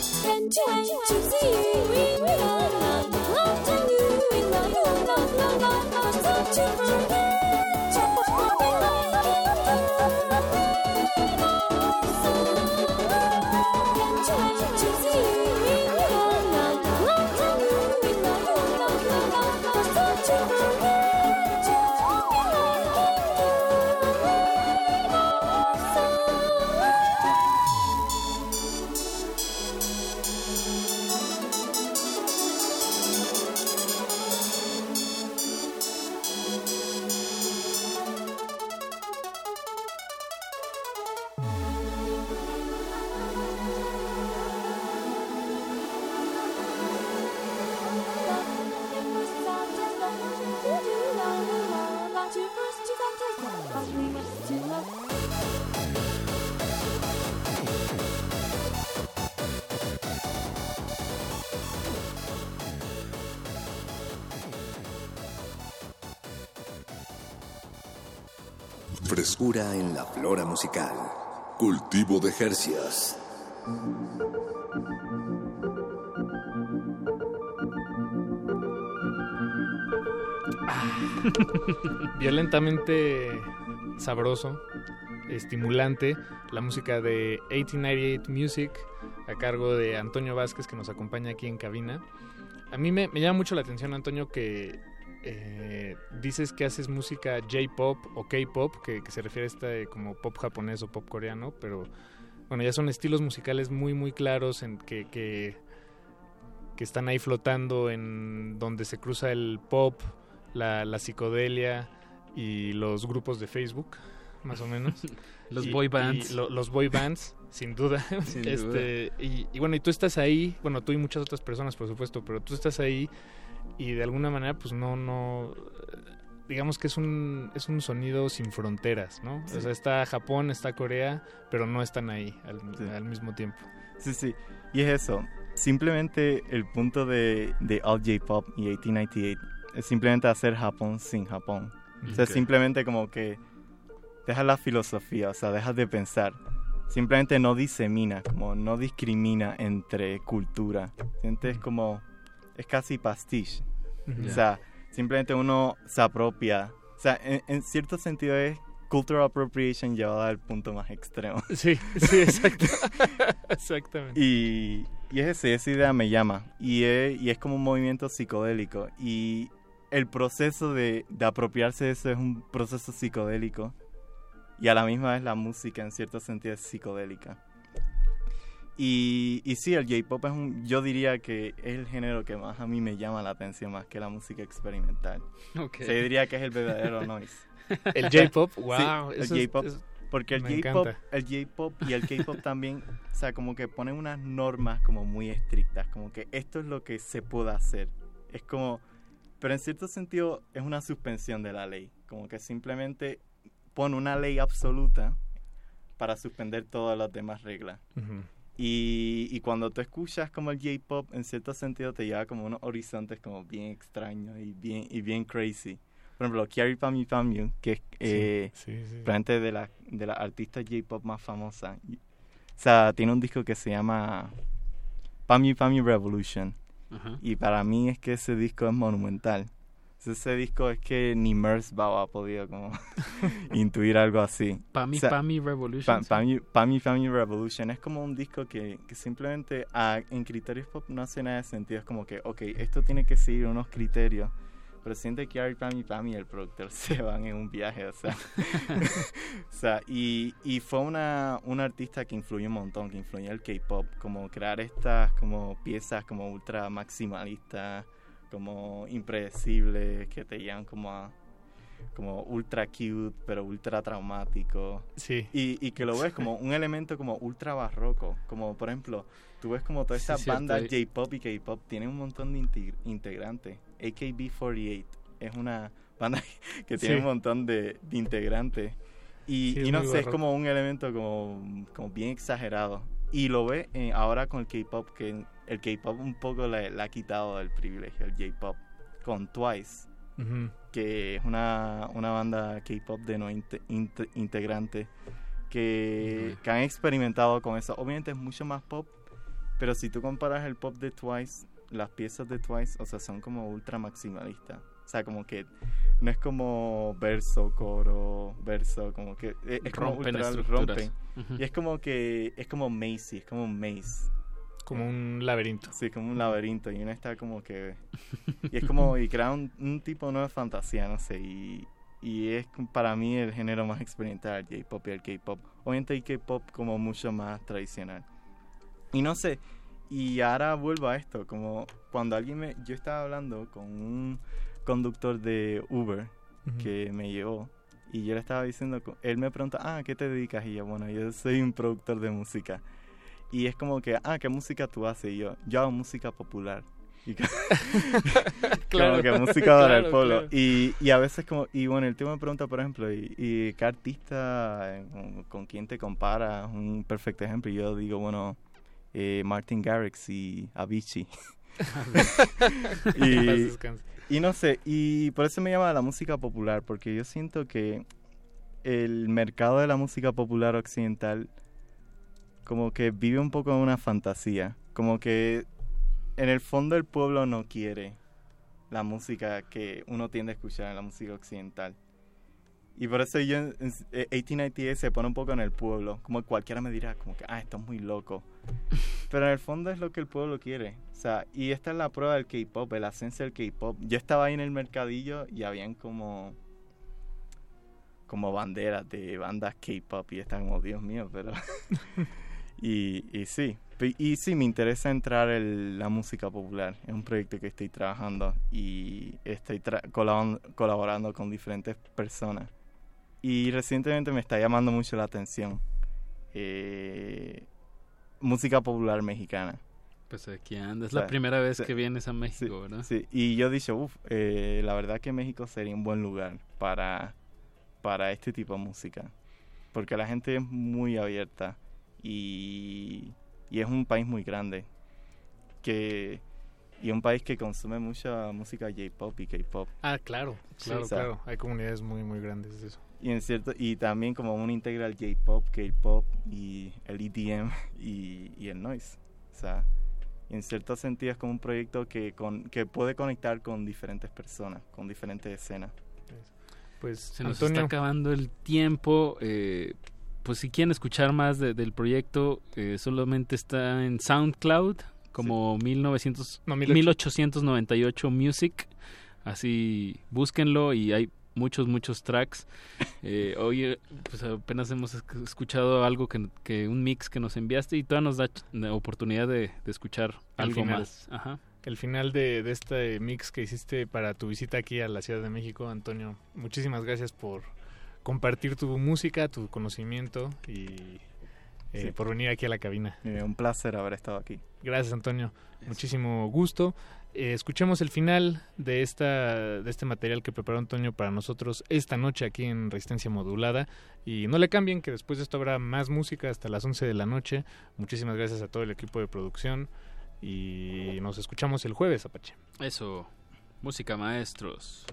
[0.49, 1.84] 具，玩具。
[70.55, 70.95] Musical.
[71.57, 73.19] Cultivo de Jercias.
[82.19, 83.41] Violentamente
[83.97, 84.61] sabroso,
[85.27, 86.15] estimulante,
[86.53, 88.71] la música de 1898 Music
[89.27, 92.01] a cargo de Antonio Vázquez que nos acompaña aquí en cabina.
[92.71, 94.79] A mí me llama mucho la atención, Antonio, que
[95.25, 100.13] eh, dices que haces música J-pop o K-pop, que, que se refiere a este como
[100.15, 101.83] pop japonés o pop coreano, pero
[102.47, 105.57] bueno, ya son estilos musicales muy, muy claros en que, que,
[106.75, 109.99] que están ahí flotando en donde se cruza el pop,
[110.53, 111.89] la, la psicodelia
[112.35, 113.97] y los grupos de Facebook,
[114.43, 115.01] más o menos.
[115.51, 116.31] Los Y- boy bands.
[116.31, 117.99] lo- los boy bands, sin duda.
[118.25, 121.75] Sin este, Y, y bueno, y tú estás ahí, bueno, tú y muchas otras personas,
[121.75, 123.07] por supuesto, pero tú estás ahí
[123.77, 125.53] y de alguna manera, pues no, no,
[126.47, 129.43] digamos que es un, es un sonido sin fronteras, ¿no?
[129.47, 129.57] Sí.
[129.57, 133.57] O sea, está Japón, está Corea, pero no están ahí al, al mismo tiempo.
[133.97, 134.35] Sí, sí.
[134.73, 135.25] Y es eso.
[135.53, 141.71] Simplemente el punto de, de All J-Pop y 1898 es simplemente hacer Japón sin Japón.
[142.09, 143.39] O sea, simplemente como que
[144.27, 146.33] dejas la filosofía, o sea, dejas de pensar.
[146.87, 150.93] Simplemente no disemina, como no discrimina entre cultura.
[151.21, 152.01] Sientes como,
[152.57, 153.63] es casi pastiche.
[154.07, 154.27] Ujú.
[154.27, 154.59] O sea,
[154.91, 156.71] simplemente uno se apropia.
[156.95, 158.57] O sea, en, en cierto sentido es
[158.87, 161.41] cultural appropriation llevada al punto más extremo.
[161.55, 162.65] Sí, sí, exacto.
[163.49, 164.19] Exactamente.
[164.19, 166.45] Y, y es ese, esa idea me llama.
[166.59, 168.87] Y es, y es como un movimiento psicodélico.
[168.99, 169.49] Y
[169.91, 173.73] el proceso de, de apropiarse de eso es un proceso psicodélico.
[174.59, 177.43] Y a la misma vez la música en cierto sentido es psicodélica.
[178.77, 182.59] Y, y sí, el J-Pop es un, yo diría que es el género que más
[182.59, 185.21] a mí me llama la atención más que la música experimental.
[185.57, 185.77] Ok.
[185.79, 187.33] Se diría que es el verdadero noise.
[187.95, 189.65] El J-pop, Sí, wow, el eso es- J-Pop.
[190.11, 194.19] porque el J-Pop, el J-Pop y el K-pop también, o sea, como que ponen unas
[194.19, 197.87] normas como muy estrictas, como que esto es lo que se puede hacer.
[198.31, 198.79] Es como,
[199.39, 203.19] pero en cierto sentido es una suspensión de la ley, como que simplemente
[203.73, 205.15] pone una ley absoluta
[205.97, 207.79] para suspender todas las demás reglas.
[207.95, 208.21] Ujú.
[208.57, 212.59] Y, y cuando tú escuchas como el J-pop, en cierto sentido te lleva como unos
[212.61, 215.77] horizontes como bien extraños y bien, y bien crazy.
[216.17, 218.95] Por ejemplo, Kyary Pamyu Pamyu, que es eh, sí, sí.
[219.03, 221.77] probablemente de la, de las artistas J-pop más famosas.
[221.77, 221.97] O
[222.55, 224.31] sea, tiene un disco que se llama
[225.25, 226.55] Pamyu Pamyu Revolution.
[227.21, 229.47] Y para mí es que ese disco es monumental.
[230.07, 232.71] Ese disco es que ni Merce Bao ha podido como
[233.53, 234.59] intuir algo así.
[234.71, 235.97] Pami O sea, Pami Revolution.
[235.97, 236.09] Pa- sí.
[236.09, 240.83] Pami, Pami Pami Revolution es como un disco que, que simplemente ah, en criterios pop
[240.89, 241.79] no hace nada de sentido.
[241.79, 244.29] Es como que, ok, esto tiene que seguir unos criterios.
[244.83, 247.93] Pero siente que Ari Pami Pami y el productor se van en un viaje, o
[247.93, 248.15] sea.
[248.69, 253.41] o sea, y, y fue una, una artista que influyó un montón, que influyó el
[253.41, 257.85] K-pop, como crear estas como piezas como ultra maximalistas,
[258.31, 261.11] como impredecibles, que te llevan como a
[261.95, 264.81] como ultra cute, pero ultra traumático.
[264.95, 265.27] Sí.
[265.33, 268.17] Y, y que lo ves como un elemento como ultra barroco.
[268.27, 269.05] Como por ejemplo,
[269.41, 272.39] tú ves como todas Sí, estas cierto, bandas J-pop y K-pop tienen un montón de
[272.39, 273.57] integ- integrantes.
[273.79, 274.83] AKB48
[275.19, 276.21] es una banda
[276.67, 276.99] que tiene Sí.
[276.99, 278.73] un montón de, de integrantes.
[279.27, 280.11] Y, Sí, y es no sé, es barroco.
[280.11, 282.83] como un elemento como, como bien exagerado.
[283.11, 286.81] Y lo ves eh, ahora con el K-pop, que el K-pop un poco le, le
[286.81, 288.55] ha quitado el privilegio al J-pop.
[289.03, 289.87] Con Twice
[290.71, 294.87] que es una, una banda K-pop de no inte- inte- integrantes
[295.49, 297.75] que, que han experimentado con eso.
[297.77, 298.87] Obviamente es mucho más pop,
[299.59, 303.21] pero si tú comparas el pop de Twice, las piezas de Twice, o sea, son
[303.21, 304.59] como ultra maximalistas.
[304.85, 305.45] O sea, como que
[306.01, 310.83] no es como verso, coro, verso, como que eh, es como Rompen ultra.
[311.37, 314.11] Y es como que es como mazy, es como un maze.
[314.65, 315.71] Como un laberinto.
[315.71, 317.75] Sí, como un laberinto y uno está como que
[318.51, 321.67] y es como y crea un, un tipo nuevo de fantasía, no sé, y
[322.05, 325.39] y es para mí el género más experimental, el J-pop y el K-pop.
[325.63, 328.05] Obviamente el K-pop como mucho más tradicional.
[328.93, 329.39] Y no sé,
[329.89, 332.55] y ahora vuelvo a esto, como cuando alguien me...
[332.63, 334.19] Yo estaba hablando con un
[334.65, 336.07] conductor de Uber
[336.61, 337.49] que me llevó
[337.91, 340.45] y yo le estaba diciendo, él me pregunta, ah, ¿a qué te dedicas?
[340.45, 342.61] Y yo, bueno, yo soy un productor de música.
[343.31, 345.13] Y es como que, ah, ¿qué música tú haces?
[345.13, 346.63] Y yo, yo hago música popular.
[347.05, 347.31] Y Claro,
[348.69, 350.15] como que música para el claro, pueblo.
[350.21, 350.27] claro.
[350.31, 353.53] Y, y a veces como, y bueno, el tipo me pregunta, por ejemplo, ¿y, y
[353.53, 354.85] qué artista, eh,
[355.29, 356.49] con, quién te comparas?
[356.51, 357.49] Un perfecto ejemplo.
[357.51, 358.35] Y yo digo, bueno,
[358.93, 361.07] eh, Martin Garrix y Avicii.
[362.97, 363.49] Y.
[364.09, 367.85] y no sé, y por eso me llama la música popular, porque yo siento que
[368.63, 371.29] el mercado de la música popular occidental
[372.43, 375.45] como que vive un poco en una fantasía, como que
[376.17, 377.95] en el fondo el pueblo no quiere
[378.69, 381.75] la música que uno tiende a escuchar en la música occidental.
[382.77, 383.53] Y por eso yo, en-
[383.93, 387.23] eh, 1898 se pone un poco en el pueblo, como cualquiera me dirá, como que,
[387.27, 388.21] ah, esto es muy loco.
[389.09, 390.75] Pero en el fondo es lo que el pueblo quiere.
[390.91, 393.77] O sea, y esta es la prueba del K-pop, la esencia del K-pop.
[393.79, 396.33] Yo estaba ahí en el mercadillo y habían como
[398.07, 401.31] como banderas de bandas K-pop y están como, Dios mío, pero...
[402.61, 403.57] y, y sí,
[403.97, 406.75] y sí, me interesa entrar en la música popular.
[406.85, 409.81] Es un proyecto que estoy trabajando y estoy tra-
[410.55, 412.49] colaborando con diferentes personas.
[413.21, 415.59] Y recientemente me está llamando mucho la atención
[416.35, 417.43] eh,
[418.19, 419.57] música popular mexicana.
[420.09, 420.85] Pues aquí anda.
[420.85, 422.83] Es O sea, la primera vez que vienes a México, ¿verdad?
[422.83, 427.15] Sí, y yo dije, uff, la verdad que México sería un buen lugar para,
[427.81, 429.11] para este tipo de música.
[429.71, 431.57] Porque la gente es muy abierta
[432.03, 433.13] y,
[433.49, 434.65] y es un país muy grande.
[435.63, 436.21] Que,
[436.81, 439.67] y un país que consume mucha música J-pop y K-pop.
[439.81, 441.21] Ah, claro, claro, claro.
[441.25, 442.79] Hay comunidades muy, muy grandes de eso.
[443.01, 448.31] Y, en cierto, y también como uno integra el J-pop, K-pop y el EDM y,
[448.37, 448.97] y el noise.
[449.35, 449.63] O sea,
[450.29, 454.61] en cierto sentido es como un proyecto que, con, que puede conectar con diferentes personas,
[454.71, 455.71] con diferentes escenas.
[456.79, 459.17] Pues Se nos Antonio, está acabando el tiempo.
[459.21, 459.73] eh,
[460.23, 464.77] pues si quieren escuchar más de- del proyecto, eh, solamente está en SoundCloud
[465.11, 468.67] como 1900, No, 1898 Music.
[469.23, 472.47] Así búsquenlo y hay muchos, muchos tracks.
[473.07, 473.79] Eh, hoy eh,
[474.09, 478.09] pues apenas hemos esc- escuchado algo que, que un mix que nos enviaste y todavía
[478.09, 481.07] nos da la oportunidad de, de escuchar al algo final, más.
[481.11, 481.37] Ajá.
[481.63, 485.21] El final de, de este mix que hiciste para tu visita aquí a la Ciudad
[485.21, 486.15] de México, Antonio.
[486.33, 487.43] Muchísimas gracias por
[488.01, 490.67] compartir tu música, tu conocimiento y
[491.75, 491.91] eh, Sí.
[491.91, 492.97] por venir aquí a la cabina.
[493.03, 494.39] Eh, un placer haber estado aquí.
[494.63, 495.31] Gracias, Antonio.
[495.67, 496.75] Muchísimo gusto.
[497.13, 501.95] Eh, escuchemos el final de esta de este material que preparó Antonio para nosotros esta
[501.95, 503.69] noche aquí en Resistencia Modulada
[504.05, 506.93] y no le cambien que después de esto habrá más música hasta las 11 de
[506.93, 507.45] la noche.
[507.77, 509.69] Muchísimas gracias a todo el equipo de producción
[510.21, 512.33] y nos escuchamos el jueves, Apache.
[512.59, 513.07] Eso,
[513.61, 514.85] música maestros.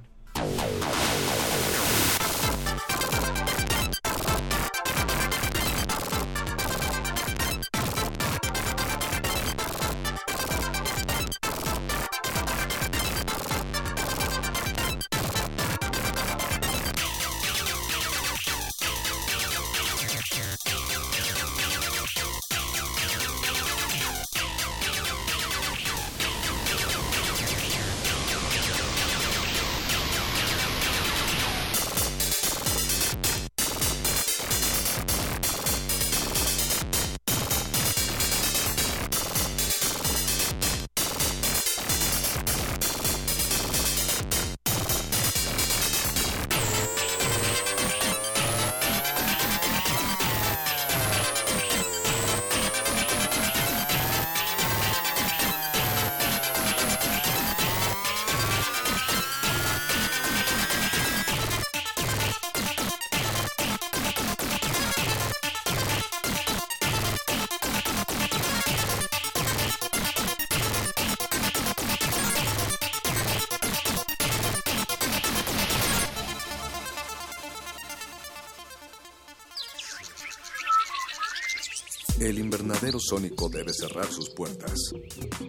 [83.00, 84.92] Sónico debe cerrar sus puertas.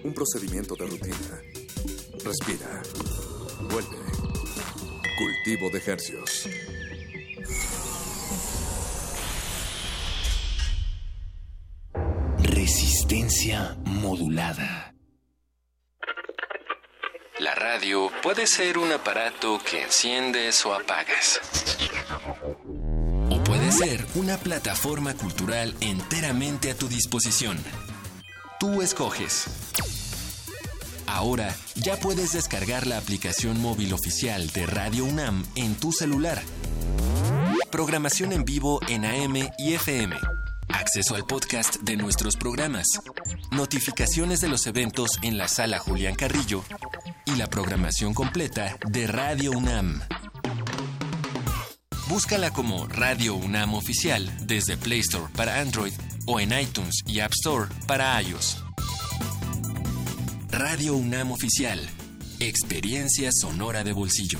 [0.04, 1.42] Un procedimiento de rutina.
[2.24, 2.82] Respira.
[3.70, 3.98] Vuelve.
[5.18, 6.48] Cultivo de hercios.
[12.40, 14.94] Resistencia modulada.
[17.40, 21.42] La radio puede ser un aparato que enciendes o apagas.
[24.16, 27.62] Una plataforma cultural enteramente a tu disposición.
[28.58, 29.44] Tú escoges.
[31.06, 36.42] Ahora ya puedes descargar la aplicación móvil oficial de Radio UNAM en tu celular.
[37.72, 40.16] Programación en vivo en AM y FM.
[40.70, 42.88] Acceso al podcast de nuestros programas.
[43.52, 46.64] Notificaciones de los eventos en la sala Julián Carrillo.
[47.26, 50.02] Y la programación completa de Radio UNAM.
[52.10, 55.94] Búscala como Radio UNAM Oficial desde Play Store para Android
[56.26, 58.64] o en iTunes y App Store para iOS.
[60.50, 61.80] Radio UNAM Oficial.
[62.40, 64.40] Experiencia sonora de bolsillo.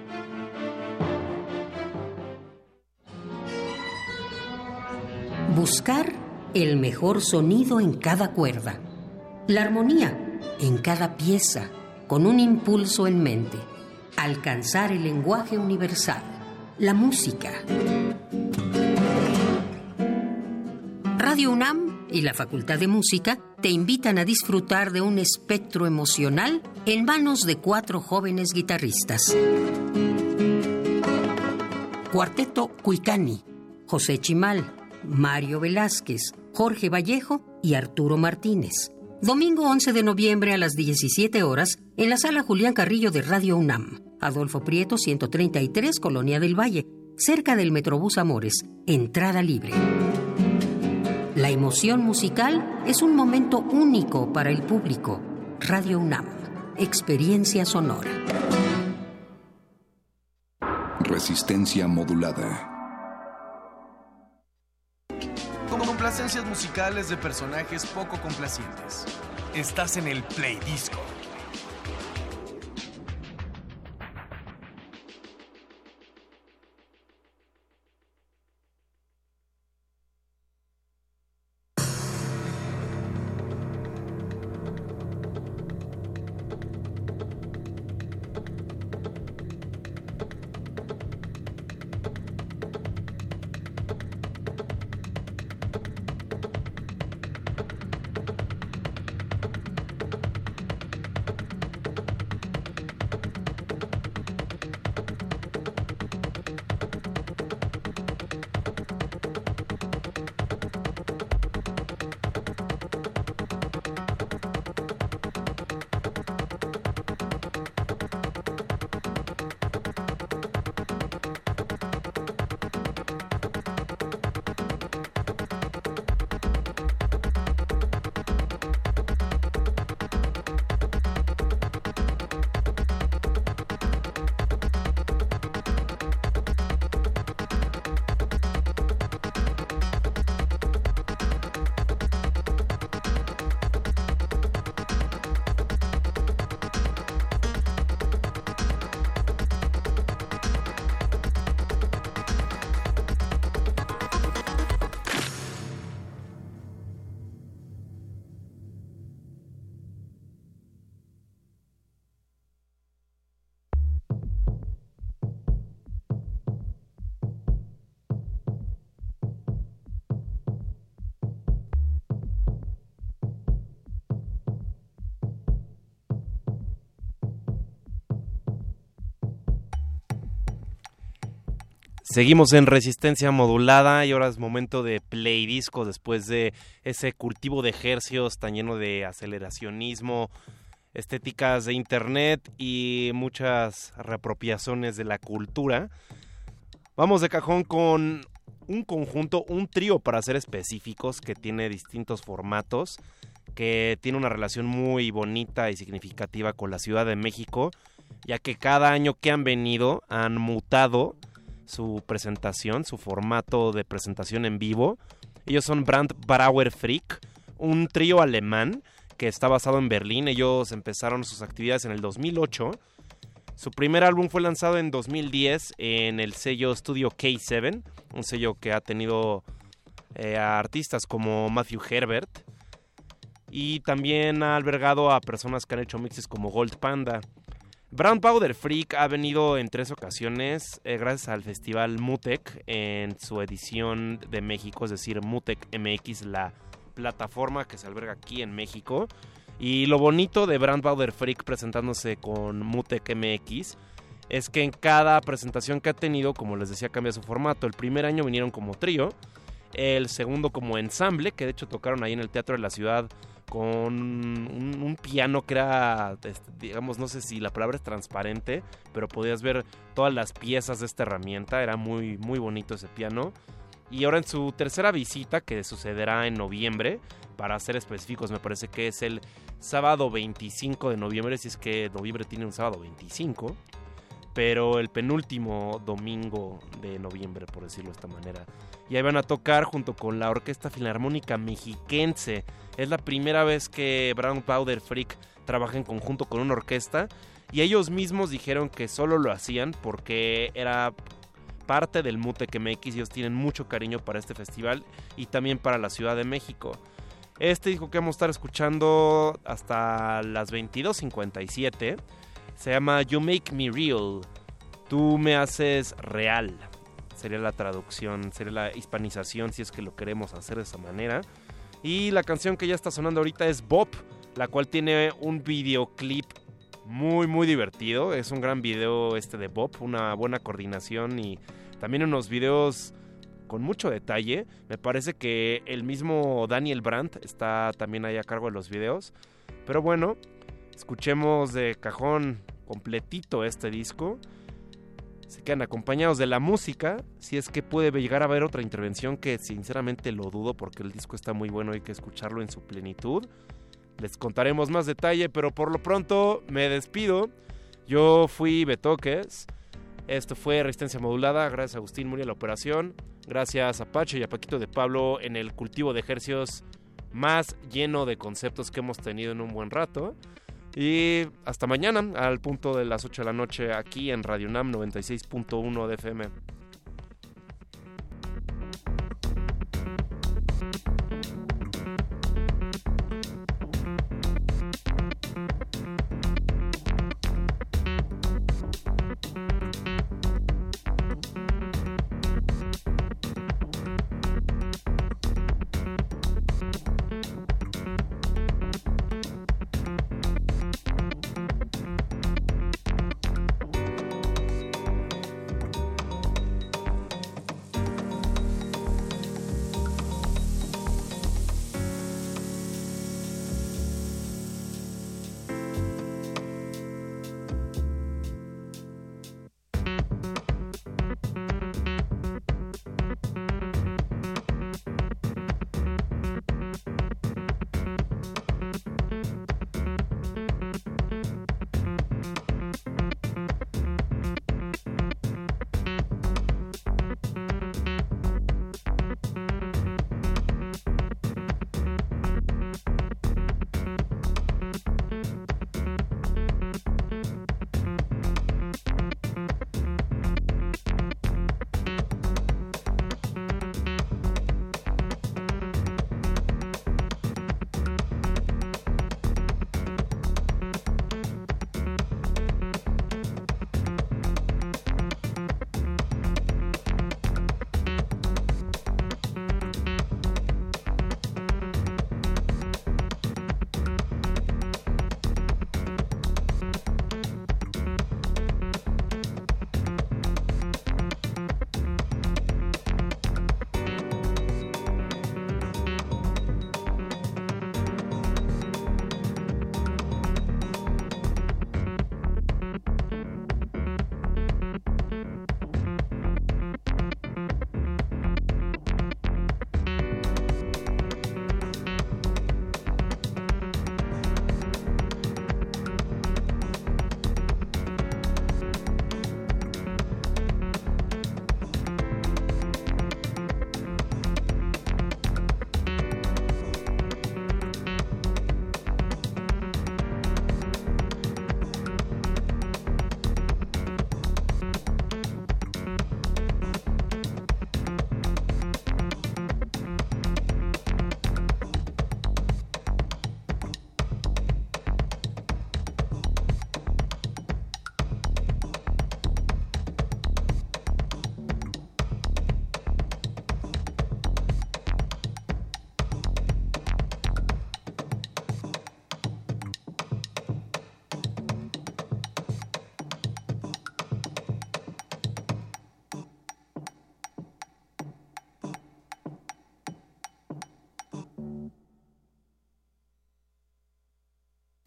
[5.55, 6.13] Buscar
[6.53, 8.79] el mejor sonido en cada cuerda.
[9.47, 11.69] La armonía en cada pieza,
[12.07, 13.57] con un impulso en mente.
[14.15, 16.23] Alcanzar el lenguaje universal.
[16.77, 17.51] La música.
[21.17, 26.61] Radio UNAM y la Facultad de Música te invitan a disfrutar de un espectro emocional
[26.85, 29.35] en manos de cuatro jóvenes guitarristas.
[32.13, 33.43] Cuarteto Cuicani,
[33.85, 38.91] José Chimal, Mario Velázquez, Jorge Vallejo y Arturo Martínez.
[39.21, 43.57] Domingo 11 de noviembre a las 17 horas en la sala Julián Carrillo de Radio
[43.57, 44.01] UNAM.
[44.19, 46.87] Adolfo Prieto 133, Colonia del Valle,
[47.17, 48.65] cerca del Metrobús Amores.
[48.87, 49.71] Entrada libre.
[51.35, 55.21] La emoción musical es un momento único para el público.
[55.59, 56.25] Radio UNAM.
[56.77, 58.09] Experiencia sonora.
[60.99, 62.70] Resistencia modulada.
[66.11, 69.05] Complacencias musicales de personajes poco complacientes.
[69.55, 70.99] Estás en el Play Disco.
[182.11, 187.61] Seguimos en resistencia modulada y ahora es momento de play disco después de ese cultivo
[187.61, 190.29] de hercios tan lleno de aceleracionismo,
[190.93, 195.89] estéticas de internet y muchas reapropiaciones de la cultura.
[196.97, 198.25] Vamos de cajón con
[198.67, 202.97] un conjunto, un trío para ser específicos, que tiene distintos formatos,
[203.55, 207.71] que tiene una relación muy bonita y significativa con la Ciudad de México,
[208.25, 211.15] ya que cada año que han venido han mutado
[211.71, 214.99] su presentación, su formato de presentación en vivo.
[215.45, 217.19] Ellos son Brand Brauer Freak,
[217.57, 218.83] un trío alemán
[219.17, 220.27] que está basado en Berlín.
[220.27, 222.71] Ellos empezaron sus actividades en el 2008.
[223.55, 227.81] Su primer álbum fue lanzado en 2010 en el sello Studio K7,
[228.13, 229.43] un sello que ha tenido
[230.15, 232.29] eh, a artistas como Matthew Herbert
[233.49, 237.21] y también ha albergado a personas que han hecho mixes como Gold Panda.
[237.93, 243.41] Brown Powder Freak ha venido en tres ocasiones eh, gracias al festival Mutec en su
[243.41, 246.53] edición de México, es decir, Mutec MX, la
[246.93, 249.09] plataforma que se alberga aquí en México.
[249.59, 253.77] Y lo bonito de Brown Powder Freak presentándose con Mutec MX
[254.29, 257.67] es que en cada presentación que ha tenido, como les decía, cambia su formato.
[257.67, 259.09] El primer año vinieron como trío,
[259.73, 263.09] el segundo como ensamble, que de hecho tocaron ahí en el Teatro de la Ciudad
[263.51, 268.63] con un, piano que era, este, digamos, no sé si la palabra es transparente,
[268.93, 273.33] pero podías ver todas las piezas de esta herramienta, era muy, muy bonito ese piano.
[273.89, 277.01] Y ahora en su tercera visita, que sucederá en noviembre,
[277.35, 279.19] para ser específicos, me parece que es el
[279.59, 283.53] sábado 25 de noviembre, si es que noviembre tiene un sábado 25,
[284.33, 288.45] pero el penúltimo domingo de noviembre, por decirlo de esta manera.
[288.91, 292.43] Y ahí van a tocar junto con la Orquesta Filarmónica Mexiquense.
[292.75, 297.07] Es la primera vez que Brown Powder Freak trabaja en conjunto con una orquesta.
[297.53, 300.93] Y ellos mismos dijeron que solo lo hacían porque era
[301.67, 302.95] parte del Mutec MX.
[302.95, 304.83] Ellos tienen mucho cariño para este festival
[305.15, 306.73] y también para la Ciudad de México.
[307.39, 311.95] Este disco que vamos a estar escuchando hasta las 22.57
[312.55, 314.19] se llama You Make Me Real.
[314.89, 316.57] Tú me haces real.
[317.21, 321.21] Sería la traducción, sería la hispanización si es que lo queremos hacer de esa manera.
[321.83, 323.89] Y la canción que ya está sonando ahorita es Bob,
[324.35, 326.25] la cual tiene un videoclip
[326.87, 328.15] muy muy divertido.
[328.15, 331.37] Es un gran video este de Bob, una buena coordinación y
[331.79, 332.95] también unos videos
[333.45, 334.47] con mucho detalle.
[334.67, 339.13] Me parece que el mismo Daniel Brandt está también ahí a cargo de los videos.
[339.67, 340.17] Pero bueno,
[340.73, 344.17] escuchemos de cajón completito este disco.
[345.31, 346.97] Se quedan acompañados de la música.
[347.19, 350.91] Si es que puede llegar a haber otra intervención que sinceramente lo dudo porque el
[350.91, 353.25] disco está muy bueno hay que escucharlo en su plenitud.
[353.99, 357.29] Les contaremos más detalle, pero por lo pronto me despido.
[357.87, 359.47] Yo fui Betoques.
[360.05, 361.47] Esto fue Resistencia Modulada.
[361.47, 362.93] Gracias a Agustín Muriel la operación.
[363.25, 366.65] Gracias a Pacho y a Paquito de Pablo en el cultivo de ejercicios
[367.13, 370.13] más lleno de conceptos que hemos tenido en un buen rato.
[370.75, 374.71] Y hasta mañana al punto de las 8 de la noche aquí en Radio Nam
[374.71, 376.51] 96.1 de FM.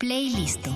[0.04, 0.68] Playlist.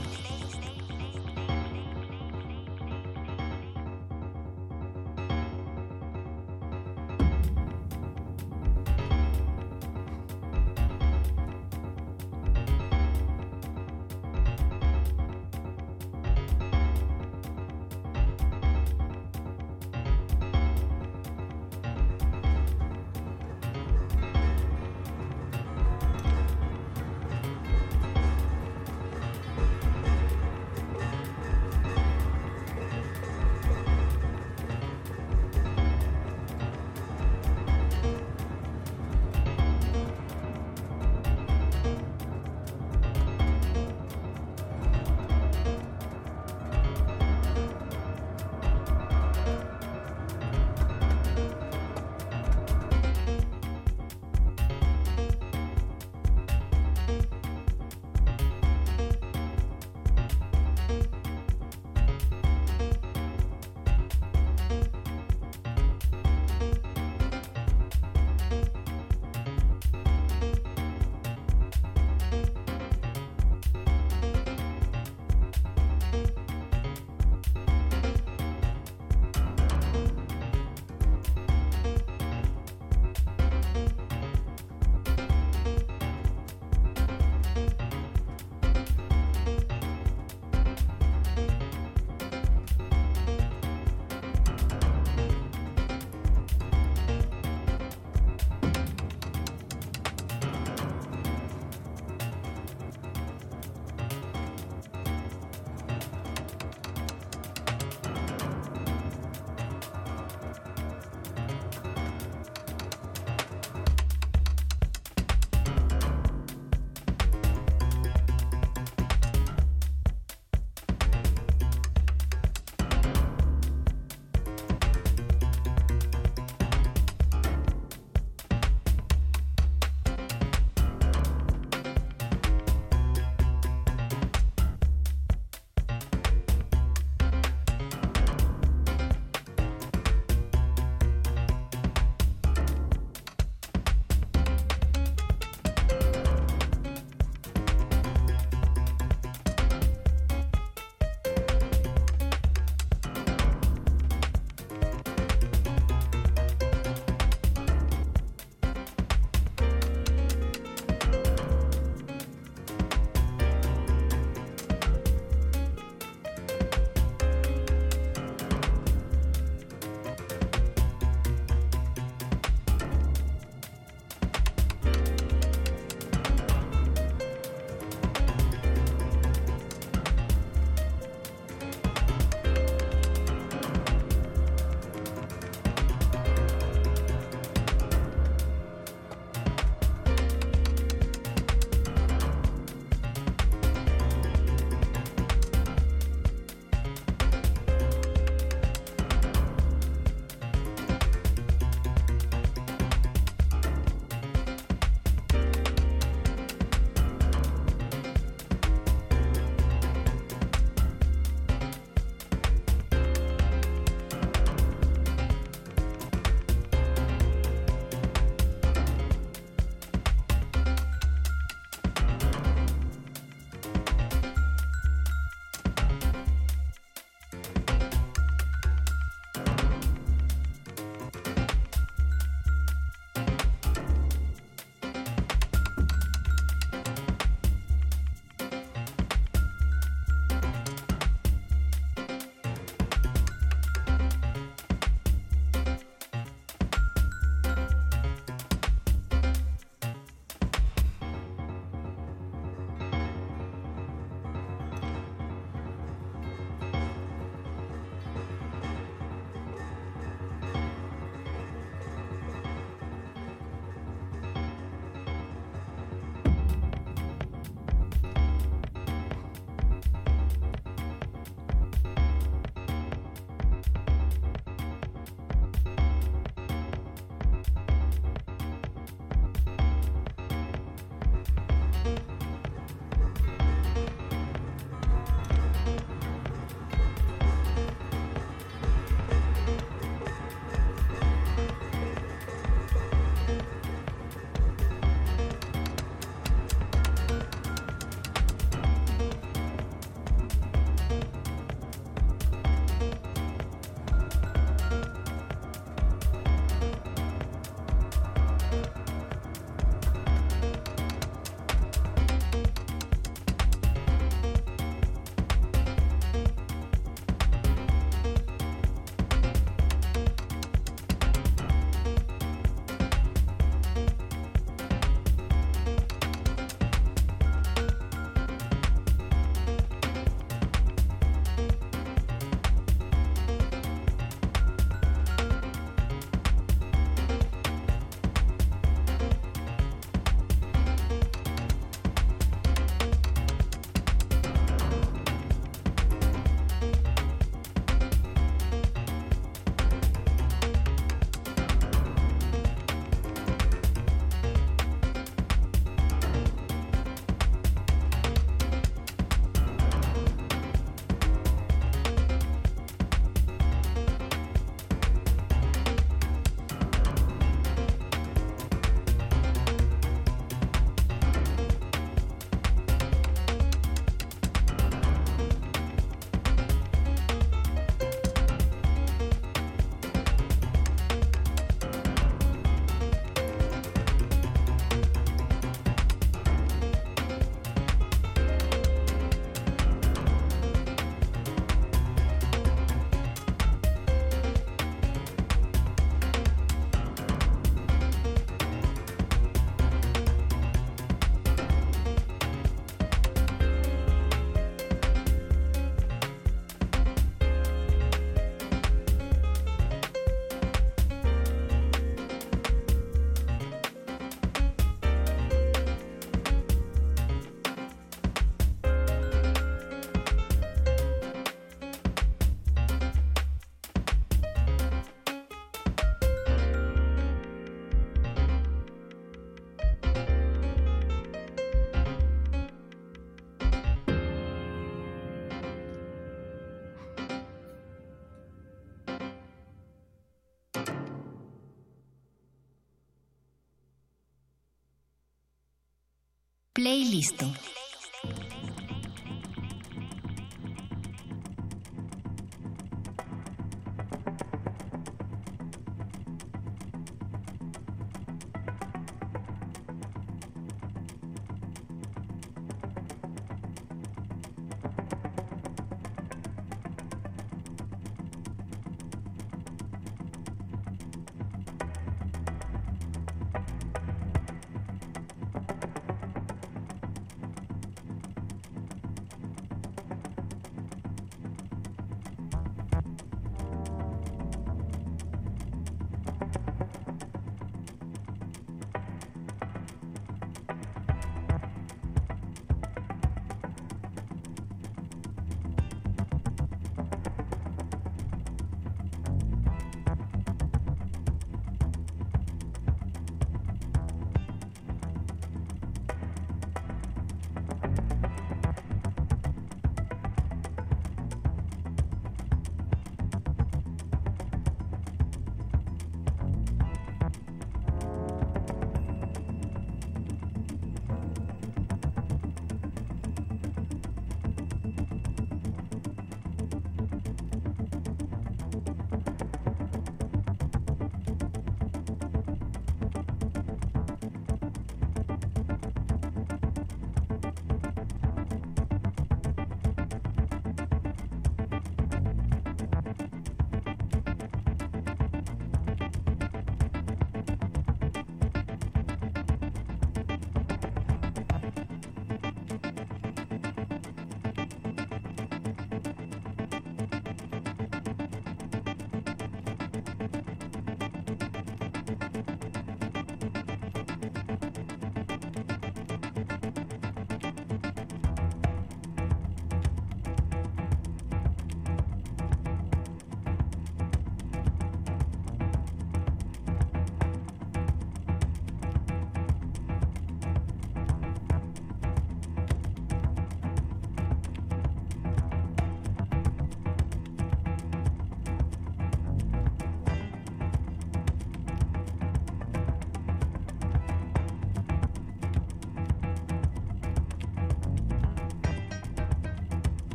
[446.58, 447.37] Play listo.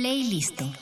[0.00, 0.79] Playlist.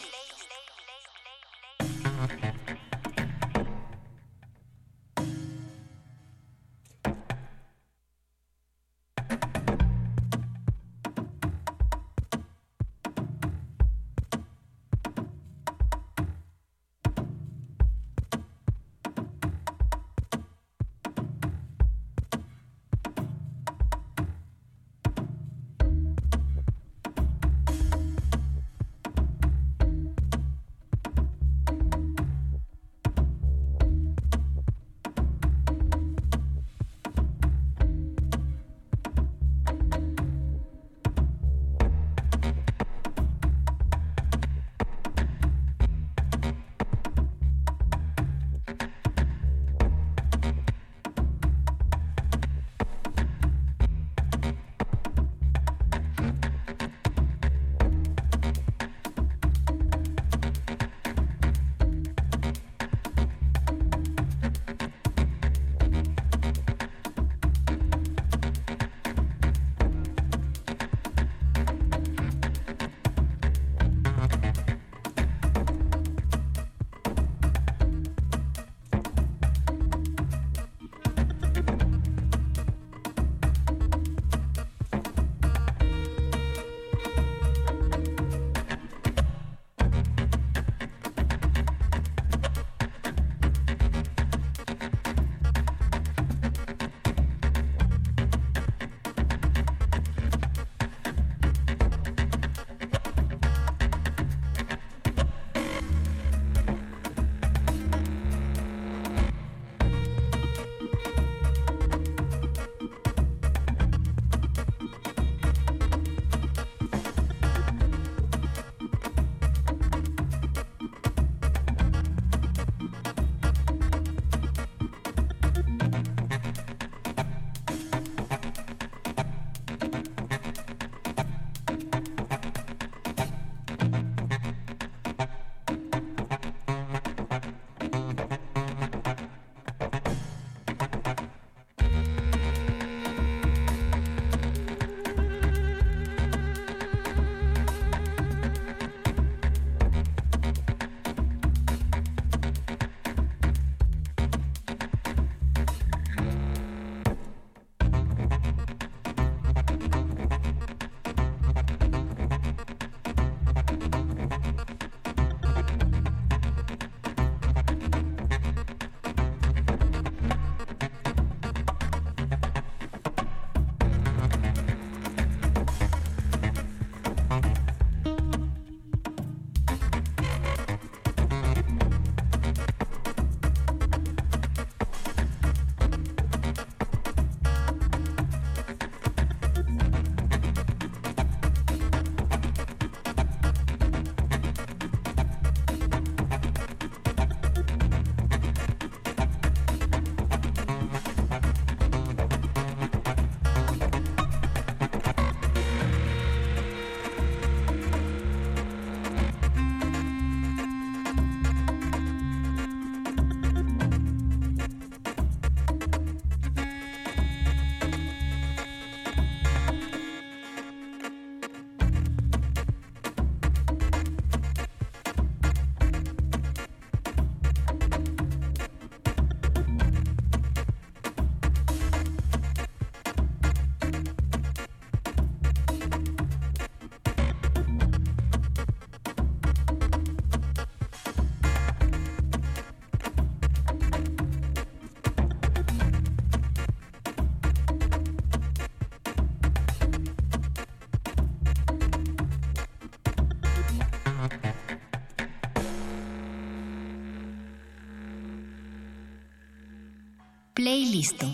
[260.59, 261.33] Playlisto.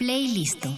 [0.00, 0.74] Playlisto.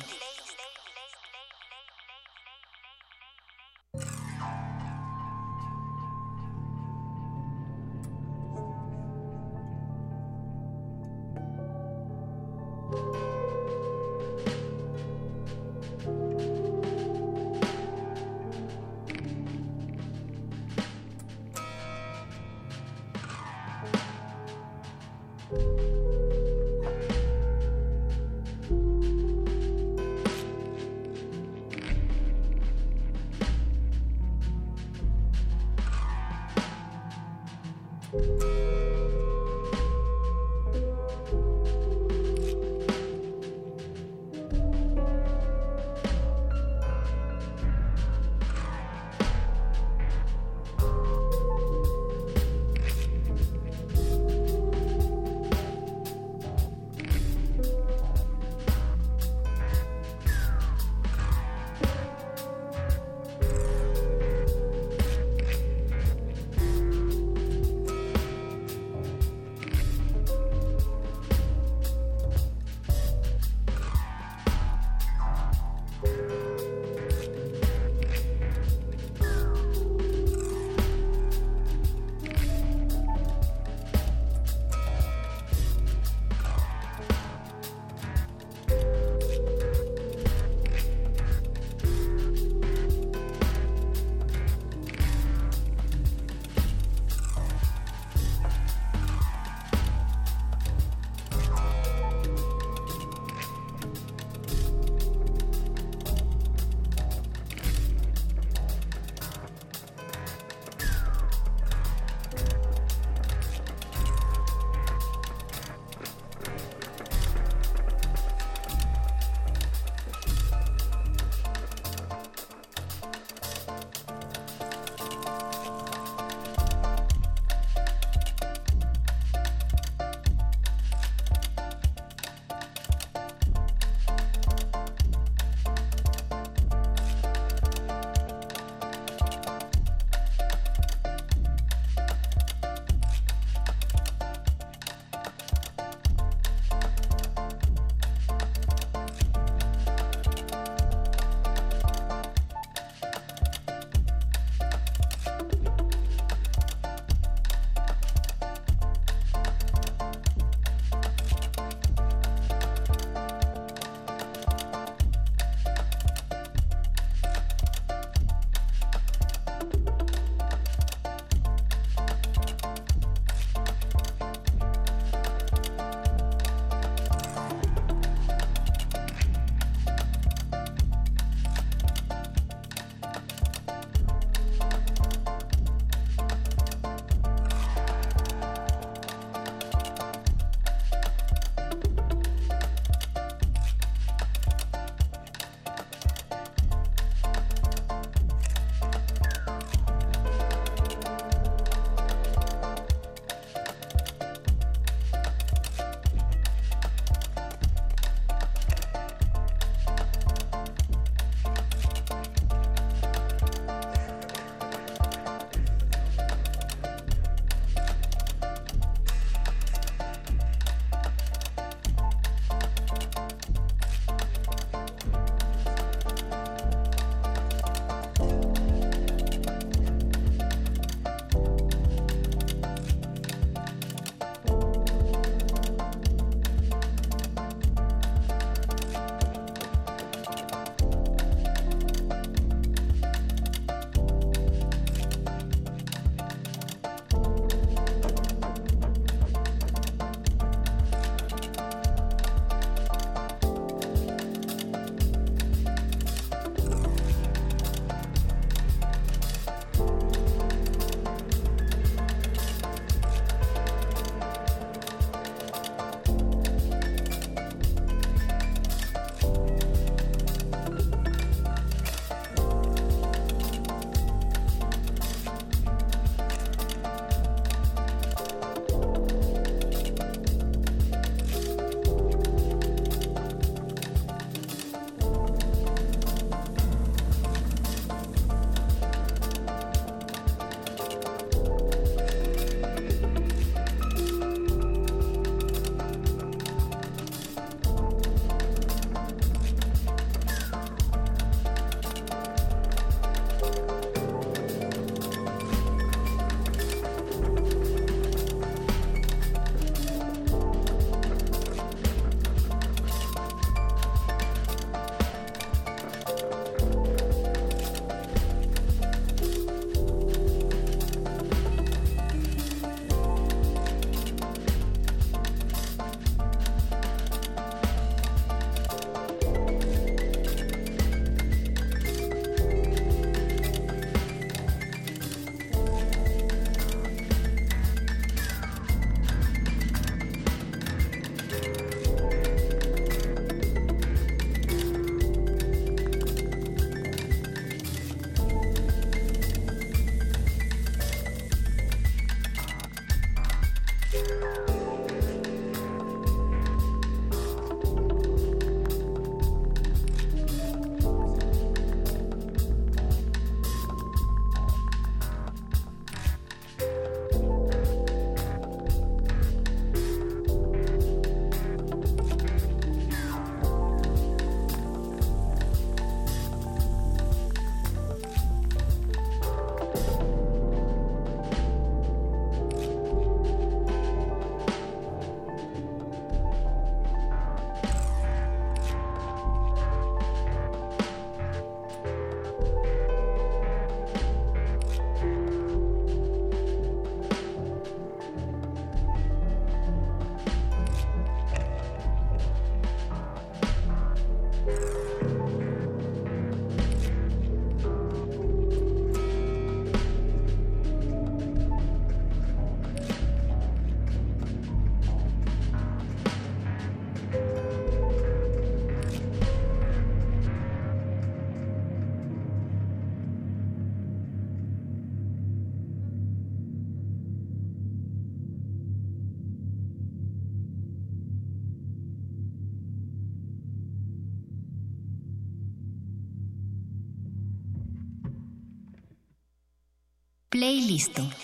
[440.42, 440.90] Playlist.
[440.94, 441.21] Playlisto.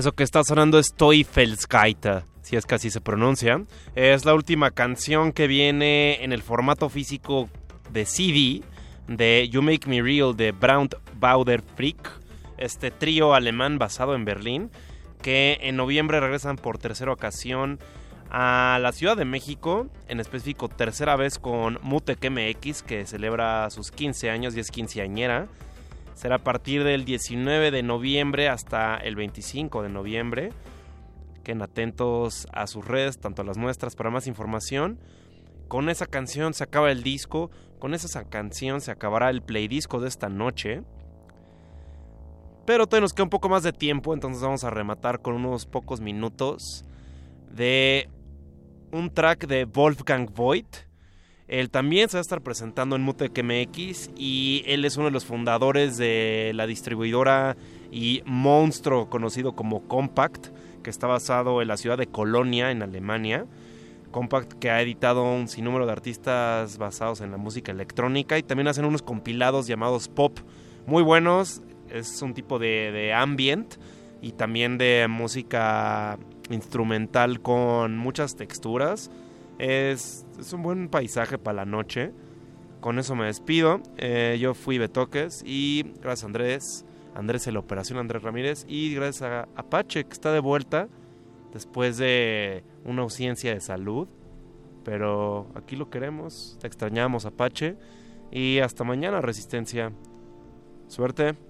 [0.00, 3.62] Eso que está sonando es Teufelsgeiter, si es que así se pronuncia.
[3.94, 7.50] Es la última canción que viene en el formato físico
[7.90, 8.62] de CD
[9.08, 12.18] de You Make Me Real de Brown Bauder Freak,
[12.56, 14.70] este trío alemán basado en Berlín,
[15.20, 17.78] que en noviembre regresan por tercera ocasión
[18.30, 23.90] a la Ciudad de México, en específico tercera vez con Mutec MX, que celebra sus
[23.90, 25.48] 15 años y es quinceañera.
[26.20, 30.50] Será a partir del 19 de noviembre hasta el 25 de noviembre.
[31.42, 35.00] Queden atentos a sus redes, tanto a las nuestras, para más información.
[35.66, 37.50] Con esa canción se acaba el disco.
[37.78, 40.82] Con esa canción se acabará el play disco de esta noche.
[42.66, 45.64] Pero todavía nos queda un poco más de tiempo, entonces vamos a rematar con unos
[45.64, 46.84] pocos minutos
[47.50, 48.10] de
[48.92, 50.89] un track de Wolfgang Voigt.
[51.50, 55.10] Él también se va a estar presentando en Mutec MX y él es uno de
[55.10, 57.56] los fundadores de la distribuidora
[57.90, 60.46] y monstruo conocido como Compact,
[60.84, 63.46] que está basado en la ciudad de Colonia, en Alemania.
[64.12, 68.68] Compact que ha editado un sinnúmero de artistas basados en la música electrónica y también
[68.68, 70.38] hacen unos compilados llamados pop
[70.86, 71.62] muy buenos.
[71.88, 73.74] Es un tipo de, de ambient
[74.22, 76.16] y también de música
[76.48, 79.10] instrumental con muchas texturas.
[79.60, 82.12] Es, es un buen paisaje para la noche.
[82.80, 83.82] Con eso me despido.
[83.98, 88.94] Eh, yo fui Betoques y gracias a Andrés, Andrés en la operación, Andrés Ramírez y
[88.94, 90.88] gracias a Apache que está de vuelta
[91.52, 94.08] después de una ausencia de salud.
[94.82, 97.76] Pero aquí lo queremos, te extrañamos Apache
[98.32, 99.92] y hasta mañana Resistencia.
[100.88, 101.49] Suerte.